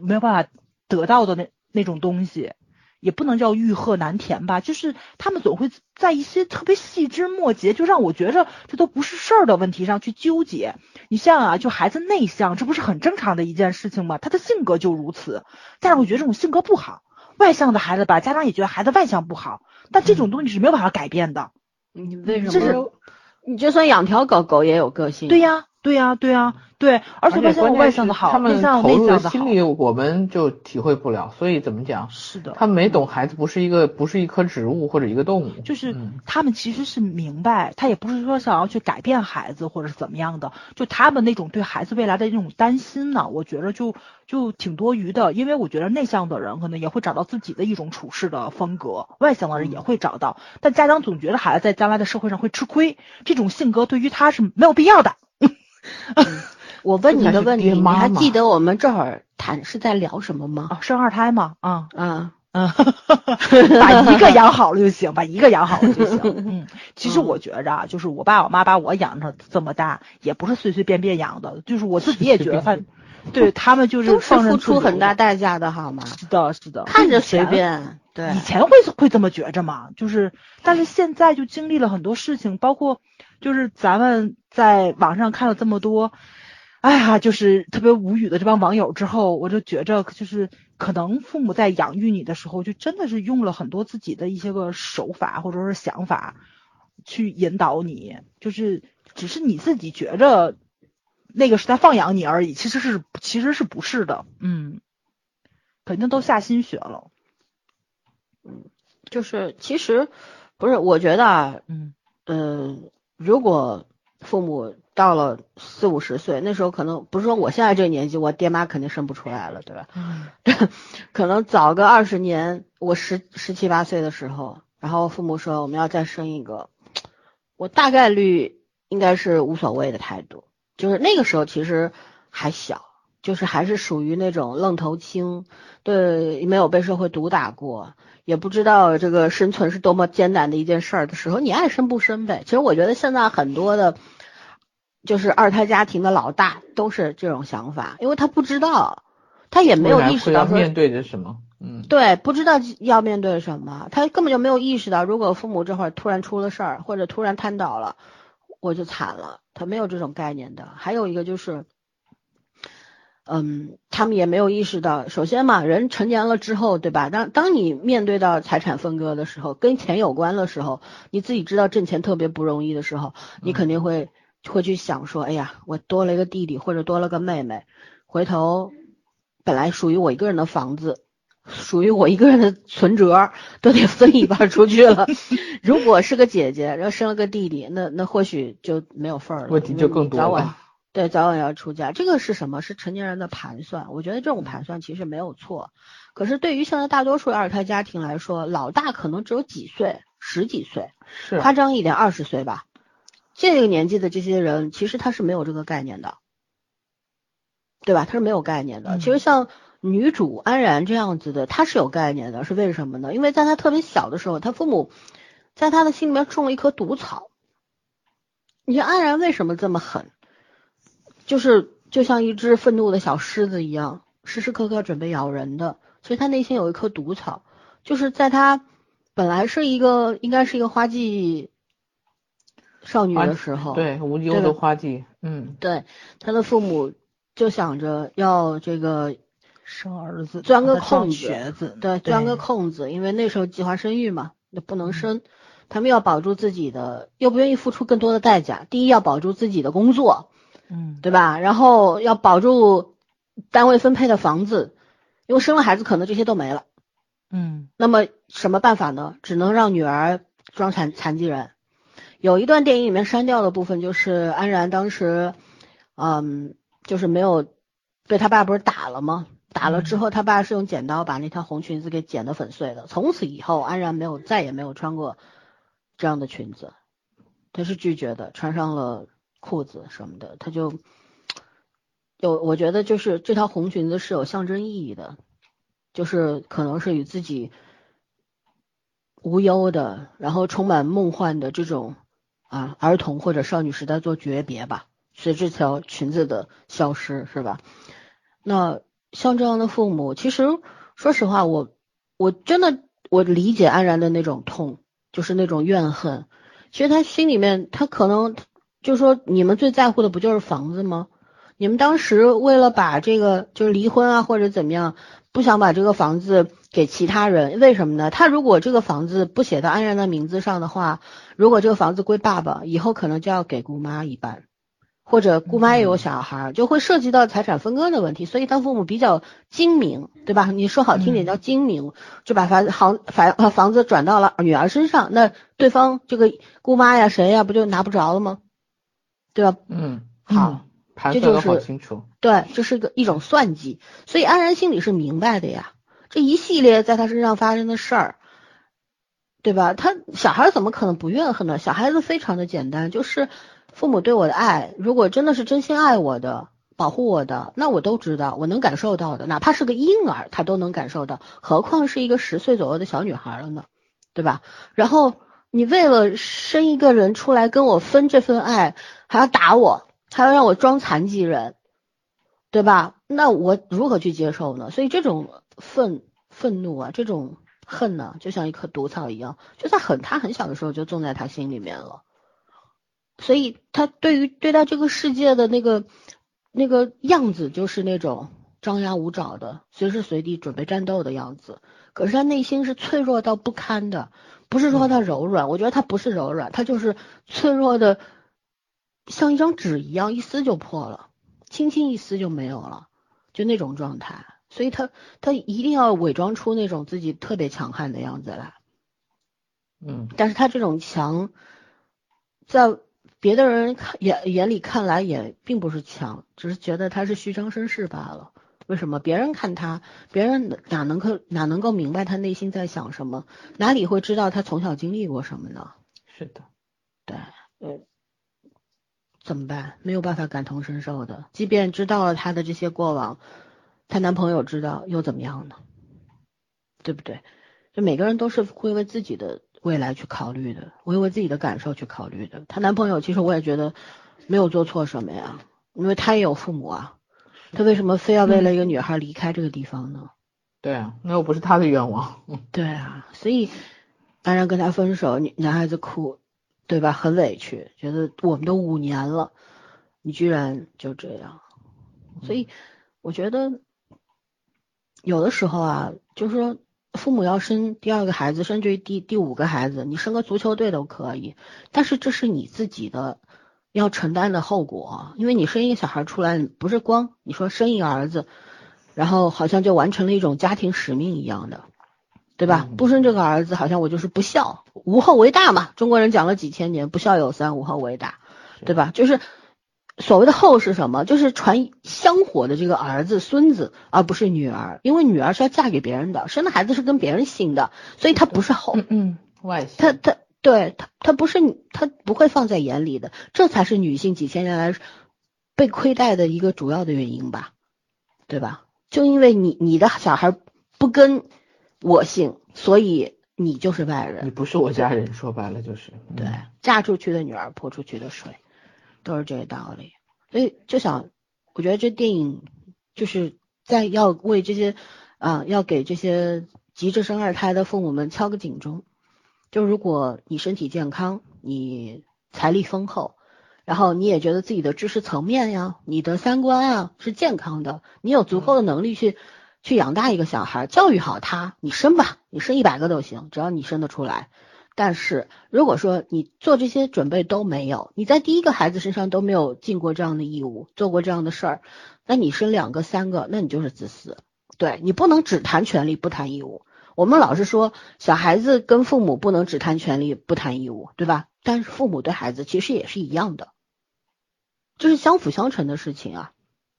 [0.00, 0.50] 没有办法
[0.88, 2.52] 得到的那那种东西。
[3.00, 10.74] 也不能叫欲壑难填吧，就是他们总会在一些特别细枝末节，就让我觉着这都不是事儿的问题上去纠结。
[11.08, 14.18] 你像啊，就孩子内向，这不是很正常的一件事情吗？
[14.18, 15.44] 他的性格就如此，
[15.80, 17.02] 家长会觉得这种性格不好。
[17.38, 21.52] 外向的孩子吧，家长也觉得孩子外向不好，但这种东西是没有办法改变的。
[21.92, 22.92] 你为什这是么？
[23.46, 25.28] 你就算养条狗狗也有个性。
[25.30, 29.28] 对呀，对呀，对呀，对，而且外向有外向的好，他们内向的内向的好。
[29.30, 32.08] 心理我们就体会不了，所以怎么讲？
[32.10, 43.94] 是的，他们没懂孩子不是一个不是一棵植物或者一个动物，就是嗯他们其实是明白，他也不是说想要去改变孩子或者是怎么样的，就他们那种对孩子未来的那种担心呢，我觉得就
[44.26, 55.16] 就挺多余的，因为我觉得内向的人可能也会找到自己的一种处事的风格，外向的人也会找到，但家长总觉得孩子在将来的社会上会吃亏，这种性格对于他是没有必要的。
[56.82, 60.68] 我问你个问题， 你还记得我们这会儿谈是在聊什么吗？
[60.70, 62.74] 啊，生二胎嘛，啊，啊，啊，
[63.80, 66.20] 把一个养好了就行，把一个养好了就行。
[66.24, 66.66] 嗯，
[66.96, 72.84] 其实我觉着啊，就是我爸我妈把我养成这么大，也不是随随便便养的，就是我自己也觉得，反
[73.32, 76.02] 对他们就是都是付出很大代价的，好吗？
[76.06, 80.32] 是的，是的，看着随便，对，以前会会这么觉着嘛，就是，
[80.62, 83.00] 但是现在就经历了很多事情，包括
[83.40, 86.12] 就是咱们在网上看了这么多。
[86.80, 90.48] 哎呀，就是特别无语的这帮网友之后，我就觉着就是
[90.78, 96.36] 可能父母在养育你的时候，就真的是用了很多自己的一些个手法或者是想法
[97.04, 98.82] 去引导你，就是
[99.14, 100.56] 只是你自己觉着
[101.28, 104.80] 那个是在放养你而已，其实是其实是不是的，嗯，
[105.84, 107.10] 肯定都下心血了，
[108.42, 108.64] 嗯，
[109.10, 110.08] 就是其实
[110.56, 111.92] 不是，我觉得啊，嗯。
[112.26, 112.90] 嗯，
[113.20, 113.86] 如果
[114.20, 114.74] 父母。
[114.92, 119.88] 到了四五十岁，那时候可能不是说我现在这个年纪，我爹妈肯定生不出来了，对吧？
[119.94, 120.28] 嗯，
[121.12, 126.68] 可能早个二十年，我十十七八岁的时候，然后父母说我们要再生一个，
[127.56, 128.60] 我大概率
[128.90, 130.44] 应该是无所谓的态度，
[130.76, 131.92] 就是那个时候其实
[132.28, 132.84] 还小，
[133.22, 135.44] 就是还是属于那种愣头青，
[135.82, 137.94] 对，没有被社会毒打过，
[138.24, 142.42] 也不知道这个生存是多么艰难的一件事儿的时候，你爱生不生呗。
[142.44, 143.96] 其实我觉得现在很多的。
[145.02, 149.02] 就是二胎家庭的老大都是这种想法，因为他不知道，
[149.50, 157.96] 他也没有意识到面对着什么，嗯，对，不知道要面对什么，他根本就没有意识到，如果父母这会儿突然出了事儿或者突然瘫倒了，
[158.60, 160.68] 我就惨了，他没有这种概念的。
[160.76, 161.64] 还有一个就是，
[163.30, 167.10] 嗯，他们也没有意识到，首先嘛，人成年了之后，对吧？
[167.10, 170.80] 当当你面对到财产分割的时候，跟钱有关的时候，
[171.10, 174.08] 你自己知道挣钱特别不容易的时候，你肯定会。
[174.48, 177.64] 会去想说，哎呀，我多了一个弟弟或者多了个妹妹，
[178.06, 178.72] 回头
[179.44, 181.02] 本来属于我一个人的房子，
[181.46, 185.06] 属于我一个人的存折都得分一半出去了。
[185.60, 190.56] 如果是个姐姐，然后生了个弟弟，那那或许就没有份儿了，问题就更多了。
[190.92, 192.62] 对，早晚要出嫁，这个是什么？
[192.62, 193.92] 是成年人的盘算。
[193.92, 195.70] 我觉得这种盘算其实没有错。
[196.14, 200.90] 可是对于现在大多数二胎家庭来说，老大可能只有几岁，十几岁，
[201.40, 202.64] 夸张一点，二十岁吧。
[203.34, 206.18] 这个年纪的这些人，其实他是没有这个概念的，
[207.82, 208.04] 对吧？
[208.04, 208.98] 他是没有概念的。
[208.98, 209.46] 其实像
[209.78, 213.14] 女主安然这样子的，她是有概念的，是为什么呢？
[213.14, 214.90] 因为在她特别小的时候，她父母
[215.54, 217.30] 在她的心里面种了一棵毒草。
[218.64, 220.10] 你说安然为什么这么狠？
[221.30, 225.76] 就是就像一只愤怒的小狮子一样，时时刻刻准备咬人的。
[226.02, 227.44] 其实他内心有一颗毒草，
[227.84, 228.64] 就是在他
[229.14, 231.50] 本来是一个应该是一个花季。
[232.82, 235.84] 少女的时候，对无忧的花季，嗯，对，
[236.18, 236.94] 他的父母
[237.36, 239.14] 就想着要这个
[239.62, 241.10] 生儿子，钻个空
[241.52, 245.20] 子，对，钻个空子，因为那时候计划生育嘛，那不能生，
[245.68, 248.66] 他们要保住自己的，又不愿意付出更多的代价。
[248.68, 250.29] 第一要保住自己的工作，
[250.70, 251.38] 嗯，对吧？
[251.38, 252.94] 然后要保住
[253.50, 254.76] 单位分配的房子，
[255.26, 256.64] 因为生了孩子可能这些都没了，
[257.30, 259.16] 嗯，那么什么办法呢？
[259.22, 260.20] 只能让女儿
[260.52, 261.50] 装残残疾人。
[262.20, 265.34] 有一段电影里面删掉的部分，就是安然当时，
[265.96, 267.46] 嗯，就是没有
[268.06, 269.26] 被他爸不是打了吗？
[269.52, 272.86] 打了之后，他爸是用剪刀把那条红裙子给剪得粉碎的。
[272.86, 275.16] 从此以后，安然没有再也没有穿过
[275.96, 276.72] 这样的裙子，
[277.52, 279.06] 他是拒绝的，穿上了
[279.40, 280.72] 裤子什么的，他就
[282.18, 285.16] 有我觉得就是这条红裙子是有象征意义的，
[285.92, 287.50] 就是可能是与自己
[289.22, 291.96] 无忧的，然后充满梦幻的这种。
[292.52, 297.60] 啊，儿童或者少女时代做诀别吧，随这条裙子的消失，是吧？
[298.42, 298.80] 那
[299.12, 300.48] 像这样的父母，其实
[300.96, 301.68] 说实话，我
[302.16, 304.80] 我真的我理解安然的那种痛，
[305.12, 306.26] 就是那种怨恨。
[306.72, 308.34] 其实他心里面，他可能
[308.82, 311.08] 就说，你们最在乎的不就是房子吗？
[311.56, 314.94] 你们当时为了把这个就是离婚啊，或者怎么样，
[315.32, 316.48] 不想把这个房子。
[316.72, 318.10] 给其他人，为什么呢？
[318.10, 321.00] 他如果这个房子不写到安然的名字上的话，
[321.34, 324.44] 如果这个房子归爸爸，以后可能就要给姑妈一半，
[325.02, 328.24] 或者姑妈也有小孩，就会涉及到财产分割的问题。
[328.24, 330.52] 所以他父母比较精明，对吧？
[330.52, 331.90] 你说好听点叫精明，
[332.24, 336.30] 就把房房房房子转到了女儿身上，那对方这个
[336.62, 338.38] 姑妈呀谁呀不就拿不着了吗？
[339.32, 339.56] 对吧？
[339.68, 340.60] 嗯，好，
[341.12, 342.02] 这就是清楚。
[342.20, 345.72] 对，这是个一种算计，所以安然心里是明白的呀。
[346.10, 348.16] 这一系列在他身上发生的事儿，
[349.42, 349.74] 对吧？
[349.74, 351.58] 他小孩怎么可能不怨恨呢？
[351.58, 353.28] 小孩子非常的简单，就是
[353.72, 363.64] 父母对我的爱，如果真的是真心爱我的，保护我的，那我都知道，我能感受到的，哪怕是个婴儿，他都能感受到，何况是一个十岁左右的小女孩了呢，
[364.12, 364.42] 对吧？
[364.74, 365.14] 然后
[365.50, 368.74] 你为了生一个人出来跟我分这份爱，
[369.10, 371.56] 还要打我，还要让我装残疾人，
[372.52, 372.94] 对吧？
[373.08, 374.70] 那我如何去接受呢？
[374.70, 382.02] 所以这种愤愤怒啊，这种恨呢，就像一颗毒草一样，就在很他很小的时候就种在他心里面了。
[383.18, 385.82] 所以他对于对待这个世界的那个
[386.52, 388.28] 那个样子，就是那种
[388.62, 391.58] 张牙舞爪的，随时随地准备战斗的样子。
[391.94, 394.12] 可是他内心是脆弱到不堪的，
[394.48, 396.94] 不是说他柔软，我觉得他不是柔软，他就是
[397.26, 397.98] 脆弱的，
[399.10, 401.08] 像一张纸一样，一撕就破了，
[401.48, 402.88] 轻轻一撕就没有了，
[403.32, 404.24] 就那种状态。
[404.48, 408.54] 所以他他一定要伪装出那种自己特别强悍的样子来。
[409.80, 411.30] 嗯，但是他这种强，
[412.46, 412.76] 在
[413.20, 418.32] 别的人看眼眼里看来也并不是强，只是觉得他是虚张声势罢了。
[418.66, 419.82] 为什么别人看他，
[420.12, 423.26] 别人哪能够哪能够明白他内心在想什么？
[423.56, 425.72] 哪里会知道他从小经历过什么呢？
[426.06, 426.42] 是的，
[427.04, 427.16] 对，
[427.58, 427.80] 呃，
[429.30, 429.74] 怎么办？
[429.82, 431.24] 没有办法感同身受的。
[431.32, 433.18] 即便知道了她的这些过往，
[433.86, 435.54] 她男朋友知道又怎么样呢？
[436.82, 437.20] 对不对？
[437.72, 439.42] 就每个人都是会为自己的。
[439.62, 442.46] 未来去考虑的，会为自己的感受去考虑的。
[442.48, 443.74] 她男朋友其实我也觉得
[444.26, 445.38] 没有做错什么呀，
[445.74, 446.96] 因为他也有父母啊，
[447.52, 450.08] 他为什么非要为了一个女孩离开这个地方呢？
[450.62, 452.22] 对啊，那又不是他的愿望。
[452.52, 453.50] 对啊，所以
[454.22, 456.18] 当然跟他分手，女男孩子哭，
[456.70, 456.92] 对吧？
[456.92, 459.32] 很委屈，觉得我们都五年了，
[460.00, 461.40] 你居然就这样。
[462.22, 462.48] 所以
[463.02, 463.60] 我觉得
[465.02, 466.56] 有的时候啊，就是说。
[466.94, 471.36] 父母要生第二个孩子，甚至于第第五个孩子，你生个足球队都可以，
[471.70, 473.20] 但是这是你自己的
[473.70, 478.26] 要承担的后果，因为你生一个小孩出来，不是光你说生一个儿子，
[478.94, 481.62] 然后好像就完成了一种家庭使命一样的，
[482.40, 482.66] 对吧？
[482.78, 485.72] 不生这个儿子，好像我就是不孝，无后为大嘛。
[485.76, 488.14] 中国人讲了几千年，不孝有三，无后为大，
[488.64, 488.90] 对吧？
[488.94, 489.20] 就是。
[489.98, 491.04] 所谓的后是什么？
[491.04, 498.72] 就是传香火的这个儿子、孙子，而不是女儿，因为女儿是要嫁给别人的，生的孩子是跟别人姓的，所以他不是后。
[498.76, 499.76] 嗯，嗯，外姓。
[499.76, 501.38] 他他对他他不是
[501.70, 504.74] 他不会放在眼里的，这才是女性几千年来
[505.54, 507.50] 被亏待的一个主要的原因吧，
[508.26, 508.62] 对吧？
[508.88, 510.34] 就因为你你的小孩
[510.78, 511.24] 不跟
[511.82, 514.26] 我姓，所以你就是外人。
[514.26, 516.26] 你不是我家人，说白了就是对
[516.62, 518.36] 嫁出去的女儿泼出去的水。
[519.02, 519.92] 都是这个道理，
[520.30, 521.08] 所以就想，
[521.54, 522.42] 我觉得这电影
[522.94, 524.74] 就是在要为这些
[525.16, 528.84] 啊，要给这些急着生二胎的父母们敲个警钟。
[529.50, 533.14] 就如果你身体健康，你财力丰厚，
[533.64, 539.16] 然后你也觉得自己的知识层面呀、你的三观啊是健康的，你有足够的能力去
[539.62, 544.28] 去养大一个小孩，教育好他，你生吧，你生一百个都行，只要你生得出来。
[544.74, 551.62] 但是如果说你做这些准备都没有，你在第一个孩子身上都没有尽过这样的义务，做过这样的事儿，
[552.06, 554.16] 那你生两个、三个，那你就是自私。
[554.56, 556.62] 对你不能只谈权利不谈义务。
[556.94, 561.26] 我们老是说小孩子跟父母不能只谈权利不谈义务，对吧？
[561.42, 563.48] 但是父母对孩子其实也是一样的，
[564.78, 566.32] 这是相辅相成的事情啊。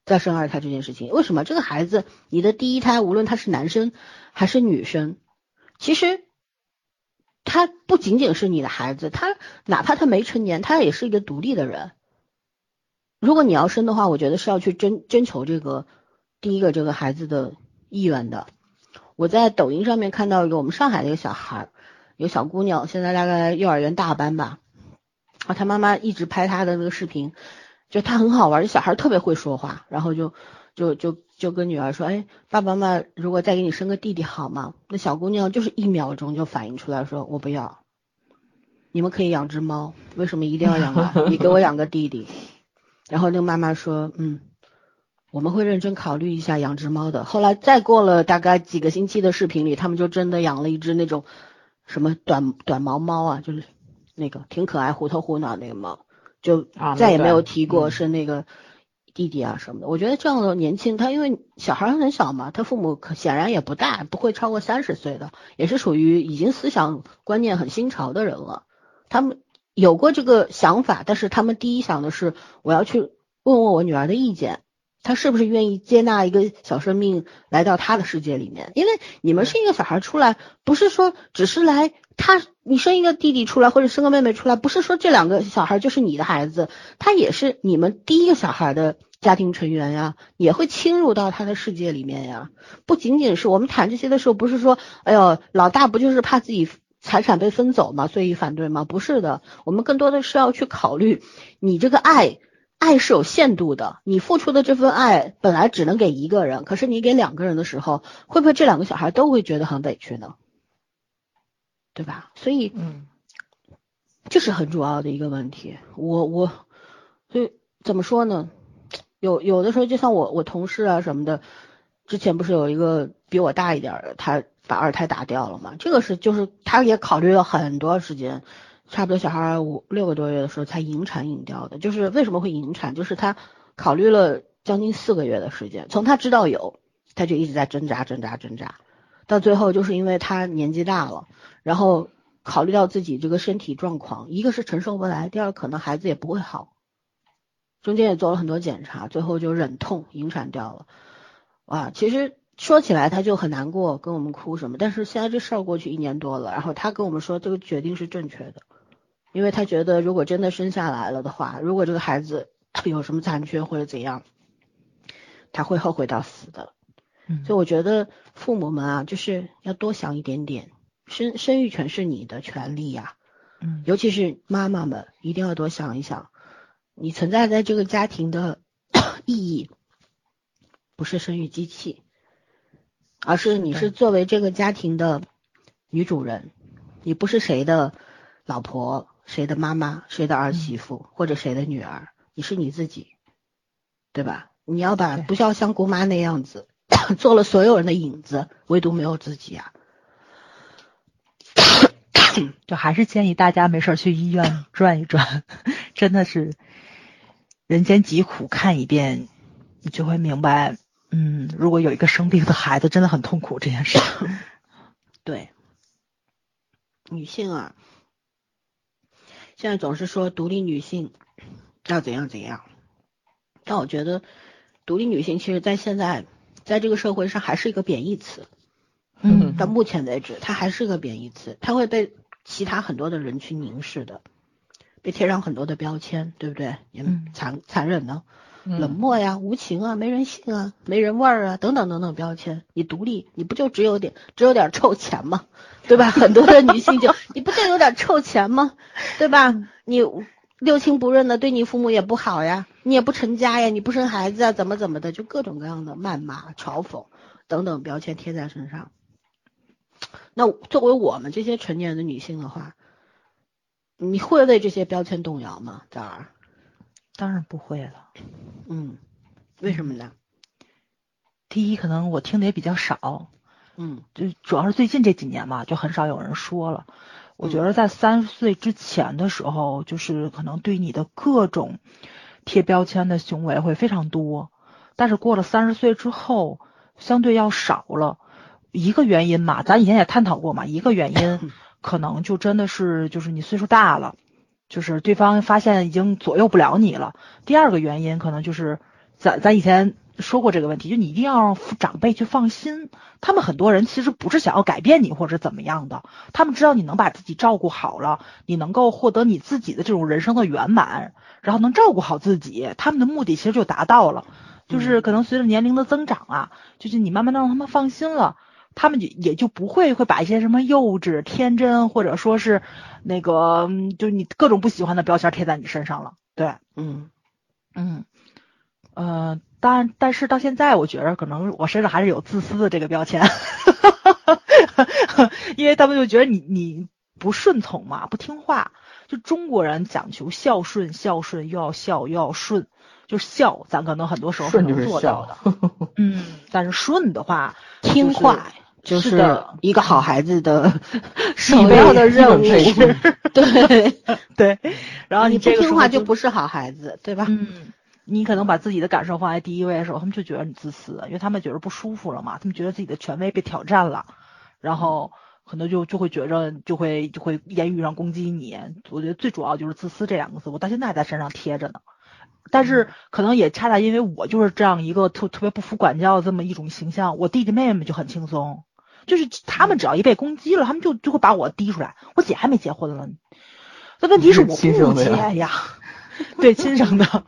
[0.06, 3.92] 再生二胎这件事情，为什么这个孩子你的第一胎无论他是男生
[4.32, 5.18] 还是女生，
[5.80, 6.24] 其实。
[7.44, 11.92] 他不仅仅是你的孩子，他哪怕他没成年，他也是一个独立的人。
[13.20, 15.88] 如果你要生的话，我觉得是要去征征求这个
[16.40, 17.54] 第一个这个孩子的
[17.90, 18.46] 意愿的。
[19.16, 21.70] 我在抖音上面看到一个我们上海的一个小孩，
[22.16, 24.60] 有小姑娘，现在大概幼儿园大班吧。
[25.48, 27.34] 啊，她妈妈一直拍她的那个视频，
[27.92, 30.34] 就他很好玩，这小孩特别会说话，然后就
[30.74, 31.18] 就就。
[31.42, 37.80] 就跟女儿说：“哎，爸爸妈妈如果再给你生个弟弟好吗？”那小姑娘就是一秒钟就反应出来，说：“我不要。”
[38.94, 41.14] 你们可以养只猫，为什么一定要养啊？
[41.30, 42.28] 你给我养个弟弟。
[43.10, 44.42] 然后那个妈妈说：“嗯，
[45.32, 51.24] 我们会认真考虑一下养只猫的。”后来再过了大概几个星期的视频里，他们就真的养了一只那种
[51.88, 53.64] 什么短短毛猫啊，就是
[54.14, 56.06] 那个挺可爱、虎头虎脑那个猫，
[56.42, 58.46] 就再也没有提过是那个。
[59.14, 68.64] 弟弟啊什么的，我觉得这样的年轻，他因为小孩很小嘛，他父母可显然也不大，不会超过三十岁的，也是属于已经思想观念很新潮的人了。
[69.10, 69.42] 他们
[69.74, 73.02] 有过这个想法，但是他们第一想的是，我要去
[73.44, 74.62] 问问我女儿的意见，
[75.04, 78.72] 他是不是愿意接纳一个小生命来到他的世界里面？
[78.76, 78.92] 因为
[79.22, 86.70] 你们生一个小孩出来，不是说只是来他，你生一个弟弟出来或者生个妹妹出来，不是说这两个小孩就是你的孩子，
[87.00, 88.98] 他也是你们第一个小孩的。
[89.22, 92.50] 家庭成员呀，也会侵入到他的世界里面呀。
[92.88, 96.68] 不仅仅是我们谈这些的时候，不是说，哎呦，老大不就是怕自己
[97.02, 98.08] 财产被分走嘛？
[98.08, 98.84] 所以反对吗？
[98.84, 101.22] 不是的，我们更多的是要去考虑，
[101.60, 102.40] 你这个爱，
[102.82, 104.00] 爱是有限度的。
[104.04, 110.34] 你付出的这份爱本来只能给一个人，可是你给两个人的时候，会不会这两个小孩都会觉得很委屈呢？
[111.94, 112.32] 对吧？
[112.34, 113.06] 所以，嗯，
[114.30, 115.78] 这是很主要的一个问题。
[115.96, 116.52] 我我，
[117.32, 117.52] 所以
[117.84, 118.50] 怎么说呢？
[119.20, 121.42] 有有的时候，就像我我同事啊什么的，
[122.08, 125.76] 之前不是有一个比我大一点的，他把二胎打掉了嘛？
[125.78, 128.42] 这个是就是他也考虑了很多时间，
[128.92, 131.80] 差不多小孩五六个多月的时候才引产引掉的。
[131.80, 132.94] 就是为什么会引产？
[132.94, 133.38] 就是他
[133.76, 136.80] 考虑了将近四个月的时间，从他知道有，
[137.16, 138.76] 他就一直在挣扎挣扎挣扎，
[139.26, 141.28] 到最后就是因为他年纪大了，
[141.64, 142.10] 然后
[142.44, 146.74] 考虑到自己这个身体状况，一个是承受不来，第二可能孩子也不会好。
[147.82, 150.86] 中间也做了很多检查，最后就忍痛引产掉了。
[151.66, 154.78] 哇，其实说起来他就很难过，跟我们哭什么。
[154.78, 158.62] 但是现在这事儿过去一年多了，然后他跟我们说这个决定是正确的，
[159.32, 162.50] 因为他觉得如果真的生下来了的话，如果这个孩子
[162.86, 164.24] 有什么残缺或者怎样，
[165.52, 166.74] 他会后悔到死的。
[167.28, 170.72] 嗯，所以我觉得父母们啊，就是要多想一点点，
[171.08, 173.16] 生生育权是你的权利呀。
[173.60, 176.30] 嗯，尤其是妈妈们一定要多想一想。
[176.94, 178.60] 你存在在这个家庭的
[179.26, 179.70] 意义，
[180.96, 182.02] 不是生育机器，
[183.26, 185.22] 而是你是作为这个家庭的
[185.90, 186.52] 女主人，
[187.04, 187.94] 你不是谁的
[188.46, 193.16] 老婆、谁的妈妈、谁的儿媳妇或者谁的女儿，你是你自己，
[194.12, 194.52] 对吧？
[194.66, 196.68] 你要把不要像姑妈那样子
[197.18, 199.72] 做了所有人的影子，唯独没有自己啊。
[202.68, 205.44] 就还是建议大家没事去医院转一转，
[205.96, 206.54] 真的是。
[207.68, 209.30] 人间疾苦看一遍，
[209.82, 210.76] 你就会明白，
[211.10, 213.98] 嗯，如果有一个生病的孩子，真的很痛苦这件事。
[215.24, 215.52] 对，
[217.10, 217.74] 女性啊，
[219.62, 221.12] 现在总是说独立女性
[221.86, 222.64] 要怎样怎样，
[223.64, 224.24] 但我觉得
[224.88, 226.26] 独立女性其实，在现在
[226.64, 228.48] 在这个社会上还是一个贬义词。
[229.22, 232.12] 嗯，到目前为止，它还是个贬义词，它会被
[232.44, 234.24] 其他很多的人去凝视的。
[235.04, 236.78] 被贴上很多的标签，对不对？
[236.92, 238.24] 也残残忍呢，
[238.64, 242.64] 冷漠呀，无情啊，没人性啊，没人味儿啊，等等等等标签。
[242.74, 245.46] 你独立，你不就只有点只有点臭钱吗？
[245.88, 246.10] 对吧？
[246.12, 248.74] 很多的女性就你不就有点臭钱吗？
[249.18, 249.54] 对吧？
[249.86, 250.04] 你
[250.60, 257.06] 六亲不认的，对你父母也不好呀，你也不成家呀，你不生孩子啊，怎么怎么的，就各种各样的谩骂、嘲讽
[257.48, 258.92] 等等标签贴在身上。
[260.34, 262.76] 那作为我们这些成年人的女性的话，
[263.98, 265.82] 你会为这些标签动摇吗？
[265.90, 266.28] 早儿，
[267.22, 268.08] 当然不会了。
[268.68, 268.98] 嗯，
[269.60, 270.12] 为什么呢？
[271.50, 273.28] 第一，可能我听的也比较少。
[273.78, 276.88] 嗯，就主要是最近这几年嘛，就很少有人说了。
[277.38, 281.78] 我觉得在三十岁之前的时候，就是可能对你的各种
[282.44, 284.50] 贴标签的行为会非常多，
[284.96, 286.60] 但是过了三十岁之后，
[286.98, 288.18] 相对要少了。
[288.72, 291.52] 一个原因嘛，咱以前也探讨过嘛，一个原因。
[291.82, 294.16] 可能就真的是就是你岁数大了，
[294.72, 297.14] 就是对方发现已经左右不了你了。
[297.46, 298.80] 第二个原因可能就是
[299.18, 302.90] 咱咱以前说过这个问题，就你一定要让长辈去放心，
[303.20, 311.12] 他们很多人其实不是想要改变你或者怎么样的，他们知道你能把自己照顾好了，你能够获得你自己的这种人生的圆满，
[311.42, 314.24] 然后能照顾好自己，他们的目的其实就达到了。
[314.70, 318.38] 就是可能随着年龄的增长啊，就是你慢慢的让他们放心了。
[318.76, 322.62] 他们就也就不会会把一些什么幼稚、天真，或者说是
[323.04, 326.14] 那个，就你各种不喜欢的标签贴在你身上了。
[326.36, 327.10] 对，嗯
[327.76, 328.06] 嗯
[328.94, 333.24] 呃，但但是到现在，我觉得可能我身上还是有自私的这个标签，
[335.58, 336.88] 因为他们就觉得你你
[337.20, 338.72] 不顺从嘛，不听话。
[339.08, 342.68] 就中国人讲求孝顺，孝顺又要孝又要顺，
[343.12, 345.54] 就是孝咱可能很多时候是能做到的，
[345.98, 348.48] 嗯，但是顺的话， 听话。
[348.84, 350.74] 就是一个好孩子的
[351.38, 352.42] 首要的任务，
[353.32, 353.96] 对
[354.36, 354.58] 对。
[355.08, 357.28] 然后你不听话就不是好孩子，对吧？
[357.30, 357.74] 嗯，
[358.06, 364.08] 你可能把自己的感受放在第一位的时候，他们就觉得你自私，因为他们觉得不舒服了嘛，他们觉得自己的权威被挑战了，
[364.62, 365.12] 然后
[365.46, 368.58] 可能就就会觉着就会就会言语上攻击你。
[368.90, 371.82] 我觉得最主要就是自私这两个字，我到现在还在身上贴着呢。
[372.50, 378.64] 但是可能也恰恰因为我就是这样一个特特别不服管教的这么一种形象，我弟弟妹妹就很轻松。
[379.08, 381.96] 就是他们只要一被攻击了，他们就就会把我滴出来。
[382.16, 383.08] 我姐还没结婚呢，
[384.00, 385.50] 那问题是我不结呀，
[386.38, 387.24] 对亲生的。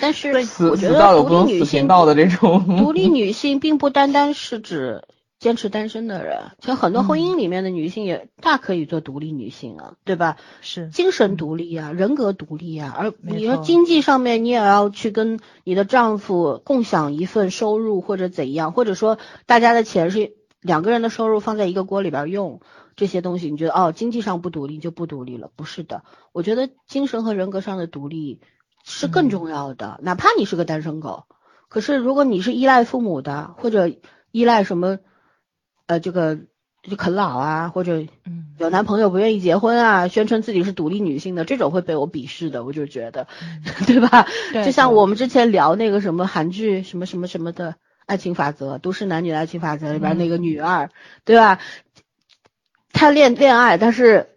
[0.00, 0.32] 但是
[0.70, 5.02] 我觉得独立女性的这种独立女性并不单单是指
[5.44, 10.38] 坚持单身的人，其实很多婚姻里面的女性也大可以做独立女性啊，对吧？
[10.62, 22.62] 是精神独立啊，人格独立啊，而你说经济上面你也要去跟你的丈夫共享一份收入或者怎样，或者说大家的钱是两个人的收入放在一个锅里边用，
[22.96, 25.50] 这些东西你觉得哦经济上不独立就不独立了？
[25.54, 28.40] 不是的，我觉得精神和人格上的独立
[28.82, 31.24] 是更嗯重要的，哪怕你是个单身狗，
[31.68, 33.90] 可是如果你是依赖父母的，或者
[34.30, 35.00] 依赖什么
[35.86, 36.38] 呃这个
[36.82, 43.26] 就啃老啊，或者嗯有男朋友不愿意结婚啊，宣称自己是独立女性的，这种会被我鄙视的，我就觉得，
[43.86, 44.26] 对吧？
[44.52, 47.74] 对就像我们之前聊那个什么韩剧什么什么什么的
[48.06, 50.90] 爱情法则，都市男女的爱情法则里边那个女二，
[51.24, 51.58] 对吧？
[52.92, 54.28] 她恋恋爱，但是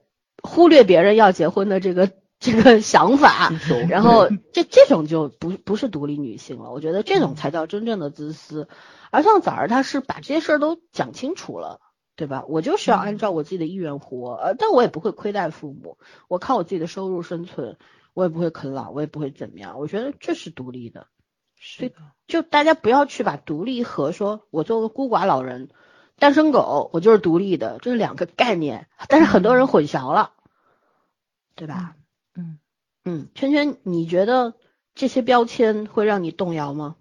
[0.42, 2.10] 忽略别人要结婚的这个
[2.40, 3.52] 这个想法，
[3.90, 8.68] 然后这这种就不不是独立女性了，我觉得这种才叫真正的自私。
[9.12, 11.80] 而像早儿，她是把这些事儿都讲清楚了，
[12.16, 12.44] 对吧？
[12.48, 15.98] 我就是要按照我自己的意愿活，呃，但我也不会亏待父母，
[16.28, 17.78] 我靠我自己的收入生存，
[18.14, 19.80] 我也不会啃老，我也不会怎么样。
[19.80, 21.08] 我觉得这是独立的，
[21.60, 21.96] 是的，
[22.28, 25.70] 就大家不要去把独立和说我做个孤寡老人、
[26.18, 30.32] 单身狗，我就是独立的，这是两个概念，但是很多人混淆了，
[31.56, 31.96] 对吧？
[32.36, 32.60] 嗯，
[33.06, 34.56] 嗯，圈圈，你觉得
[34.96, 36.96] 这些标签会让你动摇吗？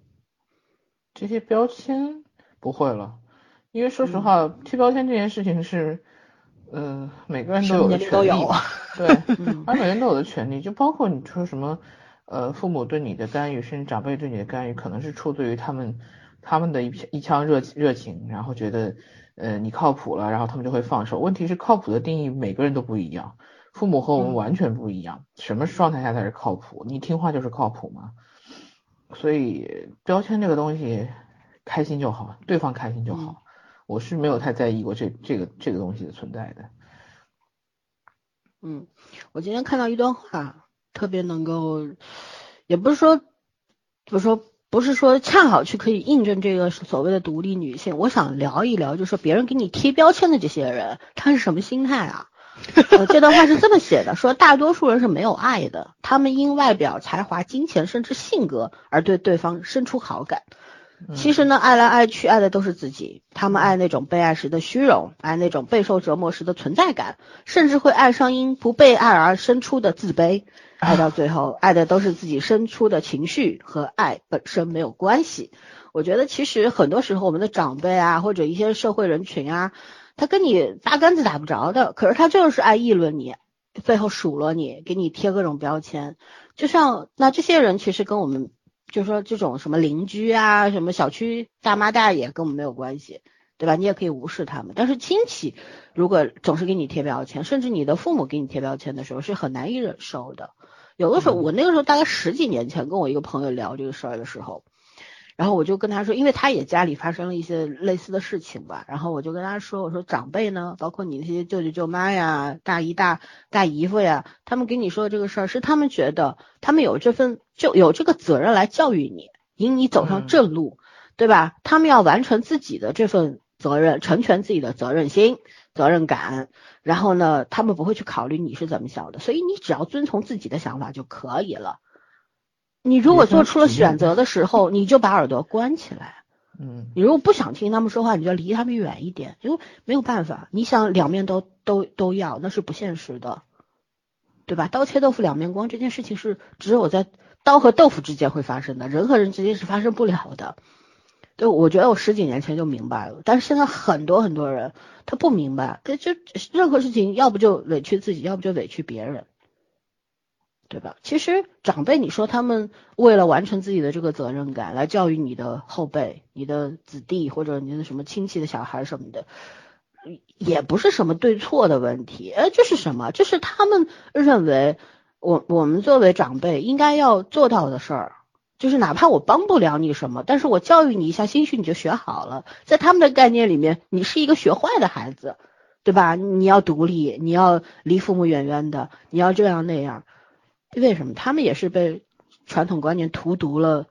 [1.17, 2.23] 这些标签
[2.61, 3.15] 不会了，
[3.73, 6.05] 因为说实嗯话，贴标签这件事情是，
[6.71, 8.51] 呃，每个人都有的权利都有，
[8.99, 11.79] 对，嗯而每个人都有的权利，就包括你说什么，
[12.27, 15.99] 呃，父母对你的干预，甚至长辈对你的干预，可能是出自于他们
[16.43, 18.95] 他们的一片一腔热热情，然后觉得，
[19.37, 21.19] 呃，你靠谱了，然后他们就会放手。
[21.19, 23.37] 问题是靠谱的定义每个人都不一样，
[23.73, 26.85] 父母和我们嗯完全不一样，什么状态下才是靠谱？
[26.87, 28.13] 你听话就是靠谱吗？
[29.15, 31.09] 所以标签这个东西，
[31.65, 33.45] 开心就好，对方开心就好。
[33.87, 36.71] 我是没有太在意过这这个这个东西的存在的。
[38.63, 38.89] 嗯，
[39.31, 41.87] 我今天看到一段话，特别能够，
[42.67, 43.21] 也不是说，
[44.05, 47.99] 不是说不是说恰好去可以印证这个所谓的独立女性。
[47.99, 52.29] 我想聊一聊，就是说别人给你贴标签的这些人，他是什么心态啊？
[52.91, 60.43] 呃这段话是这么写的：说大多数人是没有爱的，他们因外表、才华、金钱甚至性格而对对方生出好感。
[61.15, 63.23] 其实呢，爱来爱去，爱的都是自己。
[63.35, 70.45] 他们爱那种被爱时的虚荣，爱那种备受折磨时的存在感，甚至会爱上因不被爱而生出的自卑。
[70.79, 75.51] 爱到最后，爱的都是自己生出的情绪，和爱本身没有关系。
[75.93, 79.73] 我觉得其实很多时候，我们的长辈啊，或者一些社会人群啊，
[80.17, 83.35] 他跟你八竿子打不着的，可是他就是爱议论你，
[83.85, 86.17] 背后数落你，给你贴各种标签。
[86.55, 88.51] 就像那这些人，其实跟我们。
[88.93, 93.21] 就说这种什么邻居啊，什么小区大妈大爷跟我们没有关系，
[93.59, 93.75] 对吧？
[93.75, 94.75] 你也可以无视他们。
[94.77, 95.57] 但是亲戚
[95.93, 100.51] 如果总是给你贴标签，甚至你的父母给你贴标签的时候，是很难以忍受的。
[100.97, 104.63] 有的时候，我那个时候大概十几年前跟我一个朋友聊这个事儿的时候，
[105.37, 120.79] 然后我就跟他说，因为他也家里发生了一些类似的事情吧，然后我就跟他说，我说长辈呢，包括你那些舅舅舅妈呀、大姨大大姨夫呀，他们给你说的这个事儿，是他们觉得他们有这份就有这个责任来教育你，引你走上正路，
[121.17, 121.57] 对吧？
[121.63, 125.37] 他们要完成自己的这份责任，成全自己的责任心、
[125.75, 126.49] 责任感，
[126.83, 131.81] 然后呢，他们不会去考虑你是怎么想的，所以你只要遵从自己的想法就可以了。
[132.87, 136.23] 你如果做出了选择的时候，你就把耳朵关起来。
[136.57, 143.43] 嗯，你如果不想听他们说话，你就离他们远一点，因为没有办法，你想两面都都都要，那是不现实的，
[144.47, 144.69] 对吧？
[144.69, 147.07] 刀切豆腐两面光这件事情是只有在
[147.43, 150.57] 刀和豆腐之间会发生的，人和人之间是发生不了的。
[151.35, 154.73] 对，我觉得我十几年前就明白了，但是现在很多很多人
[155.07, 156.13] 他不明白，就
[156.53, 159.27] 任何事情要不就委屈自己，要不就委屈别人。
[160.69, 160.97] 对吧？
[161.03, 169.27] 其实长辈，你说他们为了完成自己的这个责任感，来教育你的后辈、你的子弟或者你的什么亲戚的小孩什么的，
[170.39, 172.31] 也不是什么对错的问题。
[172.31, 173.13] 哎，这是什么？
[173.13, 174.79] 这是他们认为
[175.21, 178.13] 我我们作为长辈应该要做到的事儿。
[178.59, 182.47] 就是哪怕我帮不了你什么，但是我教育你一下，兴许你就学好了。
[182.65, 185.37] 在他们的概念里面，你是一个学坏的孩子，
[185.85, 186.15] 对吧？
[186.15, 190.05] 你要独立，你要离父母远远的，你要这样那样。
[190.81, 192.03] 为什么他们也是被
[192.47, 193.87] 传统观念荼毒了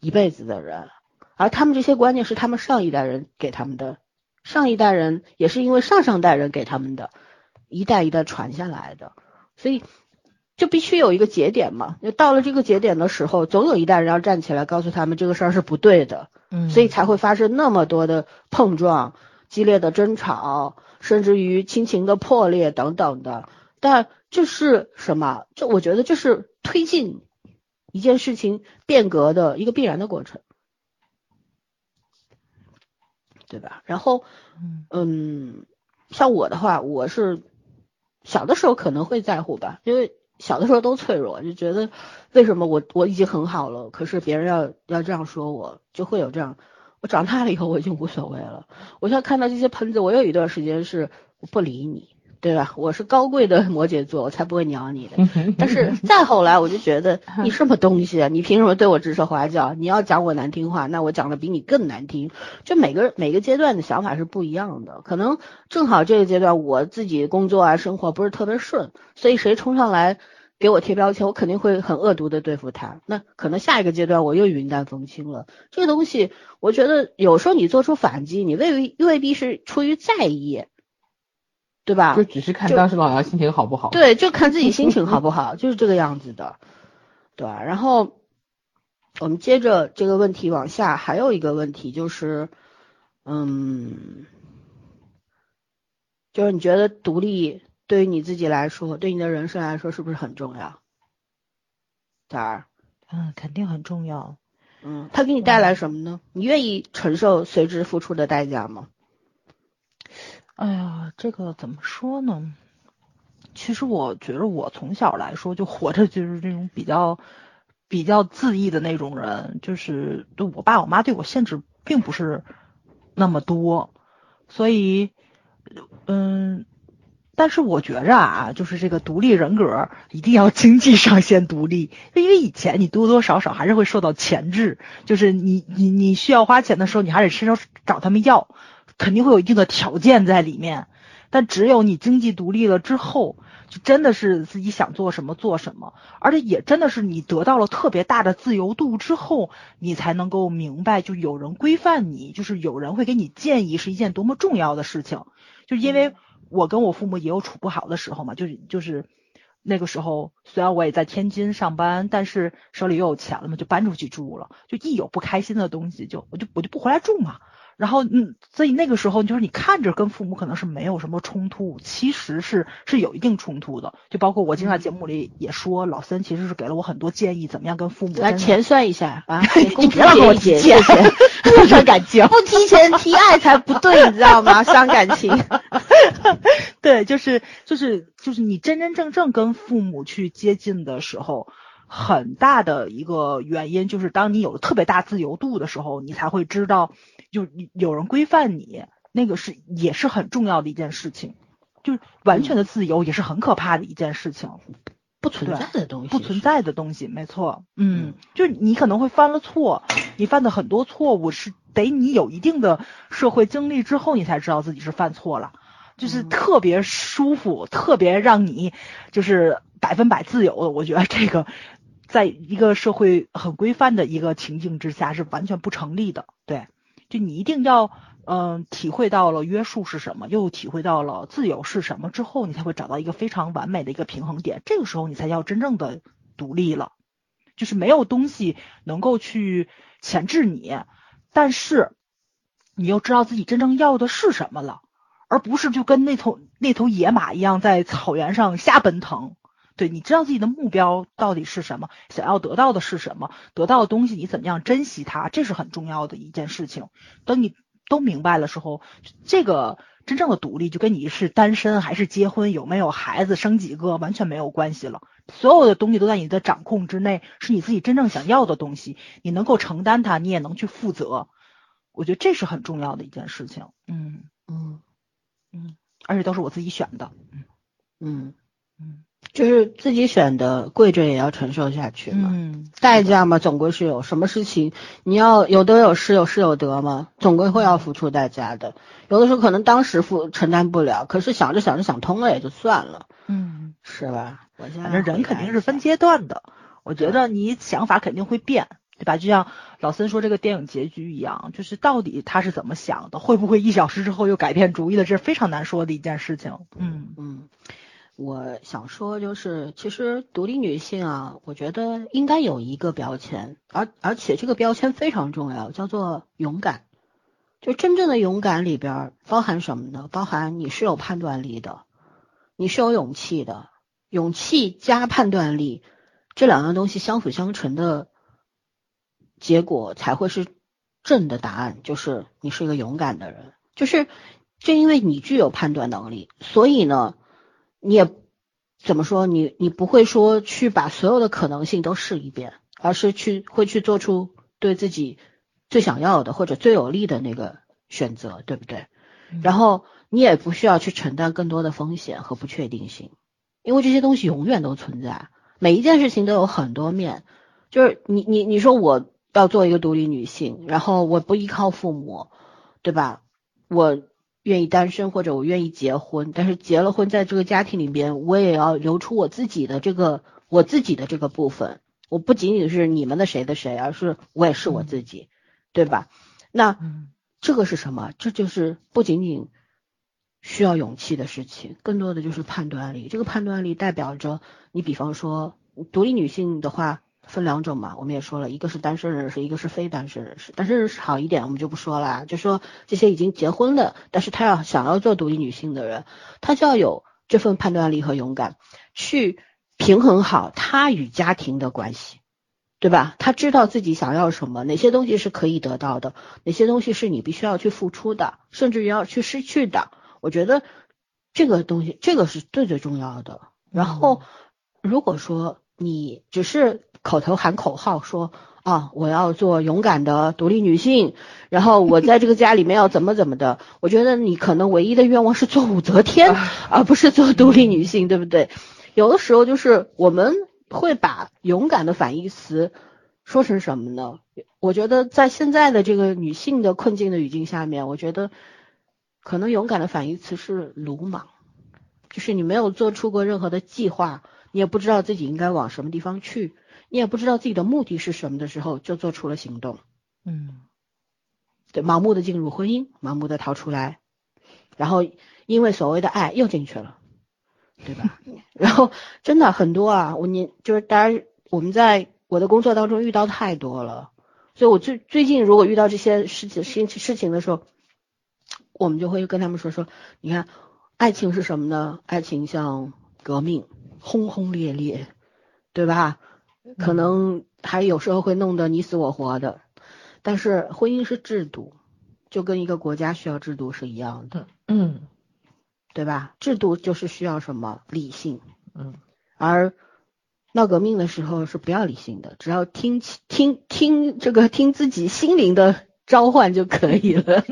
[0.00, 0.88] 一辈子的人，
[1.36, 3.98] 而他们这些观念是他们上一代人给他们的，
[4.42, 7.10] 上一代人也是因为上上代人给他们的，
[7.68, 9.12] 一代一代传下来的。
[9.56, 9.82] 所以
[10.56, 11.96] 就必须有一个节点嘛。
[12.02, 19.14] 就到了这个节点的时候，总有一代人要站起来告诉他们这个事儿是不对的，嗯，所以才会发生那么多的碰撞、
[19.48, 23.48] 激烈的争吵，甚至于亲情的破裂等等的。
[23.80, 25.46] 但这是什么？
[25.54, 27.22] 这我觉得这是推进
[27.92, 30.40] 一件事情变革的一个必然的过程，
[33.48, 33.82] 对吧？
[33.84, 34.24] 然后，
[34.60, 35.66] 嗯嗯，
[36.10, 37.42] 像我的话，我是
[38.22, 41.90] 小的时候可能会在乎吧，因为小的时候都脆弱，就觉得
[42.32, 46.56] 为什么我我已经很好了，可是别人要要这样说我，就会有这样。
[47.00, 48.68] 我长大了以后，我已经无所谓了。
[49.00, 52.14] 我现在看到这些喷子，我有一段时间是我不理你。
[52.40, 52.72] 对吧？
[52.76, 55.28] 我是高贵的 摩羯座，我才不会鸟你的。
[55.58, 58.28] 但是再后来，我就觉得你什么东西啊？
[58.28, 59.74] 你凭什么对我指手画脚？
[59.74, 62.30] 你要讲我难听话，那我讲的比你更难听。
[62.64, 65.02] 就每个每个阶段的想法是不一样的。
[65.04, 65.38] 可能
[65.68, 70.18] 正好这个阶段我自己工作啊生活不是特别顺，所以谁冲上来
[70.58, 73.00] 给我贴标签，我肯定会很恶毒的对付他。
[73.06, 75.46] 那可能下一个阶段我又云淡风轻了。
[75.70, 80.64] 这个东西，我觉得有时候你做出反击，你未未必是出于在意。
[81.90, 82.14] 对吧？
[82.14, 83.90] 就只是看当时老杨心情好不好。
[83.90, 86.54] 对，就看自己心情好不好， 就是这个样子的，
[87.34, 87.64] 对吧？
[87.64, 88.20] 然后
[89.18, 92.48] 我们接着这个问题往下，还有一个问题就是，
[93.24, 94.26] 嗯，
[96.32, 100.78] 就是你觉得独立对于你自己来说，对你的人生来说是不是很重要？
[102.28, 102.66] 崽儿？
[103.10, 104.36] 嗯，肯定很重要。
[104.84, 106.20] 嗯，它给你带来什么呢？
[106.32, 108.86] 你愿意承受随之付出的代价吗？
[110.60, 112.52] 哎呀，这个怎么说呢？
[113.54, 117.18] 其实我觉得我从小来说就活着就是这种比较
[117.88, 122.44] 比较恣意的那种人，就是对我爸我妈对我限制并不是
[123.14, 123.94] 那么多，
[124.50, 125.12] 所以
[126.04, 126.66] 嗯，
[127.36, 138.46] 但是我觉着啊，就是这个独立人格一定要经济上先独立，因为以前你多多少少还是会受到钳制，就是你你你需要花钱的时候，你还得伸手找他们要。
[139.00, 140.86] 肯定会有一定的条件在里面，
[141.30, 143.36] 但只有你经济独立了之后，
[143.70, 149.48] 就真的是自己想做什么做什么，而且也真的是你得到了特别大的自由度之后，
[149.78, 155.22] 你才能够明白，就有人规范你，就是有人会给你建议，是一件多么重要的事情。
[155.66, 156.12] 就因为
[156.50, 159.06] 我跟我父母也有处不好的时候嘛，就是就是
[159.62, 164.50] 那个时候，虽然我也在天津上班，但是手里又有钱了嘛，就搬出去住了。
[164.68, 167.38] 就一有不开心的东西，就我就我就不回来住嘛。
[167.80, 173.94] 然后，嗯，所以那个时候就是你看着跟父母可能是没有什么冲突，其实是是有一定冲突的。
[174.10, 179.40] 就包括我经常节目里也说，老森其实是给了我很多建议，怎么样跟父母来钱算一下啊，
[179.78, 180.78] 你别让我提钱，
[181.42, 184.62] 不伤感情，不提钱提爱才不对，你知道吗？
[184.62, 185.32] 伤感情。
[186.82, 191.48] 对，就是就是就是你真真正正跟父母去接近的时候。
[191.92, 196.92] 很大的一个原因就是，当你有了特别大自由度的时候，你才会知道，
[197.30, 201.34] 就有人规范你，那个是也是很重要的一件事情。
[201.82, 204.50] 就是完全的自由也是很可怕的一件事情，
[205.20, 207.64] 不存在的东西，不存在的东西，没错。
[207.76, 209.82] 嗯，就是你可能会犯了错，
[210.16, 215.52] 你犯的很多错误是得你有一定的社会经历之后，你才知道自己是犯错了，
[215.96, 218.72] 就是特别舒服，特别让你
[219.10, 220.70] 就是百分百自由的。
[220.70, 221.46] 我觉得这个。
[222.06, 226.66] 在一个社会很规范的一个情境之下是完全不成立的，对，
[227.10, 227.90] 就你一定要
[228.24, 236.00] 嗯体会到了约束是什么，又体会到了自由是什么之后，你才会找到一个非常完美的一个平衡点，这个时候你才叫真正的
[236.38, 236.92] 独立了，
[237.56, 239.68] 就是没有东西能够去
[240.00, 240.78] 钳制你，
[241.32, 241.90] 但是
[242.76, 244.80] 你又知道自己真正要的是什么了，
[245.28, 249.34] 而不是就跟那头那头野马一样在草原上瞎奔腾。
[249.80, 256.88] 对，你知道自己的目标到底是什么，想要得到的是什么，得到的东西你怎么样珍惜它，这是很重要的一件事情。
[257.24, 257.54] 等你
[257.88, 258.82] 都明白了时候，
[259.24, 265.00] 这个真正的独立就跟你是单身还是结婚，有没有孩子，生几个完全没有关系了。
[265.32, 271.28] 所有的东西都在你的掌控之内，是你自己真正想要的东西，你能够承担它，你也能去负责。
[271.92, 273.68] 我觉得这是很重要的一件事情。
[273.86, 274.82] 嗯嗯
[275.52, 277.12] 嗯，而且都是我自己选的。
[277.32, 277.44] 嗯
[277.98, 278.34] 嗯
[278.78, 279.04] 嗯。
[279.32, 282.30] 就是自己选的，跪着也要承受下去嘛。
[282.32, 284.02] 嗯，代价嘛，总归是有。
[284.02, 284.72] 什么事情
[285.04, 288.74] 你要有得有失，有失有得嘛，总归会要付出代价的。
[289.08, 293.06] 有的时候可能当时付承担不了，可是想着想着想通了也就算了。
[293.28, 294.46] 嗯，是吧？
[294.56, 296.42] 我反正人肯定是分阶段的。
[296.82, 298.66] 我觉得你想法肯定会变，
[298.98, 299.16] 对吧？
[299.16, 299.46] 就像
[299.78, 306.58] 老森说这个电影结局一样，就是到底他是怎么想的，会不会一小时之后又改变主意的，这是非常难说的一件事情。
[306.76, 307.48] 嗯嗯。
[308.22, 316.84] 我想说就是，其实独立女性啊，我觉得应该有一个标签，而而且这个标签非常重要，叫做勇敢。
[317.62, 320.06] 就真正的勇敢里边包含什么呢？
[320.12, 321.84] 包含你是有判断力的，
[322.56, 323.70] 你是有勇气的，
[324.10, 325.82] 勇气加判断力
[326.34, 328.08] 这两样东西相辅相成的
[329.38, 330.46] 结果才会是
[331.02, 333.54] 正的答案，就是你是一个勇敢的人。
[333.74, 334.08] 就是
[334.58, 337.14] 正因为你具有判断能力，所以呢，
[337.80, 338.08] 你也
[338.78, 339.26] 怎么说？
[339.26, 345.18] 你你不会说去把所有的可能性都试一遍，而是去会去做出对自己。
[345.72, 347.58] 最想要的或者最有利的那个
[347.88, 348.88] 选择，对不对？
[349.40, 353.12] 然后你也不需要去承担更多的风险和不确定性，
[353.62, 355.28] 因为这些东西永远都存在。
[355.60, 357.22] 每一件事情都有很多面，
[357.70, 362.32] 就是你你你说我要做一个独立女性，然后我不依靠父母，
[362.82, 363.22] 对吧？
[363.68, 364.02] 我
[364.42, 371.80] 愿意单身或者我愿意结婚，但是结了婚在这个家庭里边，我也要留出我自己的这个我自己的这个部分。
[372.08, 375.28] 我不仅仅是你们的谁的谁，而是我也是我自己。
[375.72, 376.08] 对吧？
[376.50, 376.76] 那
[377.40, 378.10] 这个是什么？
[378.18, 379.50] 这就是不仅仅
[380.42, 383.06] 需要勇气的事情，更多的就是判断力。
[383.06, 384.40] 这个判断力代表着
[384.72, 385.54] 你，比方说
[385.92, 390.52] 独立女性的话分两种嘛，我们也说了一个是单身人士，一个是非单身人士。
[390.52, 396.04] 单身人士好一点，我们就不说了，就说这些已经结婚的，但是他要想要做独立女性的人，
[396.40, 398.56] 他就要有这份判断力和勇敢，
[398.94, 399.38] 去
[399.76, 402.18] 平衡好他与家庭的关系。
[402.82, 403.14] 对吧？
[403.18, 406.14] 他知道自己想要什么，哪些东西是可以得到的，
[406.44, 409.90] 哪些东西是你必须要去付出的，甚至于要去失去的。
[410.22, 410.62] 我觉得
[411.34, 413.42] 这个东西，这个是最最重要的。
[413.70, 414.22] 然后，
[414.80, 418.32] 如果说你只是口头喊口号说
[418.62, 421.14] 啊，我要做勇敢的独立女性，
[421.48, 426.34] 然后我在这个家里面要怎么怎么的，我觉得你可能唯一的愿望是做武则天，
[426.68, 428.50] 而不是做独立女性，对不对？
[428.94, 430.34] 有的时候就是我们。
[430.72, 432.70] 会把勇敢的反义词
[433.24, 434.20] 说成什么呢？
[434.60, 438.30] 我觉得在现在的这个女性的困境的语境下面，我觉得
[439.24, 441.26] 可能勇敢的反义词是鲁莽，
[442.08, 444.22] 就是你没有做出过任何的计划，
[444.52, 446.54] 你也不知道自己应该往什么地方去，
[446.90, 449.78] 你也不知道自己的目的是什么的时候，就做出了行动。
[450.26, 450.60] 嗯，
[451.72, 454.00] 对，盲目的进入婚姻，盲目的逃出来，
[454.76, 455.06] 然后
[455.46, 456.98] 因为所谓的爱又进去了。
[457.82, 458.20] 对吧？
[458.52, 458.92] 然后
[459.22, 464.10] 真的很多啊，我你就是大家我们在我的工作当中遇到太多了，
[464.54, 467.62] 所以我最最近如果遇到这些事情事事情的时候，
[468.74, 469.86] 我们就会跟他们说说，
[470.20, 470.46] 你看
[470.98, 472.00] 爱情是什么呢？
[472.04, 472.92] 爱情像
[473.22, 473.66] 革命，
[473.98, 475.06] 轰轰烈烈，
[475.72, 476.18] 对吧？
[476.78, 479.60] 可能还有时候会弄得你死我活的，
[480.22, 481.72] 但是婚姻是制度，
[482.30, 484.46] 就跟一个国家需要制度是一样的。
[484.66, 485.02] 嗯。
[485.92, 486.36] 对吧？
[486.38, 488.40] 制度就是需要什么理性，
[488.76, 488.94] 嗯，
[489.36, 489.74] 而
[490.52, 497.44] 闹革命的时候是不要理性的，只要听听听这个听自己心灵的召唤就可以了。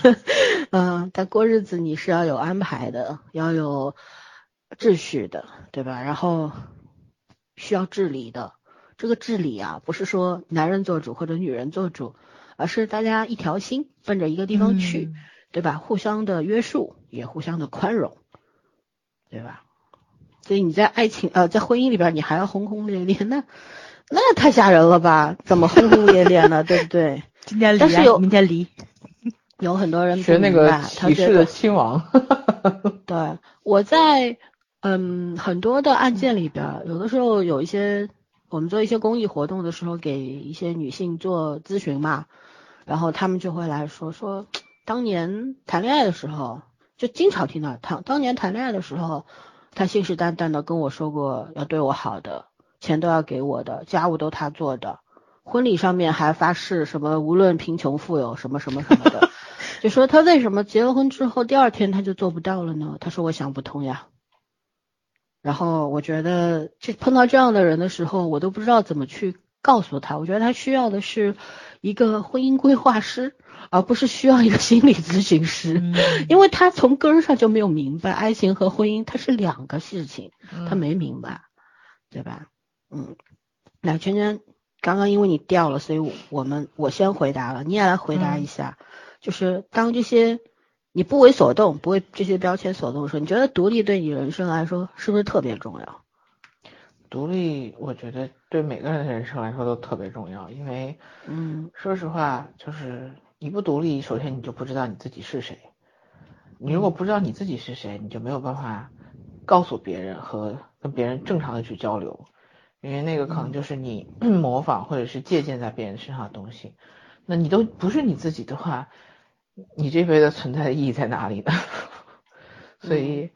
[0.72, 3.96] 嗯，但过日子你是要有安排的，要有
[4.78, 6.02] 秩序的，对吧？
[6.02, 6.52] 然后
[7.56, 8.52] 需要治理的，
[8.96, 12.14] 这个治理啊，不是说男人做主或者女人做主，
[12.56, 15.12] 而是大家一条心，奔着一个地方去。
[15.52, 15.74] 对吧？
[15.74, 18.16] 互相的约束，也互相的宽容，
[19.30, 19.62] 对吧？
[20.42, 23.44] 所以你在爱情呃，在婚姻里边，你还要轰轰烈烈，那
[24.10, 25.36] 那太吓人了吧？
[25.44, 26.64] 怎么轰轰烈烈呢？
[26.64, 27.22] 对不对？
[27.46, 27.84] 今天离，
[28.18, 28.66] 明天离，
[29.60, 32.02] 有很多人学那个骑士的亲王。
[33.06, 34.36] 对，我在
[34.86, 38.10] 嗯很多的案件里边，有的时候有一些
[38.50, 42.26] 我们做一些公益活动的时候，给一些女性做咨询嘛，
[42.84, 44.46] 然后他们就会来说说。
[44.84, 46.60] 当年谈恋爱的时候，
[46.98, 49.24] 就经常听到他当年谈恋爱的时候，
[49.74, 52.44] 他信誓旦旦的跟我说过要对我好的，
[52.80, 54.98] 钱都要给我的，家务都他做的，
[55.44, 59.30] 婚礼上面还发誓什么无论贫穷富有什么什么什么的，
[59.80, 62.98] 就说他为什么结了婚之后第二天他就做不到了呢？
[63.00, 64.08] 他说我想不通呀。
[65.44, 70.18] 然后我觉得这碰到这样的人的时候，我都不知道怎么去告诉他。
[70.18, 71.36] 我觉得他需要的是
[71.80, 73.36] 一个婚姻规划师。
[73.70, 75.82] 而不是需要一个心理咨询师，
[76.28, 80.32] 因为他从根儿上就没有明白爱情和婚姻它是两个事情，
[80.68, 81.40] 他没明白，
[82.10, 82.48] 对吧？
[82.90, 83.16] 嗯，
[83.80, 84.40] 那圈圈
[84.80, 88.76] 刚刚因为你掉了，所以我们我先回答了，你也来回答一下，
[89.20, 90.40] 就是当这些
[90.96, 96.02] 你不为所动，不为这些标签所动的时候，你觉得独立对你人生来说是不是特别重要？
[97.10, 100.96] 独立，我觉得对每个人的人生来说都特别重要，因为，
[101.26, 103.12] 嗯，说实话，就是。
[103.40, 105.58] 你不独立，首先你就不知道你自己是谁。
[106.56, 108.90] 你如果不知道你自己是谁，你就没有办法
[109.44, 112.24] 告诉别人和跟别人正常的去交流，
[112.80, 116.74] 因为那个可能就是你 模仿或者是借鉴在别人身上的东西。
[117.26, 118.88] 那你都不是你自己的话，
[119.76, 121.52] 你这辈子存在的意义在哪里呢？
[122.80, 123.30] 所以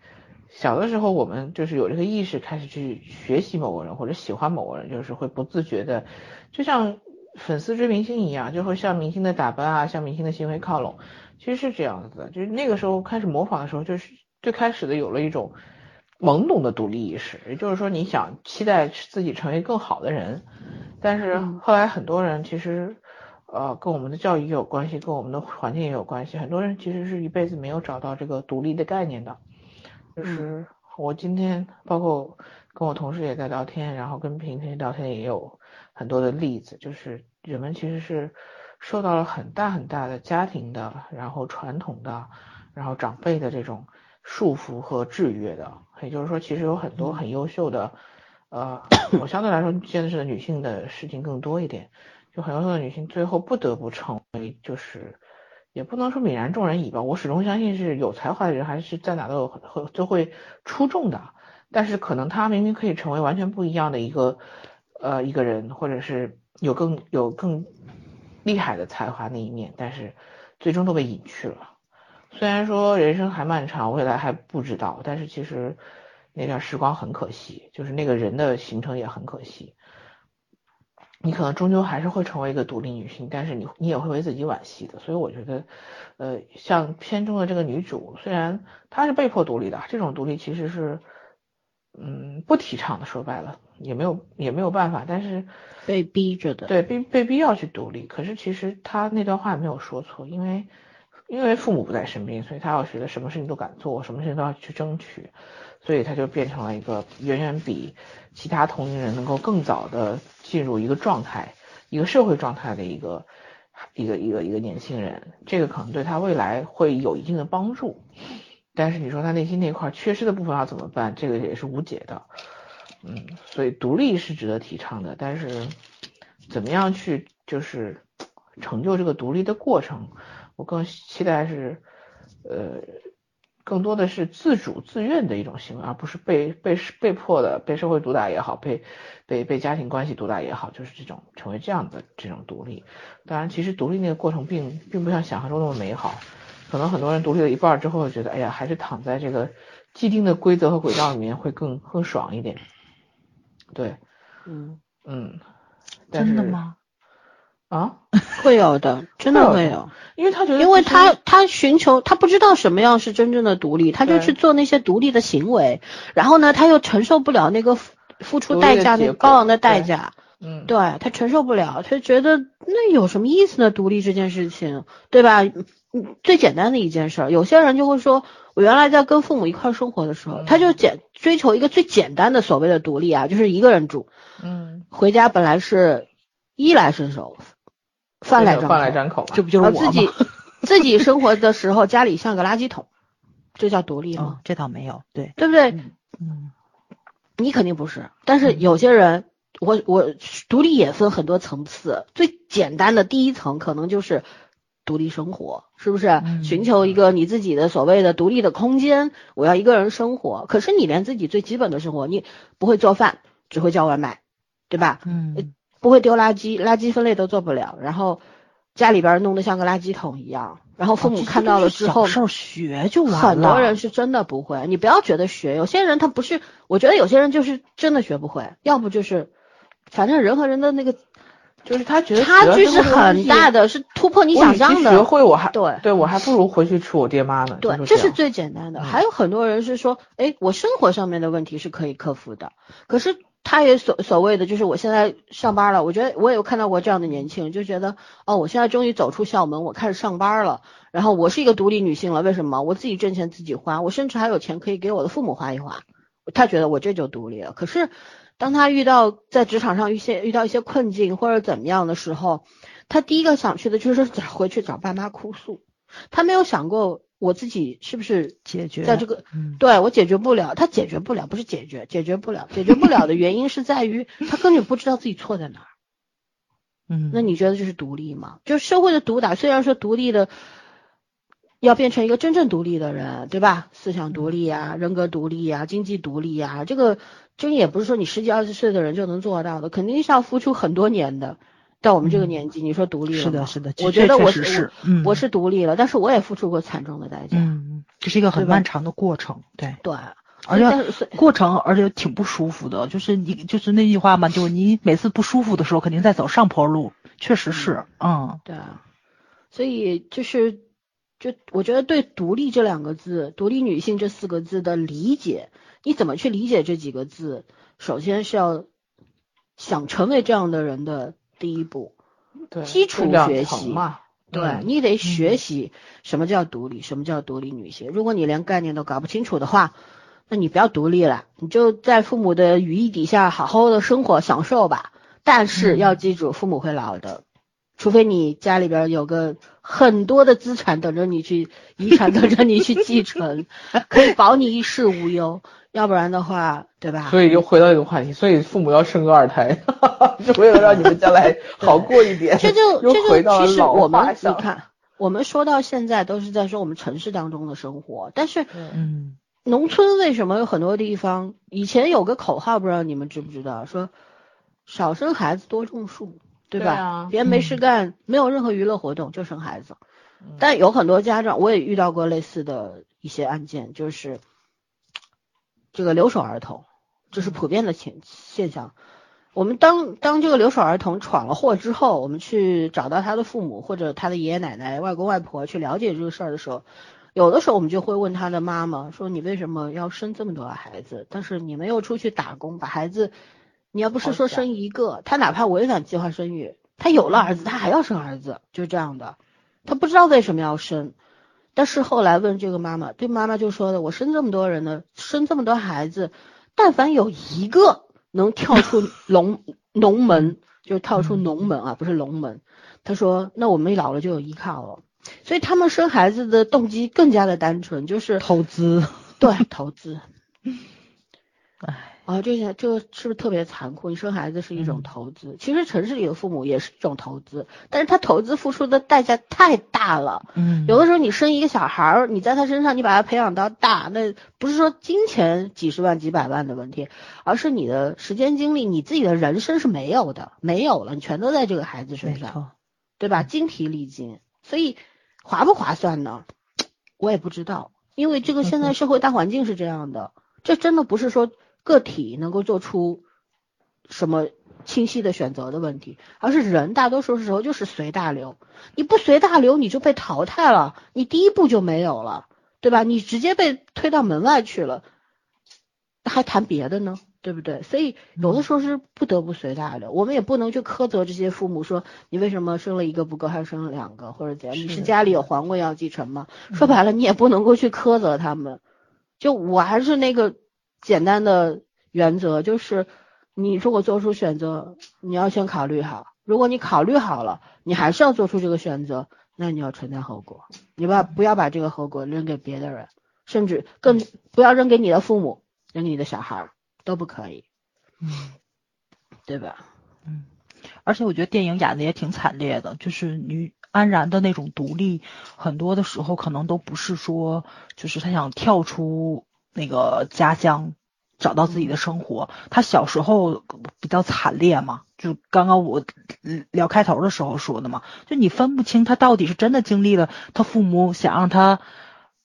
[0.51, 6.05] 小的时候我们就是有这个意识，开始去学习某个人或者喜欢某个人，就是会不自觉的，
[6.51, 6.99] 就像
[7.37, 10.99] 粉丝追明星一样，就会向明星的打扮啊，向明星的行为靠拢。
[11.39, 14.11] 其实是这样子的，就是那个时候开始模仿的时候，就是
[14.43, 15.53] 最开始的有了一种
[16.19, 20.43] 懵懂的独立意识，也就是说你想期待自己成为更好的人，
[21.01, 22.97] 但是后来很多人其实。
[23.51, 26.37] 呃，跟我们的教育也有关系，跟我们的环境也有关系。
[26.37, 29.37] 很多人其实是一辈子没有找到这个独立的概念的。
[30.15, 30.67] 就是
[30.99, 32.37] 我今天包括
[32.75, 35.59] 跟我同事也在聊天，然后跟平平聊天也有
[35.95, 38.31] 很多的例子，就是人们其实是
[38.81, 42.27] 受到了很大很大的家庭的，然后传统的，
[42.75, 43.87] 然后长辈的这种
[44.23, 45.73] 束缚和制约的。
[46.03, 47.91] 也就是说，其实有很多很优秀的，
[48.51, 48.83] 呃，
[49.23, 51.89] 我相对来说见识的女性的事情更多一点。
[52.39, 55.19] 就很优秀的女性最后不得不成为，就是
[55.73, 57.03] 也不能说泯然众人矣吧。
[57.03, 59.61] 我始终相信是有才华的人还是在哪都有很
[59.93, 60.33] 就会
[60.65, 61.21] 出众的，
[61.73, 64.39] 但是可能她明明可以成为完全不一样的一个
[65.01, 67.67] 呃一个人，或者是有更有更
[68.45, 70.13] 厉害的才华那一面，但是
[70.61, 71.73] 最终都被隐去了。
[72.31, 75.77] 虽然说人生还漫长，未来还不知道，但是其实
[76.33, 79.75] 那段时光很可惜，就是那个人的形成也很可惜。
[81.21, 85.01] 你可能终究还是会成为一个独立女性，但是你你也会为自己惋惜的。
[85.01, 85.65] 所以我觉得，
[86.17, 91.01] 呃，像片中的这个女主，虽然她是被迫独立的，这种独立其实是，
[91.99, 93.07] 嗯，不提倡的。
[93.07, 95.45] 说白了，也没有也没有办法，但是
[95.87, 98.07] 被逼着的，对，被被逼要去独立。
[98.07, 100.69] 可是其实她那段话没有说错，因为
[101.27, 105.31] 因为父母不在身边，所以她要学的什么事情都敢做，什么事情都要去争取，
[105.89, 107.95] 所以他就变成了一个远远比
[108.35, 110.19] 其他同龄人能够更早的。
[110.43, 111.55] 进入一个状态，
[111.89, 113.27] 一个社会状态的一个
[113.95, 118.03] 一个一个一个年轻人，这个可能对他未来会有一定的帮助。
[118.75, 121.15] 但是你说他内心那块缺失的部分要怎么办？
[121.15, 122.23] 这个也是无解的。
[123.03, 125.67] 嗯，所以独立是值得提倡的，但是
[126.51, 128.03] 怎么样去就是
[128.61, 130.09] 成就这个独立的过程，
[130.57, 131.83] 我更期待是
[132.45, 132.83] 呃。
[133.69, 138.83] 更多的是自主自愿的一种行为，而不是被被被迫的被社会毒打也好，被
[139.27, 142.83] 被被家庭关系毒打也好，就是这种成为这样的这种独立。
[143.27, 146.19] 当然，其实独立那个过程并并不像想象中那么美好，
[146.71, 149.51] 可能很多人独立了一半之后，觉得哎呀，还是躺在这个
[149.93, 152.57] 既定的规则和轨道里面会更更爽一点。
[153.75, 153.95] 对，
[154.47, 155.39] 嗯嗯，
[156.11, 156.78] 真的吗？
[157.69, 157.97] 啊，
[158.43, 165.81] 会有的，真的会有，因为他觉得，因为他他寻求，他不知道什么样是真正的独立，他就去做那些独立的行为，
[166.15, 173.71] 然后呢，他又承受不了那个付付出代价，那个高昂的代价，嗯，对他承受不了，他觉得那有什么意思呢？
[173.71, 175.43] 独立这件事情，对吧？
[175.45, 178.25] 嗯，最简单的一件事，有些人就会说，
[178.55, 184.09] 我原来在跟父母一块生活的时候，他就简追求一个最简单的所谓的独立啊，就是一个人住，
[184.43, 186.09] 嗯，回家本来是
[186.57, 187.37] 衣来伸手。
[188.21, 190.09] 饭来张口，这不就是我自己
[190.63, 192.87] 自己生活的时候，家里像个垃圾桶，
[193.55, 194.41] 这叫独立吗？
[194.45, 195.71] 这倒没有，对对不对？
[196.21, 196.51] 嗯，
[197.37, 198.11] 你肯定不是。
[198.25, 199.25] 但是有些人，
[199.61, 200.15] 我我
[200.49, 204.25] 独立也分很多层次，最简单的第一层可能就是
[204.85, 206.21] 独立生活，是不是？
[206.43, 210.47] 寻求一个你自己的所谓的独立的空间，我要一个人生活。
[210.49, 212.25] 可是你连自己最基本的生活，你
[212.59, 213.19] 不会做饭，
[213.49, 214.23] 只会叫外卖，
[214.69, 214.99] 对吧？
[215.07, 215.55] 嗯。
[215.81, 218.21] 不会丢垃圾，垃圾分类都做不了，然后
[218.75, 223.19] 家里边弄得像个垃圾桶一样，然后父母看到了之后，事儿学就完了。
[223.19, 229.31] 很多人是真的不会，你不要觉得学，有些人他不是，我觉得有些人就是真的学不会，要不就是，
[229.91, 230.95] 反正人和人的那个，
[231.65, 234.91] 就是他觉得差距是很大的，是突破你想象的。
[234.91, 237.59] 学会我还对对我还不如回去吃我爹妈呢。
[237.61, 238.83] 对，这是最简单的。
[238.83, 242.53] 还有很多人是说，哎，我生活上面的问题是可以克服的，
[242.87, 243.19] 可是。
[243.45, 247.97] 他也所所谓的就是我现在上班了，我觉得我也有看到过这样的年轻人，就觉得
[248.27, 250.61] 哦，我现在终于走出校门，我开始上班了，
[250.93, 252.21] 然后我是一个独立女性了。
[252.21, 252.61] 为什么？
[252.63, 255.81] 我自己挣钱自己花，我甚至还有钱可以给我的父母花一花。
[256.35, 257.53] 他觉得我这就独立了。
[257.53, 257.89] 可是
[258.37, 262.45] 当他遇到在职场上遇些遇到一些困境或者怎么样的时候，
[262.89, 265.63] 他第一个想去的就是找回去找爸妈哭诉，
[266.11, 267.01] 他没有想过。
[267.19, 269.25] 我自己是不是解决在这个？
[269.59, 275.67] 对我解决不了，他解决不了，不是解决，解决不了，解决不了的原因是在于他根本不知道自己错在哪儿。
[276.89, 278.39] 嗯， 那你觉得这是独立吗？
[278.45, 280.29] 就社会的毒打，虽然说独立的
[281.61, 283.69] 要变成一个真正独立的人，对吧？
[283.73, 286.99] 思想独立啊，人格独立啊，经济独立啊，这个
[287.37, 291.37] 真也不是说你十几二十岁的人就能做到的，肯定是要付出很多年的。
[291.81, 293.23] 到我们这个年纪，你说独立了？
[293.23, 297.39] 是的，是的，我觉得我确实是，嗯，我是独立了，但是我也付出过惨重的代价。
[297.39, 299.95] 嗯，这是一个很漫长的过程，对，对，
[300.47, 308.83] 而且过程而且挺不舒服的，就是你就是那句话嘛，就是你每次不舒服的时候，肯定在走上坡路，确实是，嗯对啊，
[309.51, 310.61] 所以就是，
[311.21, 315.51] 就我觉得对“独立”这两个字，“独立女性”这四个字的理解，
[315.85, 317.45] 你怎么去理解这几个字？
[317.79, 318.65] 首先是要
[319.57, 321.93] 想成为这样的人的第一步，
[322.51, 324.01] 对，基础学习嘛，
[324.31, 327.91] 对嗯你得学习什么叫独立，什么叫独立女性。
[327.93, 329.75] 如果你连概念都搞不清楚的话，
[330.29, 334.93] 那你不要独立了，你就在父母的羽翼底下好好的生活享受吧。
[335.25, 337.23] 但是要记住，父母会老的，
[337.77, 339.37] 除非你家里边有个
[339.71, 343.45] 很多的资产等着你去遗产等着你去继承，
[343.91, 345.43] 可以保你衣食无忧。
[345.73, 347.11] 要不然的话，对吧？
[347.11, 349.63] 所以又回到这个话题，所以父母要生个二胎，
[350.25, 352.39] 是为了让你们将来好过一点。
[352.39, 354.35] 这就又这就其实老我们你。
[354.41, 354.63] 看，
[354.97, 363.91] 我们说到现在都是在说我们城市当中的生活，但是嗯农村为什么有很多地方以前有个口号，不知道你们知不知道，说
[364.65, 366.19] 少生孩子多种树，
[366.49, 366.67] 对吧？
[366.67, 369.77] 对啊别人没事嗯干，没有任何娱乐活动就生孩子。
[370.39, 374.19] 但有很多家长，我也遇到过类似的一些案件，就是
[375.73, 376.65] 这个留守儿童，
[377.13, 378.73] 这是普遍的现现象。
[379.33, 386.65] 我们当当这个留守儿童闯了祸之后，我们去找到他的父母或者他的爷爷奶奶、外公外婆去了解这个事儿的时候，
[387.15, 391.07] 有的时候我们就会问他的妈妈说：“你为什么要生这么多孩子？
[391.09, 393.13] 但是你没有出去打工，把孩子，
[393.71, 399.17] 你要不是说生一个，他哪怕违反计划生育，他有了儿子，他还要生儿子，就是这样的。
[399.65, 400.95] 他不知道为什么要生，
[401.55, 406.11] 但是后来问这个妈妈，对妈妈就说的：我生这么多人呢，生这么多孩子，
[406.55, 412.41] 但凡有一个能跳出 龙龙门，就是跳出龙门啊，不是龙门。
[412.85, 414.81] 他说，那我们老了就有依靠了。
[415.25, 418.85] 所以他们生孩子的动机更加的单纯，就是投资，
[419.19, 420.01] 对投资。
[421.61, 423.91] 唉，啊，这些这个是不是特别残酷？
[423.91, 430.25] 你生孩子是一种嗯投资，其实城市里的父母也是一种投资，但是他投资付出的代价太大了。
[430.35, 436.89] 嗯，有的时候你生一个小孩儿，你在他身上你把他培养到大，那不是说金钱几十万几百万的问题，
[437.25, 442.53] 而是你的时间精力，你自己的人生是没有的，没有了，你全都在这个孩子身上，
[442.97, 443.23] 对吧？
[443.23, 444.79] 精疲力尽，所以
[445.23, 446.25] 划不划算呢？
[446.97, 450.13] 我也不知道，因为这个现在社会大环境是这样的，
[450.43, 451.31] 这真的不是说
[451.69, 453.05] 个体能够做出
[453.91, 454.29] 什么
[454.65, 458.37] 清晰的选择的问题，而是人大多数时候就是随大流，
[458.75, 462.27] 你不随大流你就被淘汰了，你第一步就没有了，
[462.63, 462.85] 对吧？
[462.85, 464.83] 你直接被推到门外去了，
[466.05, 466.97] 还谈别的呢？
[467.21, 467.63] 对不对？
[467.63, 474.57] 所以有的时候是不得不随大流，我们也不能去苛责这些父母说你为什么生了一个不够，还生了两个或者怎样？
[474.57, 476.27] 你是家里有皇位要继承吗？
[476.55, 478.61] 说白了，你也不能够去苛责他们。
[479.19, 480.37] 就我还是那个
[480.81, 482.87] 简单的原则，就是
[483.35, 486.15] 你如果做出选择，你要先考虑好。
[486.25, 490.45] 如果你考虑好了，你还是要做出这个选择，那你要承担后果。
[490.75, 492.89] 你把不要把这个后果扔给别的人，
[493.27, 494.01] 甚至更
[494.33, 495.43] 不要扔给你的父母，
[495.73, 496.51] 扔给你的小孩儿
[496.85, 497.45] 都不可以，
[498.01, 498.33] 嗯。
[499.27, 499.57] 对吧？
[500.07, 500.25] 嗯
[500.85, 505.03] 而且我觉得电影演的也挺惨烈的，就是女安然的那种独立，
[505.37, 507.45] 很多的时候可能都不是说，
[507.77, 510.75] 就是她想跳出那个家乡，
[511.19, 512.31] 找到自己的生活。
[512.51, 513.45] 他小时候
[513.81, 515.85] 比较惨烈嘛，就刚刚我
[516.23, 521.61] 嗯聊开头的时候说的嘛，就你分不清他到底是真的经历了他父母想让他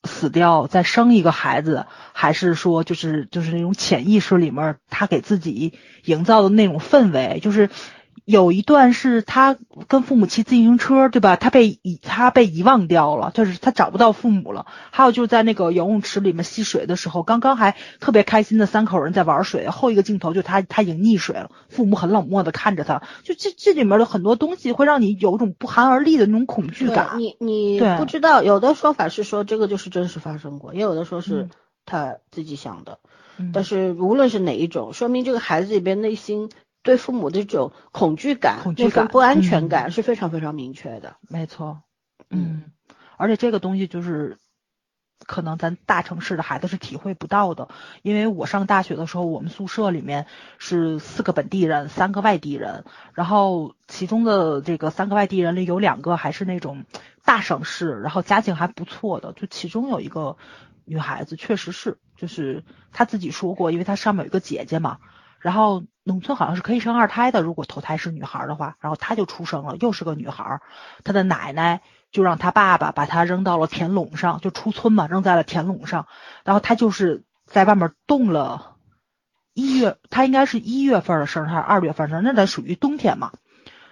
[0.04, 5.74] 死掉再生一个孩子，还是说就是就是那种潜意识里面他给自己
[6.06, 7.70] 营造的那种氛围，就是。
[8.26, 9.58] 有一段是他
[9.88, 11.36] 跟父母骑自行车，对吧？
[11.36, 14.66] 他被遗他被遗忘掉了，就是他找不到父母了。
[14.92, 27.20] 还有就是在那个游泳池里面戏水的时候，刚刚还特别开心的三口人在玩水，后一个镜头就他他已经溺水了，父母很冷漠的看着他，就这这里面的很多东西会让你有一种不寒而栗的那种恐惧感。
[27.20, 31.50] 你你不知道，有的说法是说这个就是真实发生过，也有的说是嗯
[31.86, 33.00] 他自己想的。
[33.38, 36.50] 嗯但是无论是哪一种，说明这个孩子里边内心
[36.84, 39.70] 对父母的这种恐惧感、恐惧感不安全嗯。
[39.70, 41.16] 感是非常非常明确的。
[41.30, 41.82] 没错，
[42.30, 42.72] 嗯，
[43.18, 44.38] 而且这个东西就是，
[45.26, 47.70] 可能咱大城市的孩子是体会不到的，
[48.02, 50.28] 因为我上大学的时候，我们宿舍里面
[50.58, 52.84] 是四个本地人，三个外地人，
[53.14, 56.84] 然后其中的这个三个外地人里有两个还是那种
[57.24, 60.36] 大省市，然后家境还不错的，就其中有一个
[60.84, 64.98] 女孩子，确实是，就是她自己说过，因为她上面有一个姐姐嘛，
[65.44, 70.62] 然后农村好像是可以生二胎的，如果头胎是女孩的话，然后她就出生了，又是个女孩，
[71.04, 76.08] 她的奶奶就让她爸爸把她扔到了田垄上，就出村嘛，扔在了田垄上，
[76.46, 78.78] 然后她就是在外面冻了
[79.54, 83.34] 一月，她应该是一月份的生日还是二月份生日，那得属于冬天嘛。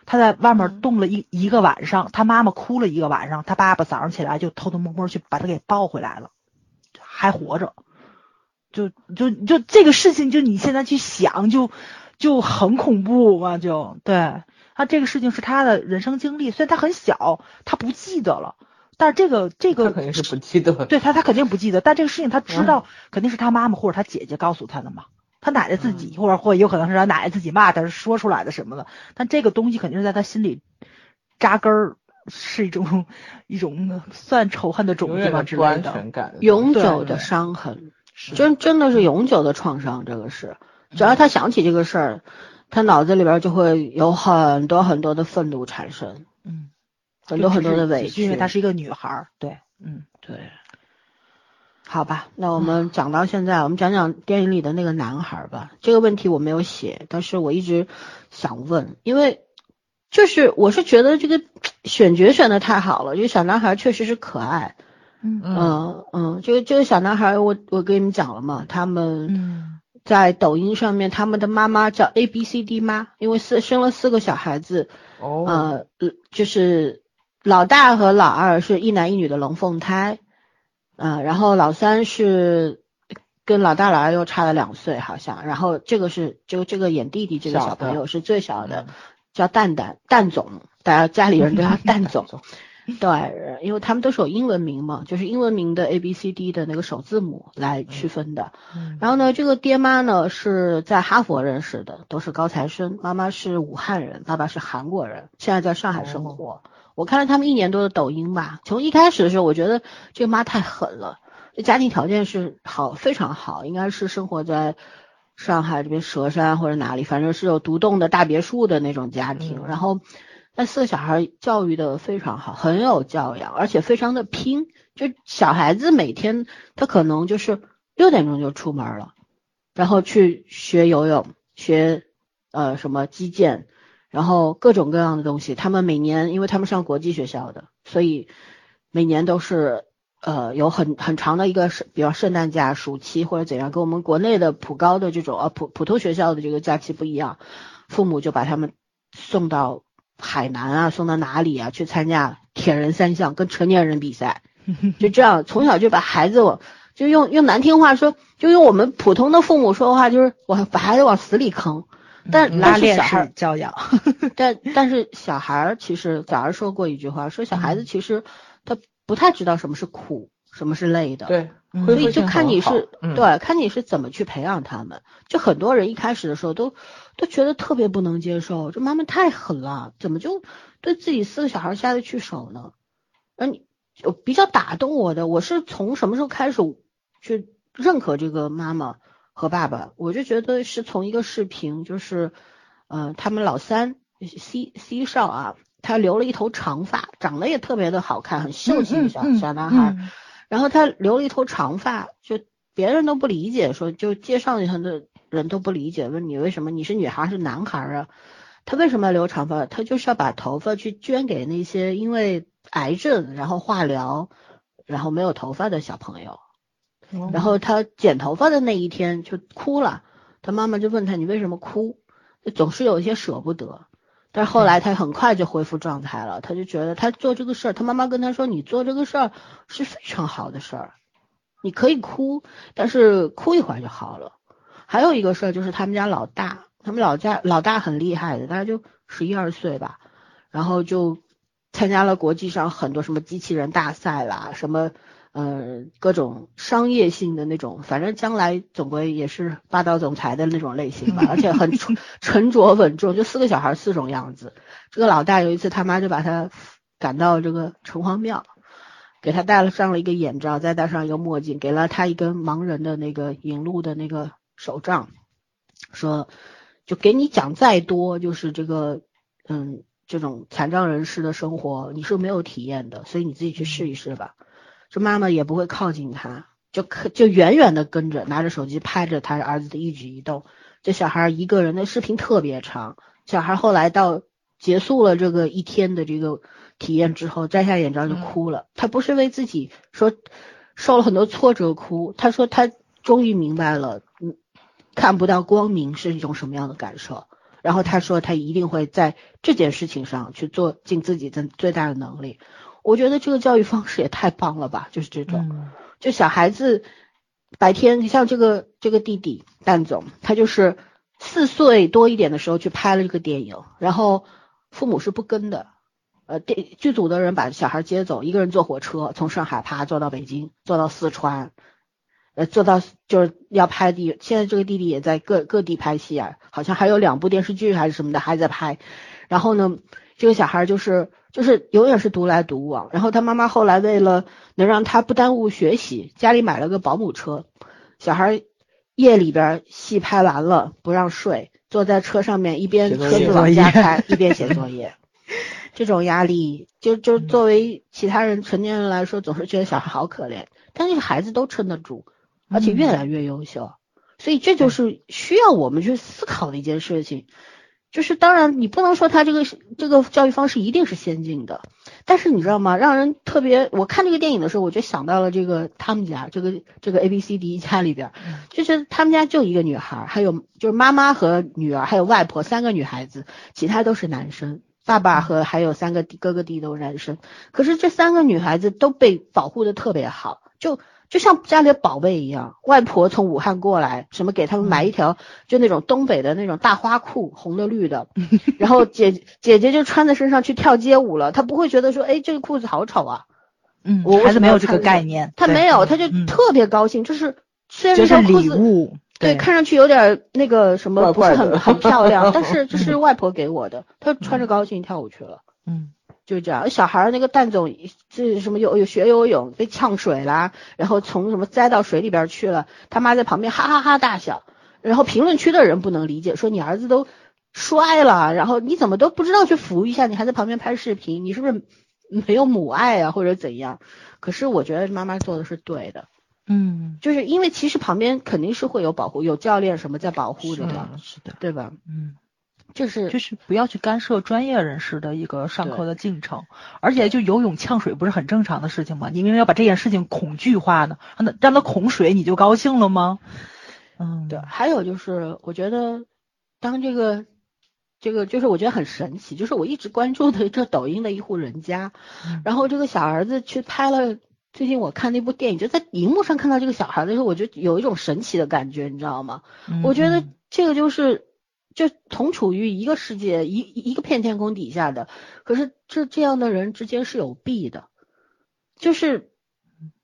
[0.05, 6.31] 她在外面冻了一一个晚上，她妈妈哭了一个晚上，她爸爸早上起来就偷偷摸摸去把她给抱回来了，
[7.01, 7.73] 还活着，
[8.71, 11.71] 就就就这个事情，就你现在去想，就
[12.17, 13.57] 就很恐怖嘛！
[13.57, 14.43] 就对
[14.75, 18.55] 他这个事情是他的人生经历，虽然他很小，他不记得了，
[18.97, 25.05] 但是这个这个肯定是不记得，对他他肯定不记得，但这个事情他知道，肯定是他妈妈或者他姐姐告诉他的嘛。
[25.43, 28.85] 他奶奶自己，或者或有可能是他奶奶自己骂他说出来的什么的，
[29.15, 30.61] 但这个东西肯定是在他心里
[31.39, 31.95] 扎根儿，
[32.27, 33.07] 是一种
[33.47, 35.91] 一种算仇恨的种子吧之类的，
[36.41, 37.91] 永久的伤痕，
[38.35, 40.05] 真真的是永久的创伤。
[40.05, 40.57] 这个是，
[40.91, 42.21] 只要他想起这个事儿，
[42.69, 46.69] 他脑子里边就会有很多很多的愤怒产生，嗯，
[47.25, 50.37] 很多很多的委屈，因为她是一个女孩儿，对，嗯，对。
[51.87, 55.71] 好吧，那我们 讲到现在，我们讲讲电影里的那个男孩吧。
[55.81, 57.87] 这个问题我没有写，但是我一直
[58.29, 59.41] 想问，因为
[60.09, 61.41] 就是我是觉得这个
[61.83, 64.75] 选角选的太好了，这个小男孩确实是可爱。
[65.23, 74.89] 嗯嗯嗯，这个这个小男孩，我我跟你们讲了嘛，他们在抖音上面，他们的妈妈叫 A B C D 妈，因为四生了四个小孩子，
[75.19, 75.85] 哦，呃，
[76.31, 77.03] 就是
[77.43, 80.19] 老大和老二是一男一女的龙凤胎。
[80.97, 82.83] 嗯，然后老三是
[83.43, 85.45] 跟老大老二又差了两岁，好像。
[85.45, 88.85] 然后这个是就这个演弟弟这个小朋友是最小的，
[89.33, 92.25] 叫蛋蛋蛋总，大家家里人都叫 蛋总。
[92.99, 98.51] 对，因为他们都是有英文名嘛，就是英文名的 A B C D 的那个首字母来区分的。
[98.99, 102.97] 然后呢，这个爹妈呢是在哈佛认识的，都是高材生。
[103.01, 106.61] 妈妈是武汉人，爸爸是韩国人，现在在上海生活。
[106.95, 109.81] 我看了他们一年多的抖音吧，从一开始的时候，我觉得
[110.13, 111.19] 这个妈太狠了。
[111.55, 114.75] 这家庭条件是好，非常好，应该是生活在
[115.35, 119.65] 上海这边佘山或者哪里，反正是有独栋的大别墅的那种家庭。
[119.67, 119.99] 然后
[120.55, 124.67] 那四个小孩教育的非常好，很有教养，而且非常的拼。
[124.95, 126.45] 就小孩子每天
[126.75, 127.61] 他可能就是
[127.95, 129.13] 六点钟就出门了，
[129.73, 132.03] 然后去学游泳，学
[132.51, 133.67] 呃什么击剑。
[134.09, 138.27] 然后各种各样的东西，他们每年，因为他们上国际学校的，所以
[138.91, 139.85] 每年都是
[140.21, 147.39] 呃有很很长的一个，比如圣诞假、暑期或者怎样，跟我们国内的普高的这种呃普普通学校的这个假期不一样，
[147.87, 148.73] 父母就把他们
[149.13, 149.83] 送到
[150.21, 154.41] 海南啊，送到哪里啊去参加铁人三项，跟成年人比赛，
[154.99, 156.61] 就这样从小就把孩子往
[156.95, 161.83] 就用用难听话说，就用我们普通的父母说的话，就是我把孩子往死里坑。
[162.31, 163.73] 但拉链式教养，
[164.37, 168.23] 但但是小孩儿其实早上说过一句话，说小孩子其实
[168.63, 168.77] 他
[169.07, 171.49] 不太知道什么是苦，什么是累的，对，
[171.85, 175.01] 所以就看你是对，看你是怎么去培养他们。
[175.27, 176.73] 就很多人一开始的时候都
[177.17, 180.43] 都觉得特别不能接受，这妈妈太狠了，怎么就
[180.81, 182.73] 对自己四个小孩下得去手呢？
[183.37, 183.65] 而你
[184.25, 186.61] 比较打动我的，我是从什么时候开始
[187.21, 188.97] 去认可这个妈妈？
[189.33, 192.31] 和爸爸，我就觉得是从一个视频，就是，
[192.87, 199.95] 呃，他们老三 C C 少啊，他留了一头长发，长得也特别的好看，很秀气的小小男孩。
[200.51, 202.37] 然后他留了一头长发，就
[202.73, 208.09] 别人都不理解，说就介绍他的人都不理解，问你为什么你是女孩是男孩啊？
[208.65, 209.65] 他为什么要留长发？
[209.65, 214.29] 他就是要把头发去捐给那些因为癌症然后化疗
[214.85, 216.41] 然后没有头发的小朋友。
[217.31, 220.03] 然后他剪头发的那一天就哭了，
[220.41, 221.97] 他妈妈就问他你为什么哭？
[222.53, 223.85] 总是有一些舍不得，
[224.31, 229.31] 但是后来他很快就恢复状态了，他就觉得他做这个事儿，他妈妈跟他说你做这个事儿
[229.67, 230.93] 是非常好的事儿，
[231.61, 232.43] 你可以哭，
[232.73, 234.33] 但是哭一会儿就好了。
[234.85, 239.99] 还有一个事儿就是他们家老大，他们老家老大很厉害的，大概就十一二岁吧，
[240.49, 241.17] 然后就
[241.73, 244.91] 参加了国际上很多什么机器人大赛啦，什么。
[245.33, 251.71] 呃，各种商业性的那种，反正将来总归也是霸道总裁的那种类型吧，而且很
[252.19, 254.53] 沉着稳重，就四个小孩四种样子。
[254.91, 256.49] 这个老大有一次他妈就把他
[256.99, 258.43] 赶到这个城隍庙，
[259.21, 265.09] 给他戴了上了一个眼罩，再戴上一个墨镜，给了他一根盲人的那个引路的那个手杖，
[265.93, 266.27] 说
[266.85, 269.01] 就给你讲再多，就是这个
[269.47, 269.83] 嗯。
[270.07, 274.35] 这种残障人士的生活，你是没有体验的，所以你自己去试一试吧。
[274.91, 280.43] 这妈妈也不会靠近他，就就远远的跟着，拿着手机拍着他儿子的一举一动。
[280.83, 284.21] 这小孩一个人的视频特别长，小孩后来到
[284.59, 286.41] 结束了这个一天的这个
[286.77, 288.67] 体验之后，摘下眼罩就哭了。
[288.75, 290.11] 他不是为自己说
[290.75, 292.69] 受了很多挫折哭，他说他
[293.01, 294.35] 终于明白了，嗯，
[294.93, 297.27] 看不到光明是一种什么样的感受。
[297.61, 302.39] 然后他说他一定会在这件事情上去做尽自己的最大的能力。
[302.83, 306.83] 我觉得这个教育方式也太棒了吧，就是这种，就小孩子。
[307.59, 310.77] 白天，你像这个这个弟弟蛋总，他就是
[311.19, 314.23] 四岁多一点的时候去拍了这个电影，然后
[314.69, 315.67] 父母是不跟的，
[316.27, 321.51] 呃，电剧组的人把小孩接走，一个人坐火车从上海啪坐到北京，坐到四川，
[322.35, 328.77] 呃，坐到就是要拍地，现在这个弟弟也在各各地拍戏啊，好像还有两部电视剧还是什么的还在拍，
[329.27, 329.77] 然后呢，
[330.15, 331.11] 这个小孩就是。
[331.31, 334.25] 就是永远是独来独往，然后他妈妈后来为了
[334.55, 337.45] 能让他不耽误学习，家里买了个保姆车。
[337.99, 338.41] 小孩
[338.95, 344.93] 夜里边戏拍完了不让睡，坐在车上面一边车子往家开一边写作业。
[345.73, 352.05] 这种压力，就就作为其他人成年人来说，总是觉得小孩好可怜，但是孩子都撑得住，
[352.49, 353.71] 而且越来越优秀。
[354.19, 357.25] 所以这就是需要我们去思考的一件事情。
[357.91, 359.43] 就是当然，你不能说他这个
[359.77, 361.61] 这个教育方式一定是先进的，
[362.05, 362.77] 但是你知道吗？
[362.77, 368.11] 让人特别，我看这个电影的时候，我就想到了这个他们家这个这个 A B C D 一家里边，
[368.49, 377.17] 就是他们家就一个女孩，还有就是妈妈和女儿，还有外婆三个女孩子，其他都是男生，爸爸和还有三个哥哥弟都是男生，
[377.51, 380.79] 可是这三个女孩子都被保护的特别好，就。
[381.11, 388.07] 就像家里的宝贝一样，外婆从武汉过来，什么给他们买一条，就那种东北的那种大花裤，红的绿的，
[388.57, 389.11] 然后姐
[389.41, 393.25] 姐姐就穿在身上去跳街舞了，她不会觉得说，哎，这个裤子好丑啊，
[393.83, 397.35] 嗯，我孩子没有这个概念，他没有，他就特别高兴，就是
[397.67, 405.91] 虽然这条裤子对看上去有点那个什么不是很很漂亮， 但是这是外婆给我的，她穿着高兴跳舞去了，嗯。
[406.31, 407.75] 就这样，小孩那个蛋总
[408.09, 414.43] 这什么游有学游泳被呛水啦，然后从什么栽到水里边去了，他妈在旁边哈哈哈大笑，
[414.81, 417.05] 然后评论区的人不能理解，说你儿子都
[417.51, 421.65] 摔了，然后你怎么都不知道去扶一下，你还在旁边拍视频，你是不是
[422.09, 423.81] 没有母爱啊或者怎样？
[424.21, 426.07] 可是我觉得妈妈做的是对的，
[426.47, 431.73] 嗯，就是因为其实旁边肯定是会有保护，有教练什么在保护着的，是的，对吧？
[431.85, 432.15] 嗯。
[432.73, 436.45] 就是就是不要去干涉专业人士的一个上课的进程，
[436.79, 439.09] 而且就游泳呛水不是很正常的事情吗？
[439.11, 440.97] 你为什么要把这件事情恐惧化呢？
[441.17, 443.19] 让他让他恐水你就高兴了吗？
[443.97, 444.39] 嗯，对。
[444.45, 446.05] 还有就是我觉得
[446.59, 447.25] 当这个
[447.99, 451.91] 这个就是我觉得很神奇，就是我一直关注的这抖音的一户人家，
[452.45, 454.17] 然后这个小儿子去拍了
[454.53, 459.41] 最近我看那部电影，就在荧幕上看到这个小孩的时候，我就有一种神奇的感觉，你知道吗？
[459.83, 461.25] 我觉得这个就是。
[461.73, 465.07] 就同处于一个世界一一个片天空底下的，
[465.43, 467.85] 可是这这样的人之间是有弊的，
[468.77, 469.31] 就是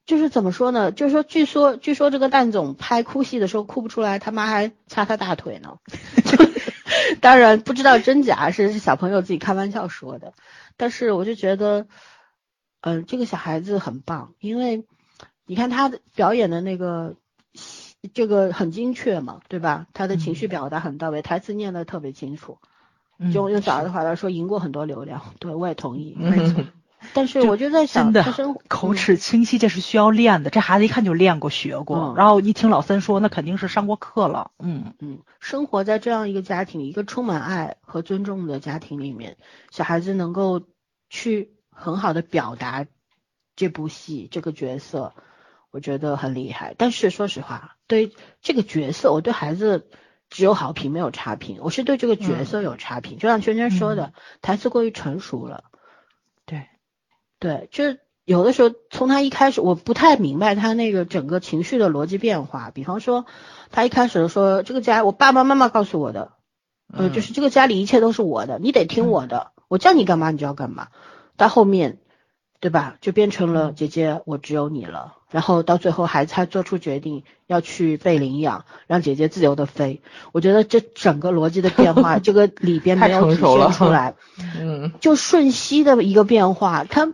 [0.05, 0.91] 就是怎么说呢？
[0.91, 5.77] 就是说，据说据说这个蛋总拍哭戏的时候哭不出来，他妈还掐他大腿呢。
[7.21, 10.33] 当然不知道真假，是小朋友自己开玩笑说的。
[10.77, 11.87] 但是我就觉得，
[12.81, 14.85] 嗯，这个小孩子很棒，因为
[15.45, 17.15] 你看他的表演的那个。
[18.13, 19.87] 这个很精确嘛，对吧？
[19.93, 22.59] 他的情绪表达很到位，台词念得特别清楚。
[23.33, 25.33] 就用小孩的话来说，赢过很多流量。
[25.39, 26.15] 对，我也同意。
[26.17, 26.63] 没错。
[27.13, 30.49] 但是我就在想，真的口齿清晰，这是需要练的。
[30.49, 32.15] 这孩子一看就练过、学过。
[32.17, 34.51] 然后一听老三说，那肯定是上过课了。
[34.59, 35.19] 嗯嗯。
[35.39, 39.37] 生活在这样一个家庭，一个充满爱和尊重的家庭里面，
[39.71, 40.63] 小孩子能够
[41.09, 42.85] 去很好的表达
[43.55, 45.13] 这部戏这个角色。
[45.69, 48.11] 我觉得很厉害，但是说实话，对
[48.41, 49.87] 这个角色，我对孩子
[50.29, 51.59] 只有好评没有差评。
[51.61, 55.63] 我是对这个角色有差评，就像圈圈说的，台词过于成熟了。
[56.45, 56.67] 对，
[57.39, 62.71] 对，就是有的时候从他一开始，我不太明白他那个整个情绪的逻辑变化。
[62.71, 63.25] 比方说，
[63.71, 66.33] 他一开始说这个家我爸爸妈妈告诉我的，
[66.91, 70.89] 呃，就是这个家里一切都是我的，你得听我的，我叫你干嘛你就要干嘛。
[71.37, 71.99] 到后面。
[72.59, 72.95] 对吧？
[73.01, 75.13] 就变成了姐姐，我只有你了。
[75.29, 80.01] 然后到最后，孩子才做出决定要去被领养，让姐姐自由的飞。
[80.31, 84.15] 我觉得这整个逻辑的变化， 这个里边没有体现出来。
[84.57, 87.13] 嗯，就瞬息的一个变化，他，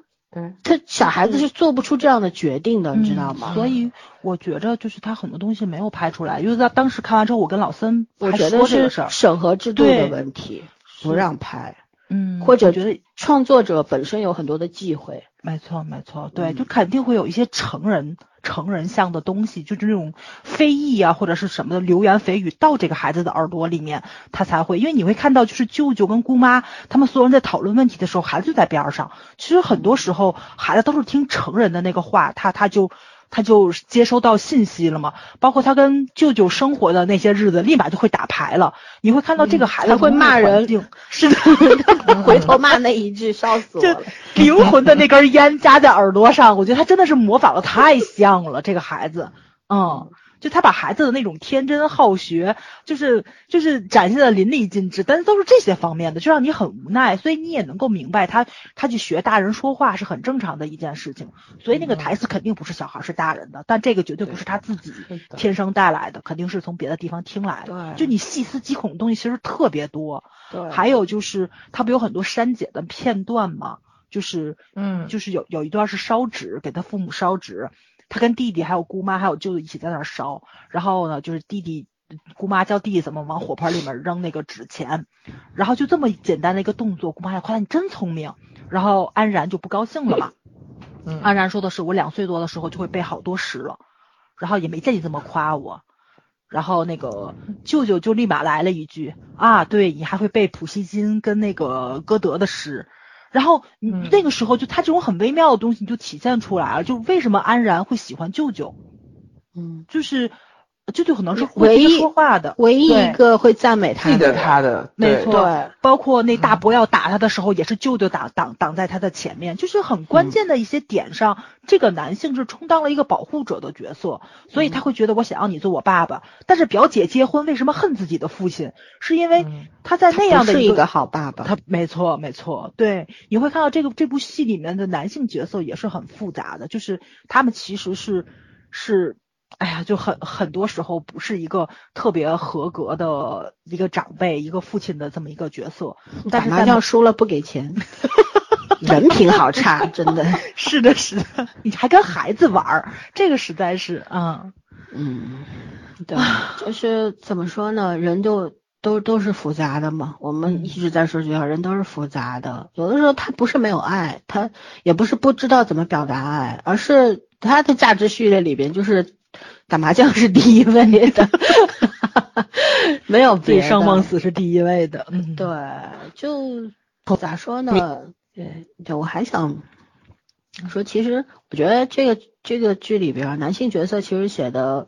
[0.63, 3.53] 他小孩子是做不出这样的决定的，你知道吗？
[3.55, 3.91] 所以
[4.21, 10.63] 我觉着就是他很多东西没有拍出来，因为他当时看完之后，我跟老森我觉得是审核制度的问题，
[11.01, 11.75] 不让拍。
[12.09, 15.23] 嗯，或者我觉得创作者本身有很多的忌讳。
[15.45, 29.11] 没错，没错，对，嗯就肯定会有一些成人成人像的东西，就是那种非议啊，或者是什么的流言蜚语到这个孩子的耳朵里面，他才会，因为你会看到，就是舅舅跟姑妈他们所有人在讨论问题的时候，孩子就在边儿上。
[29.37, 32.89] 其实很多时候，孩子都是听成人的那个话，他他就。
[33.35, 38.75] 他就接收到信息了嘛，包括他跟舅舅生活的那些日子，立马就会打牌了。
[39.01, 40.67] 你会看到这个孩子还会骂人。
[41.09, 41.35] 是的，
[42.23, 44.01] 回头骂那一句，笑死我就了。
[44.35, 49.31] 灵魂的那根烟夹在耳朵上，我觉得他真的是模仿的太像了，这个孩子，
[49.67, 50.09] 嗯，
[50.43, 58.45] 就他把孩子的那种天真好学，就是就是展现的淋漓尽致，但是都是这些方面的，就让你很无奈，所以你也能够明白他
[58.75, 61.31] 他去学大人说话是很正常的一件事情，
[61.63, 64.91] 所以那个台词肯定不是小孩是大人的，但这个绝对不是他自己
[65.37, 67.99] 天生带来的，肯定是从别的地方听来的，对。
[67.99, 73.77] 就你细思极恐的东西其实特别多，对，还有就是他不有很多删减的片段吗？
[74.09, 75.07] 就是嗯。
[75.07, 77.69] 就是有有一段是烧纸，给他父母烧纸，
[78.09, 81.87] 他跟弟弟还有姑妈还有舅舅一起在那儿烧，然后呢就是弟弟
[82.35, 85.05] 姑妈教弟弟怎么往火盆里面扔那个纸钱，
[85.53, 88.33] 然后就这么简单的一个动作，姑妈还夸他你真聪明，
[88.69, 90.31] 然后安然就不高兴了嘛，
[91.05, 91.21] 嗯。
[91.21, 93.79] 安然说的是我两岁多的时候就会背好多诗了，
[94.37, 95.81] 然后也没见你这么夸我。
[96.49, 102.87] 然后那个舅舅就立马来了一句啊，对你还会背普希金跟那个歌德的诗，
[103.33, 103.63] 然后
[104.11, 108.75] 那个时候就他这种很微妙的东西就体现出来了，就为什么安然会喜欢舅舅，
[109.55, 110.31] 嗯，就是
[110.91, 124.19] 舅舅可能是唯一说话的，唯一一个会赞美他的记得，他的，没错，对包括那大伯要打他的时候，也是舅舅挡挡挡在他的前面，就是很关键的一些点上，这个男性是充当了一个保护者的角色，
[124.49, 126.23] 所以他会觉得我想要你做我爸爸。
[126.45, 128.73] 但是表姐结婚为什么恨自己的父亲？
[128.99, 131.45] 是因为嗯他在那样的个不是一个好爸爸。
[131.45, 136.99] 他没错，没错，对，你会看到这个这部戏里面的男性角色也是很复杂的，就是
[137.29, 138.25] 他们其实是
[138.69, 139.15] 是，
[139.57, 145.95] 哎呀，就很很多时候不是一个特别合格的一个长辈、一个父亲的这么一个角色，
[146.29, 147.75] 但打麻将输了不给钱，
[148.81, 150.25] 人品好差，真的。
[150.55, 154.51] 是的，是的，你还跟孩子玩儿，这个实在是，啊，
[154.93, 155.45] 嗯，
[156.07, 156.17] 对，
[156.59, 160.15] 就是怎么说呢，人就都都是复杂的嘛。
[160.19, 162.69] 我们一直在说这句话，人都是复杂的。
[162.73, 164.49] 有的时候他不是没有爱，他
[164.83, 169.15] 也不是不知道怎么表达爱，而是他的价值序列里边就是
[169.67, 171.29] 打麻将是第一位的，
[173.07, 173.61] 没有别的。
[173.61, 175.47] 醉生梦死是第一位的，嗯，对，
[176.15, 176.71] 就
[177.17, 177.71] 咋说呢？
[178.33, 179.57] 对，对，我还想
[180.69, 184.87] 说，其实我觉得这个这个剧里边儿男性角色其实写的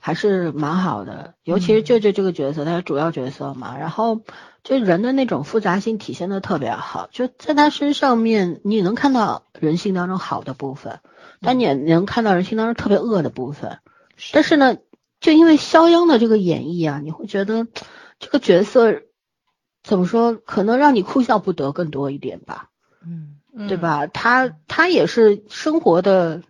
[0.00, 4.22] 还是蛮好的，尤其是舅舅这个角色，他是主要角色嘛，然后
[4.62, 11.00] 就人的那种复杂性体现的特别好，就在他身上面，你能看到人性当中好的部分，
[11.40, 13.78] 但你也能看到人性当中特别恶的部分。
[14.32, 14.78] 但是呢，
[15.20, 17.66] 就因为肖央的这个演绎啊，你会觉得
[18.18, 19.02] 这个角色
[19.82, 22.70] 怎么说，可能让你哭笑不得更多一点吧，
[23.04, 23.76] 嗯，对？
[23.76, 24.06] 吧？
[24.06, 26.42] 他他也是生活的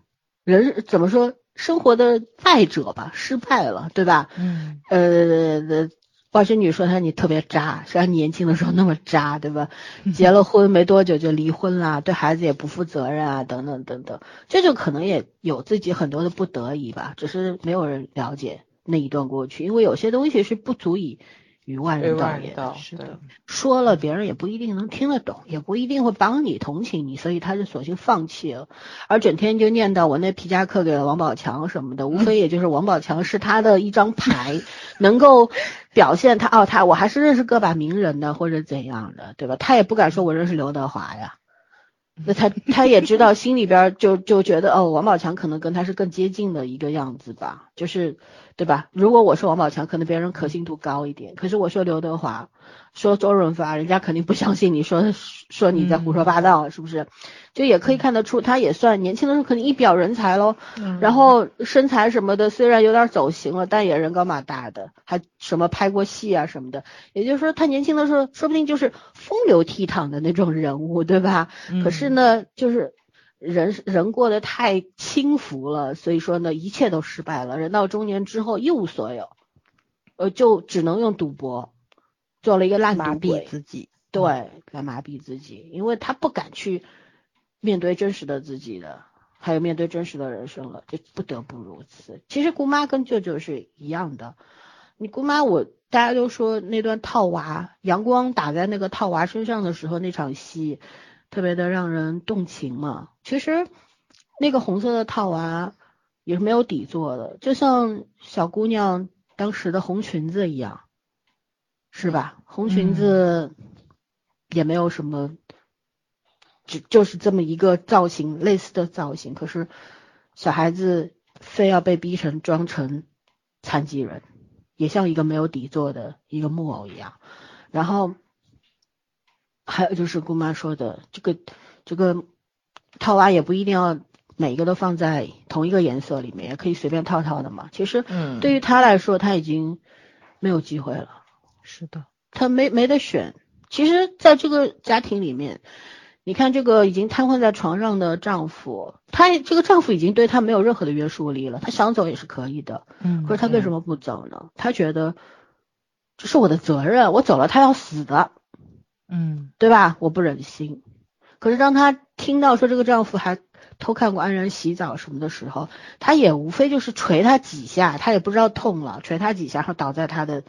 [0.45, 4.29] 人，怎么说，生活的败者吧，失败了，对吧？
[4.37, 5.89] 嗯，呃，
[6.35, 9.69] 外甥女说她你特别渣，像你年轻的时候那么渣，对吧？
[10.13, 21.21] 结了婚没多久就离婚啦，对孩子也不负责任啊，等等等等，这就可能也有自己很多的不得已吧，只是没有人了解那一段过去，因为有些东西是不足以
[21.65, 22.51] 与外人道也。
[22.51, 28.69] 道是的，说了别人也不一定能听得懂，也不一定会帮你同情你，所以他就索性放弃了，
[29.09, 34.61] 而整天就念叨我那皮夹克给了王宝强什么的，无非也就是王宝强是他的一张牌，
[34.99, 35.51] 能够
[35.93, 39.57] 表现他哦，他我还是认识个把名人的或者怎样的，对吧？
[39.57, 41.35] 他也不敢说我认识刘德华呀。
[42.17, 48.19] 那他他也知道，心里边就就觉得哦，王宝强可能跟他是更接近的一个样子吧，就是
[48.57, 48.89] 对吧？
[48.93, 52.51] 如果我说王宝强，可能别人可信度高一点，可是我说刘德华，
[52.95, 55.13] 说周润发，人家肯定不相信你说
[55.51, 57.07] 说你在胡说八道，是不是？
[57.53, 60.57] 就也可以看得出，他也算年轻的时候肯定一表人才喽。
[61.01, 66.85] 然后身材什么的虽然有点走形了，但也人高马大的，还什么拍过戏啊什么的。
[67.13, 71.49] 也就是说，他年轻的时候说不定就是风流倜傥的那种人物，对吧？
[71.83, 72.95] 可是呢，就是
[73.39, 77.59] 人人过得太轻浮了，所以说呢，一切都失败了。
[77.59, 79.29] 人到中年之后一无所有，
[80.17, 81.74] 呃，就只能用赌博
[82.45, 86.83] 做了一个烂麻痹赌鬼，自己，对，来麻痹自己，因为他不敢去
[87.61, 89.03] 面对真实的自己的，
[89.39, 92.23] 还有面对真实的人生了，就不得不如此。
[92.29, 94.37] 其实姑妈跟舅舅是一样的，
[94.99, 100.81] 你姑妈我大家都说那段套娃，阳光打在那个套娃身上的时候，那场戏
[101.31, 103.09] 特别的让人动情嘛。
[103.23, 103.67] 其实
[104.39, 105.73] 那个红色的套娃
[106.25, 110.83] 也是没有底座的，就像小姑娘当时的红裙子一样，
[111.97, 112.39] 是吧？
[112.45, 113.55] 红裙子
[114.51, 115.37] 也没有什么，
[116.67, 119.35] 就就是这么一个造型，类似的造型。
[119.35, 119.69] 可是
[120.35, 123.05] 小孩子非要被逼成装成
[123.63, 124.23] 残疾人，
[124.75, 127.13] 也像一个没有底座的一个木偶一样。
[127.71, 128.17] 然后
[129.65, 131.39] 还有就是姑妈说的这个
[131.85, 132.25] 这个
[132.99, 134.01] 套娃也不一定要
[134.37, 137.69] 每一个都放在同一个颜色里面，也可以随便套套的嘛。
[137.71, 139.79] 其实嗯对于他来说，他已经
[140.41, 141.21] 没有机会了。
[141.65, 143.35] 是的，他没没得选。
[143.71, 145.61] 其实，在这个家庭里面，
[146.23, 152.87] 你看这个已经瘫痪在床上的丈夫，他这个丈夫已经对他没有任何的约束力了，他想走也是可以的。
[153.01, 154.51] 嗯可是他为什么不走呢？
[154.55, 155.17] 他觉得
[156.17, 158.31] 这是我的责任，我走了他要死的，
[159.09, 159.97] 嗯对吧？
[159.99, 160.83] 我不忍心。
[161.41, 163.39] 可是当她听到说这个丈夫还
[163.79, 165.69] 偷看过安然洗澡什么的时候，
[165.99, 170.45] 她也无非就是捶他几下，他也不知道痛了，捶他几下，然后倒在他的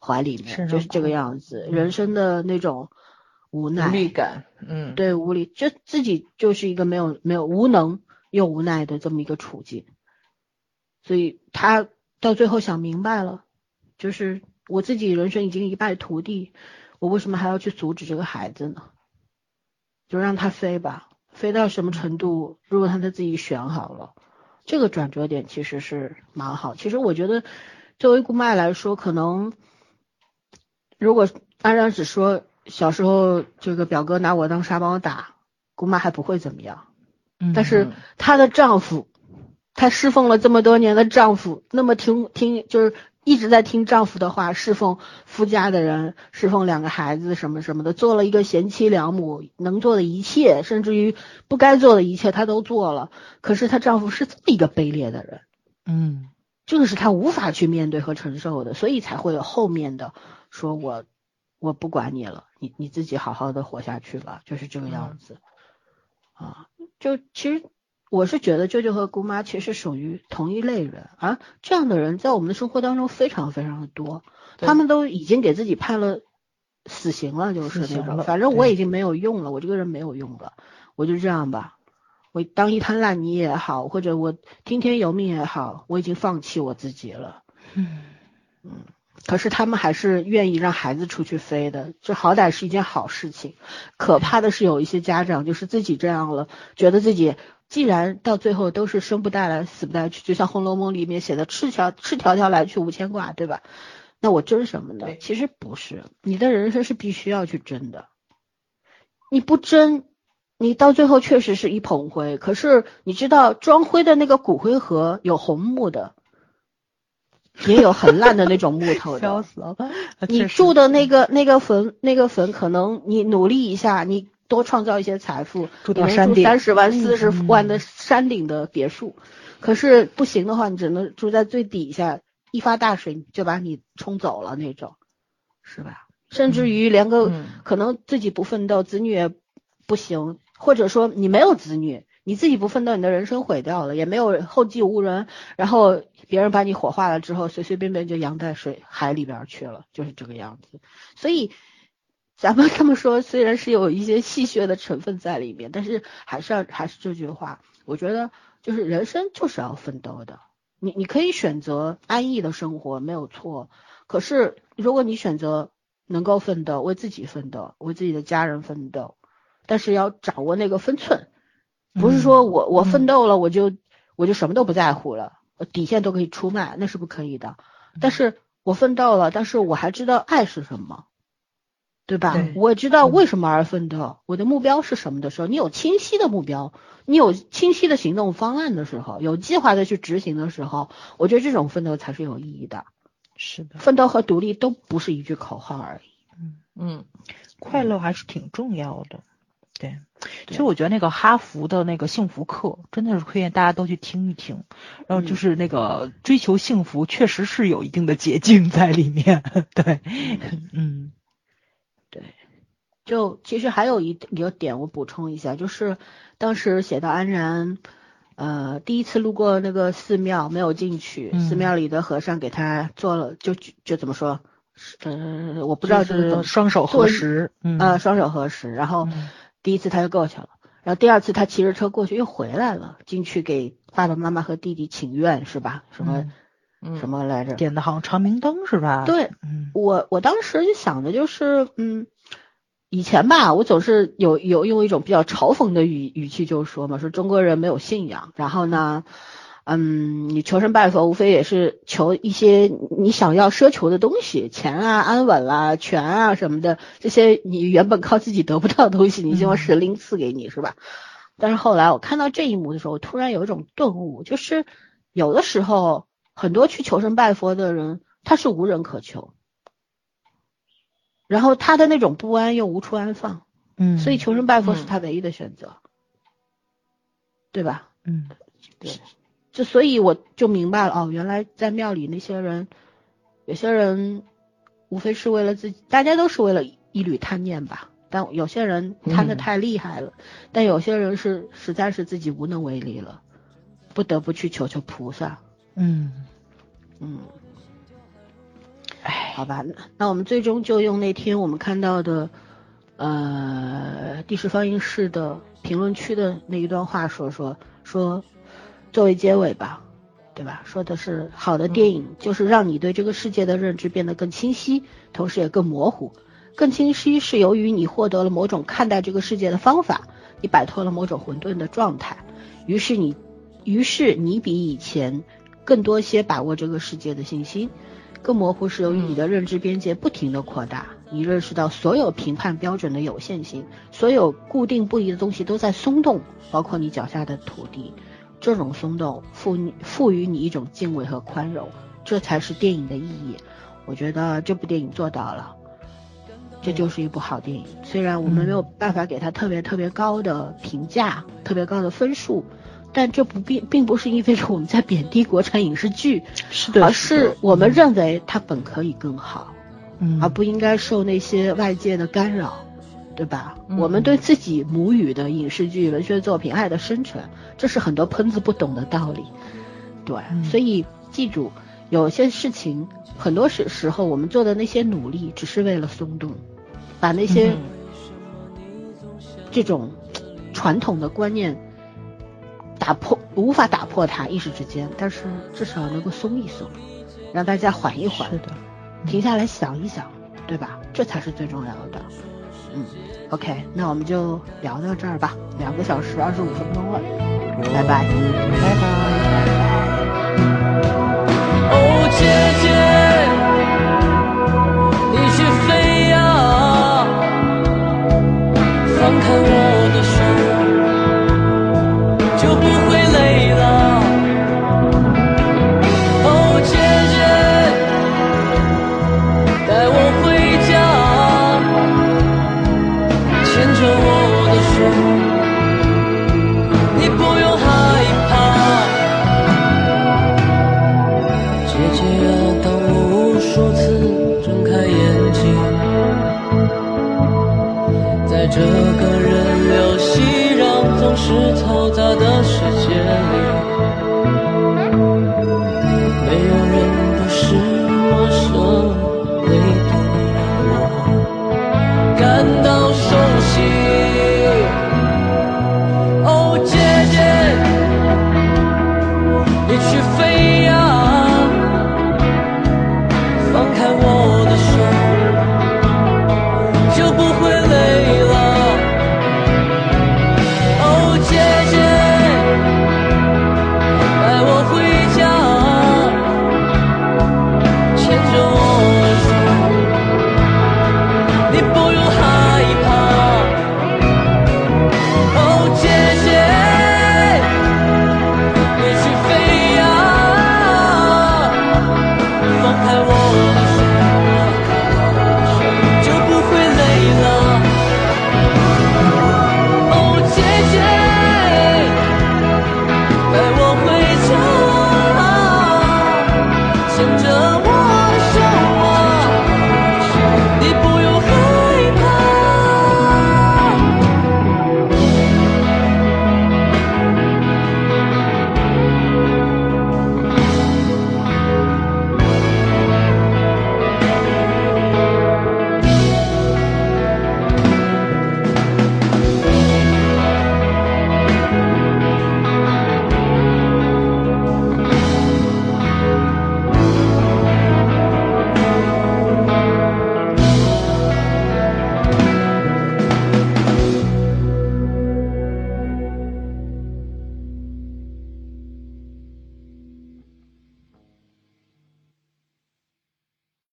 [0.00, 2.88] 怀里面，就是这个样子，人生的那种
[3.50, 8.00] 无奈，无力感，嗯，对无力，就自己就是一个没有没有无能
[8.30, 9.84] 又无奈的这么一个处境，
[11.02, 11.88] 所以他
[12.20, 13.44] 到最后想明白了，
[13.98, 16.52] 就是我自己人生已经一败涂地，
[16.98, 18.84] 我为什么还要去阻止这个孩子呢？
[20.08, 24.14] 就让他飞吧，飞到什么程度，如果他他自己选好了，
[24.64, 26.74] 这个转折点其实是蛮好。
[26.74, 27.44] 其实我觉得，
[27.98, 29.52] 作为姑妈来说，可能
[31.00, 31.28] 如果
[31.62, 35.34] 安然只说小时候这个表哥拿我当沙包打，
[35.74, 36.84] 姑妈还不会怎么样。
[37.40, 39.08] 嗯但是她的丈夫，
[39.74, 42.92] 她侍奉了这么多年的丈夫，那么听听就是
[43.24, 51.14] 一直在听丈夫的话，侍奉夫家的人，侍奉两个孩子什么什么的，做了一个贤妻良母，能做的一切，甚至于
[51.48, 53.10] 不该做的一切她都做了。
[53.40, 55.40] 可是她丈夫是这么一个卑劣的人，
[55.86, 56.28] 嗯
[56.70, 60.14] 这个是他无法去面对和承受的，所以才会有后面的
[60.50, 61.02] 说我
[61.58, 65.38] 我不管你了，你你自己好好的活下去吧，就是这个样子。
[66.32, 66.68] 啊，
[67.00, 67.64] 就其实
[68.08, 74.22] 我是觉得舅舅和姑妈其实属于同一类人，啊这样的人在我们的生活当中非常非常的多，
[74.56, 76.20] 他们都已经给自己判了
[76.86, 80.52] 死刑了，就是那种，反正我已经没有用了，我这个人没有用了，
[80.94, 81.78] 我就这样吧。
[82.32, 87.42] 我当一滩烂泥也好，或者我听天由命也好，我已经放弃我自己了。
[87.74, 88.02] 嗯
[88.62, 88.70] 嗯
[89.26, 93.54] 可是他们还是愿意让孩子出去飞的，这好歹是一件好事情。
[93.98, 97.36] 可怕的是有一些家长就是自己这样了，觉得自己
[97.68, 103.62] 既然到最后都是生不带来死不带去，就像《红楼梦》里面写的“赤条赤条条来去无牵挂”，对吧？
[104.20, 105.06] 那我争什么呢？
[105.20, 108.08] 其实不是，你的人生是必须要去争的。
[109.30, 110.04] 你不争，
[110.62, 112.36] 你到最后确实是一捧灰。
[112.36, 116.14] 可是你知道装灰的那个骨灰盒有红木的，
[117.66, 119.20] 也有很烂的那种木头的。
[119.24, 119.74] 笑死了。
[120.28, 129.16] 你住的那个那个坟那个坟，可能你努力一下，你多创造一些财富，住你能到山顶住三十万、四十嗯万的山顶的别墅。
[129.60, 132.20] 可是不行的话，你只能住在最底下，
[132.52, 134.92] 一发大水就把你冲走了那种，
[135.62, 136.06] 是吧？
[136.28, 139.30] 甚至于连个、嗯可能自己不奋斗，子女也
[139.86, 150.78] 不行，或者说你没有子女，你自己不奋斗，你的人生毁掉了，也没有后继无人，然后别人把你火化了之后，随随便便就扬在水海里边去了，就是这个样子。
[151.16, 151.50] 所以
[152.36, 158.30] 咱们这么说，虽然是有一些戏谑的成分在里面，但是还是要还是这句话，我觉得
[158.62, 160.40] 就是人生就是要奋斗的。
[160.78, 163.70] 你你可以选择安逸的生活，没有错。
[164.06, 165.70] 可是如果你选择
[166.06, 169.16] 能够奋斗，为自己奋斗，为自己的家人奋斗，
[169.70, 171.28] 但是要掌握那个分寸，
[171.92, 173.72] 不是说我我奋斗了，我就
[174.16, 177.56] 我就什么都不在乎了，我底线都可以出卖，那是不可以的。
[178.00, 181.04] 但是我奋斗了，但是我还知道爱是什么，
[182.04, 182.32] 对吧？
[182.32, 186.72] 对我知道为什么而奋斗，我的目标是什么的时候，你有清晰的目标，
[187.04, 192.86] 你有清晰的行动方案的时候，有计划的去执行的时候，我觉得这种奋斗才是有意义的。
[193.36, 196.10] 是的，奋斗和独立都不是一句口号而已。
[196.74, 197.04] 嗯，
[197.60, 199.22] 快乐还是挺重要的。
[199.80, 199.98] 对，
[200.46, 204.62] 其实我觉得那个哈佛的那个幸福课真的是推荐大家都去听一听。
[205.08, 209.42] 然后就是那个追求幸福，确实是有一定的捷径在里面。
[209.74, 210.00] 对，
[210.72, 211.12] 嗯。
[212.10, 212.22] 对。
[213.06, 215.96] 就其实还有一一个点，我补充一下，就是
[216.38, 217.78] 当时写到安然，
[218.36, 224.40] 呃，第一次路过那个寺庙，没有进去，嗯寺庙里的和尚给他做了，就就怎么说，
[225.02, 227.78] 呃，我不知道就是双手合十，嗯。
[227.80, 229.28] 呃，双手合十，然后嗯
[229.62, 230.48] 第一次他就过去了，
[230.82, 235.84] 然后第二次他骑着车过去又回来了，进去给爸爸妈妈和弟弟请愿是吧？
[235.90, 236.26] 什么、
[236.82, 237.54] 嗯什么来着？
[237.54, 242.06] 点的好像长明灯是吧？，对嗯我我当时就想的就是，嗯，
[242.88, 249.04] 以前吧，我总是有有用一种比较嘲讽的语语气就说嘛，说中国人没有信仰，然后呢。
[249.64, 260.76] 嗯，你求神拜佛，无非也是求一些你想要奢求的东西，钱啊、安稳啦、权啊什么的，这些你原本靠自己得不到的东西，你希望神灵赐给你，是吧？
[261.36, 264.66] 但是后来我看到这一幕的时候，我突然有一种顿悟，就是
[265.12, 269.32] 有的时候很多去求神拜佛的人，他是无人可求，
[271.28, 273.42] 然后他的那种不安又无处安放，
[273.76, 275.76] 嗯，所以求神拜佛是嗯他唯一的选择，
[277.52, 277.88] 对吧？
[278.04, 278.28] 嗯
[278.78, 278.90] 对，
[279.52, 282.68] 就所以我就明白了哦，原来在庙里那些人，
[283.46, 284.22] 有些人
[284.88, 287.88] 无非是为了自己，大家都是为了一缕贪念吧。
[288.12, 290.12] 但有些人贪的嗯太厉害了，
[290.50, 293.20] 但有些人是实在是自己无能为力了，
[293.94, 295.38] 不得不去求求菩萨。
[295.76, 296.26] 嗯，
[296.98, 297.20] 嗯，
[299.04, 302.28] 哎，好吧，那那我们最终就用那天我们看到的，
[302.96, 308.24] 呃，第十放映室的评论区的那一段话说说说，
[308.92, 309.82] 作为结尾吧，
[310.34, 310.62] 对吧？
[310.64, 316.12] 说的是好的电影就是让你对这个世界的认知变得更清晰，同时也更模糊。
[316.56, 320.08] 更清晰是由于你获得了某种看待这个世界的方法，
[320.40, 322.16] 你摆脱了某种混沌的状态，
[322.66, 323.14] 于是你，
[323.64, 325.22] 于是你比以前
[325.64, 327.70] 更多些把握这个世界的信心。
[328.22, 336.20] 更模糊是由于你的认知边界不停的扩大，你认识到所有评判标准的有限性，所有固定不移的东西都在松动，
[336.50, 337.94] 包括你脚下的土地。
[338.40, 341.68] 这种松动赋你赋予你一种敬畏和宽容，
[342.04, 343.36] 这才是电影的意义。
[343.84, 345.54] 我觉得这部电影做到了，
[346.62, 347.64] 这就是一部好电影。
[347.82, 352.44] 虽然我们没有办法给它特别特别高的评价，特别高的分数，
[352.92, 359.52] 但这不并并不是意味着我们在贬低国产影视剧，是的，而是我们认为它本可以更好，
[359.98, 362.64] 嗯，而不应该受那些外界的干扰，
[363.16, 363.56] 对吧？
[363.68, 367.22] 嗯我们对自己母语的影视剧、文学作品爱的深沉，
[367.58, 369.24] 这是很多喷子不懂的道理。
[370.04, 371.52] 对，嗯所以记住，
[371.90, 376.32] 有些事情，很多时时候我们做的那些努力，只是为了松动，
[377.00, 377.58] 把那些、嗯
[379.52, 379.90] 这种
[380.54, 381.56] 传统的观念
[382.78, 386.68] 打破，无法打破它一时之间，但是至少能够松一松，
[387.34, 388.44] 让大家缓一缓是，的，
[389.06, 390.08] 停下来想一想，
[390.46, 390.80] 对吧？
[390.92, 392.00] 这才是最重要的。
[392.74, 392.84] 嗯
[393.30, 397.00] ，OK，那我们就聊到这儿吧，两个小时二十五分钟了，
[397.74, 398.82] 拜拜，拜拜。
[401.72, 401.76] 哦，
[402.16, 402.20] 姐
[402.60, 402.68] 姐，
[405.12, 405.68] 你去飞
[406.10, 406.14] 呀，
[408.98, 409.52] 放开我
[409.94, 410.18] 的手，
[412.36, 413.18] 就不会累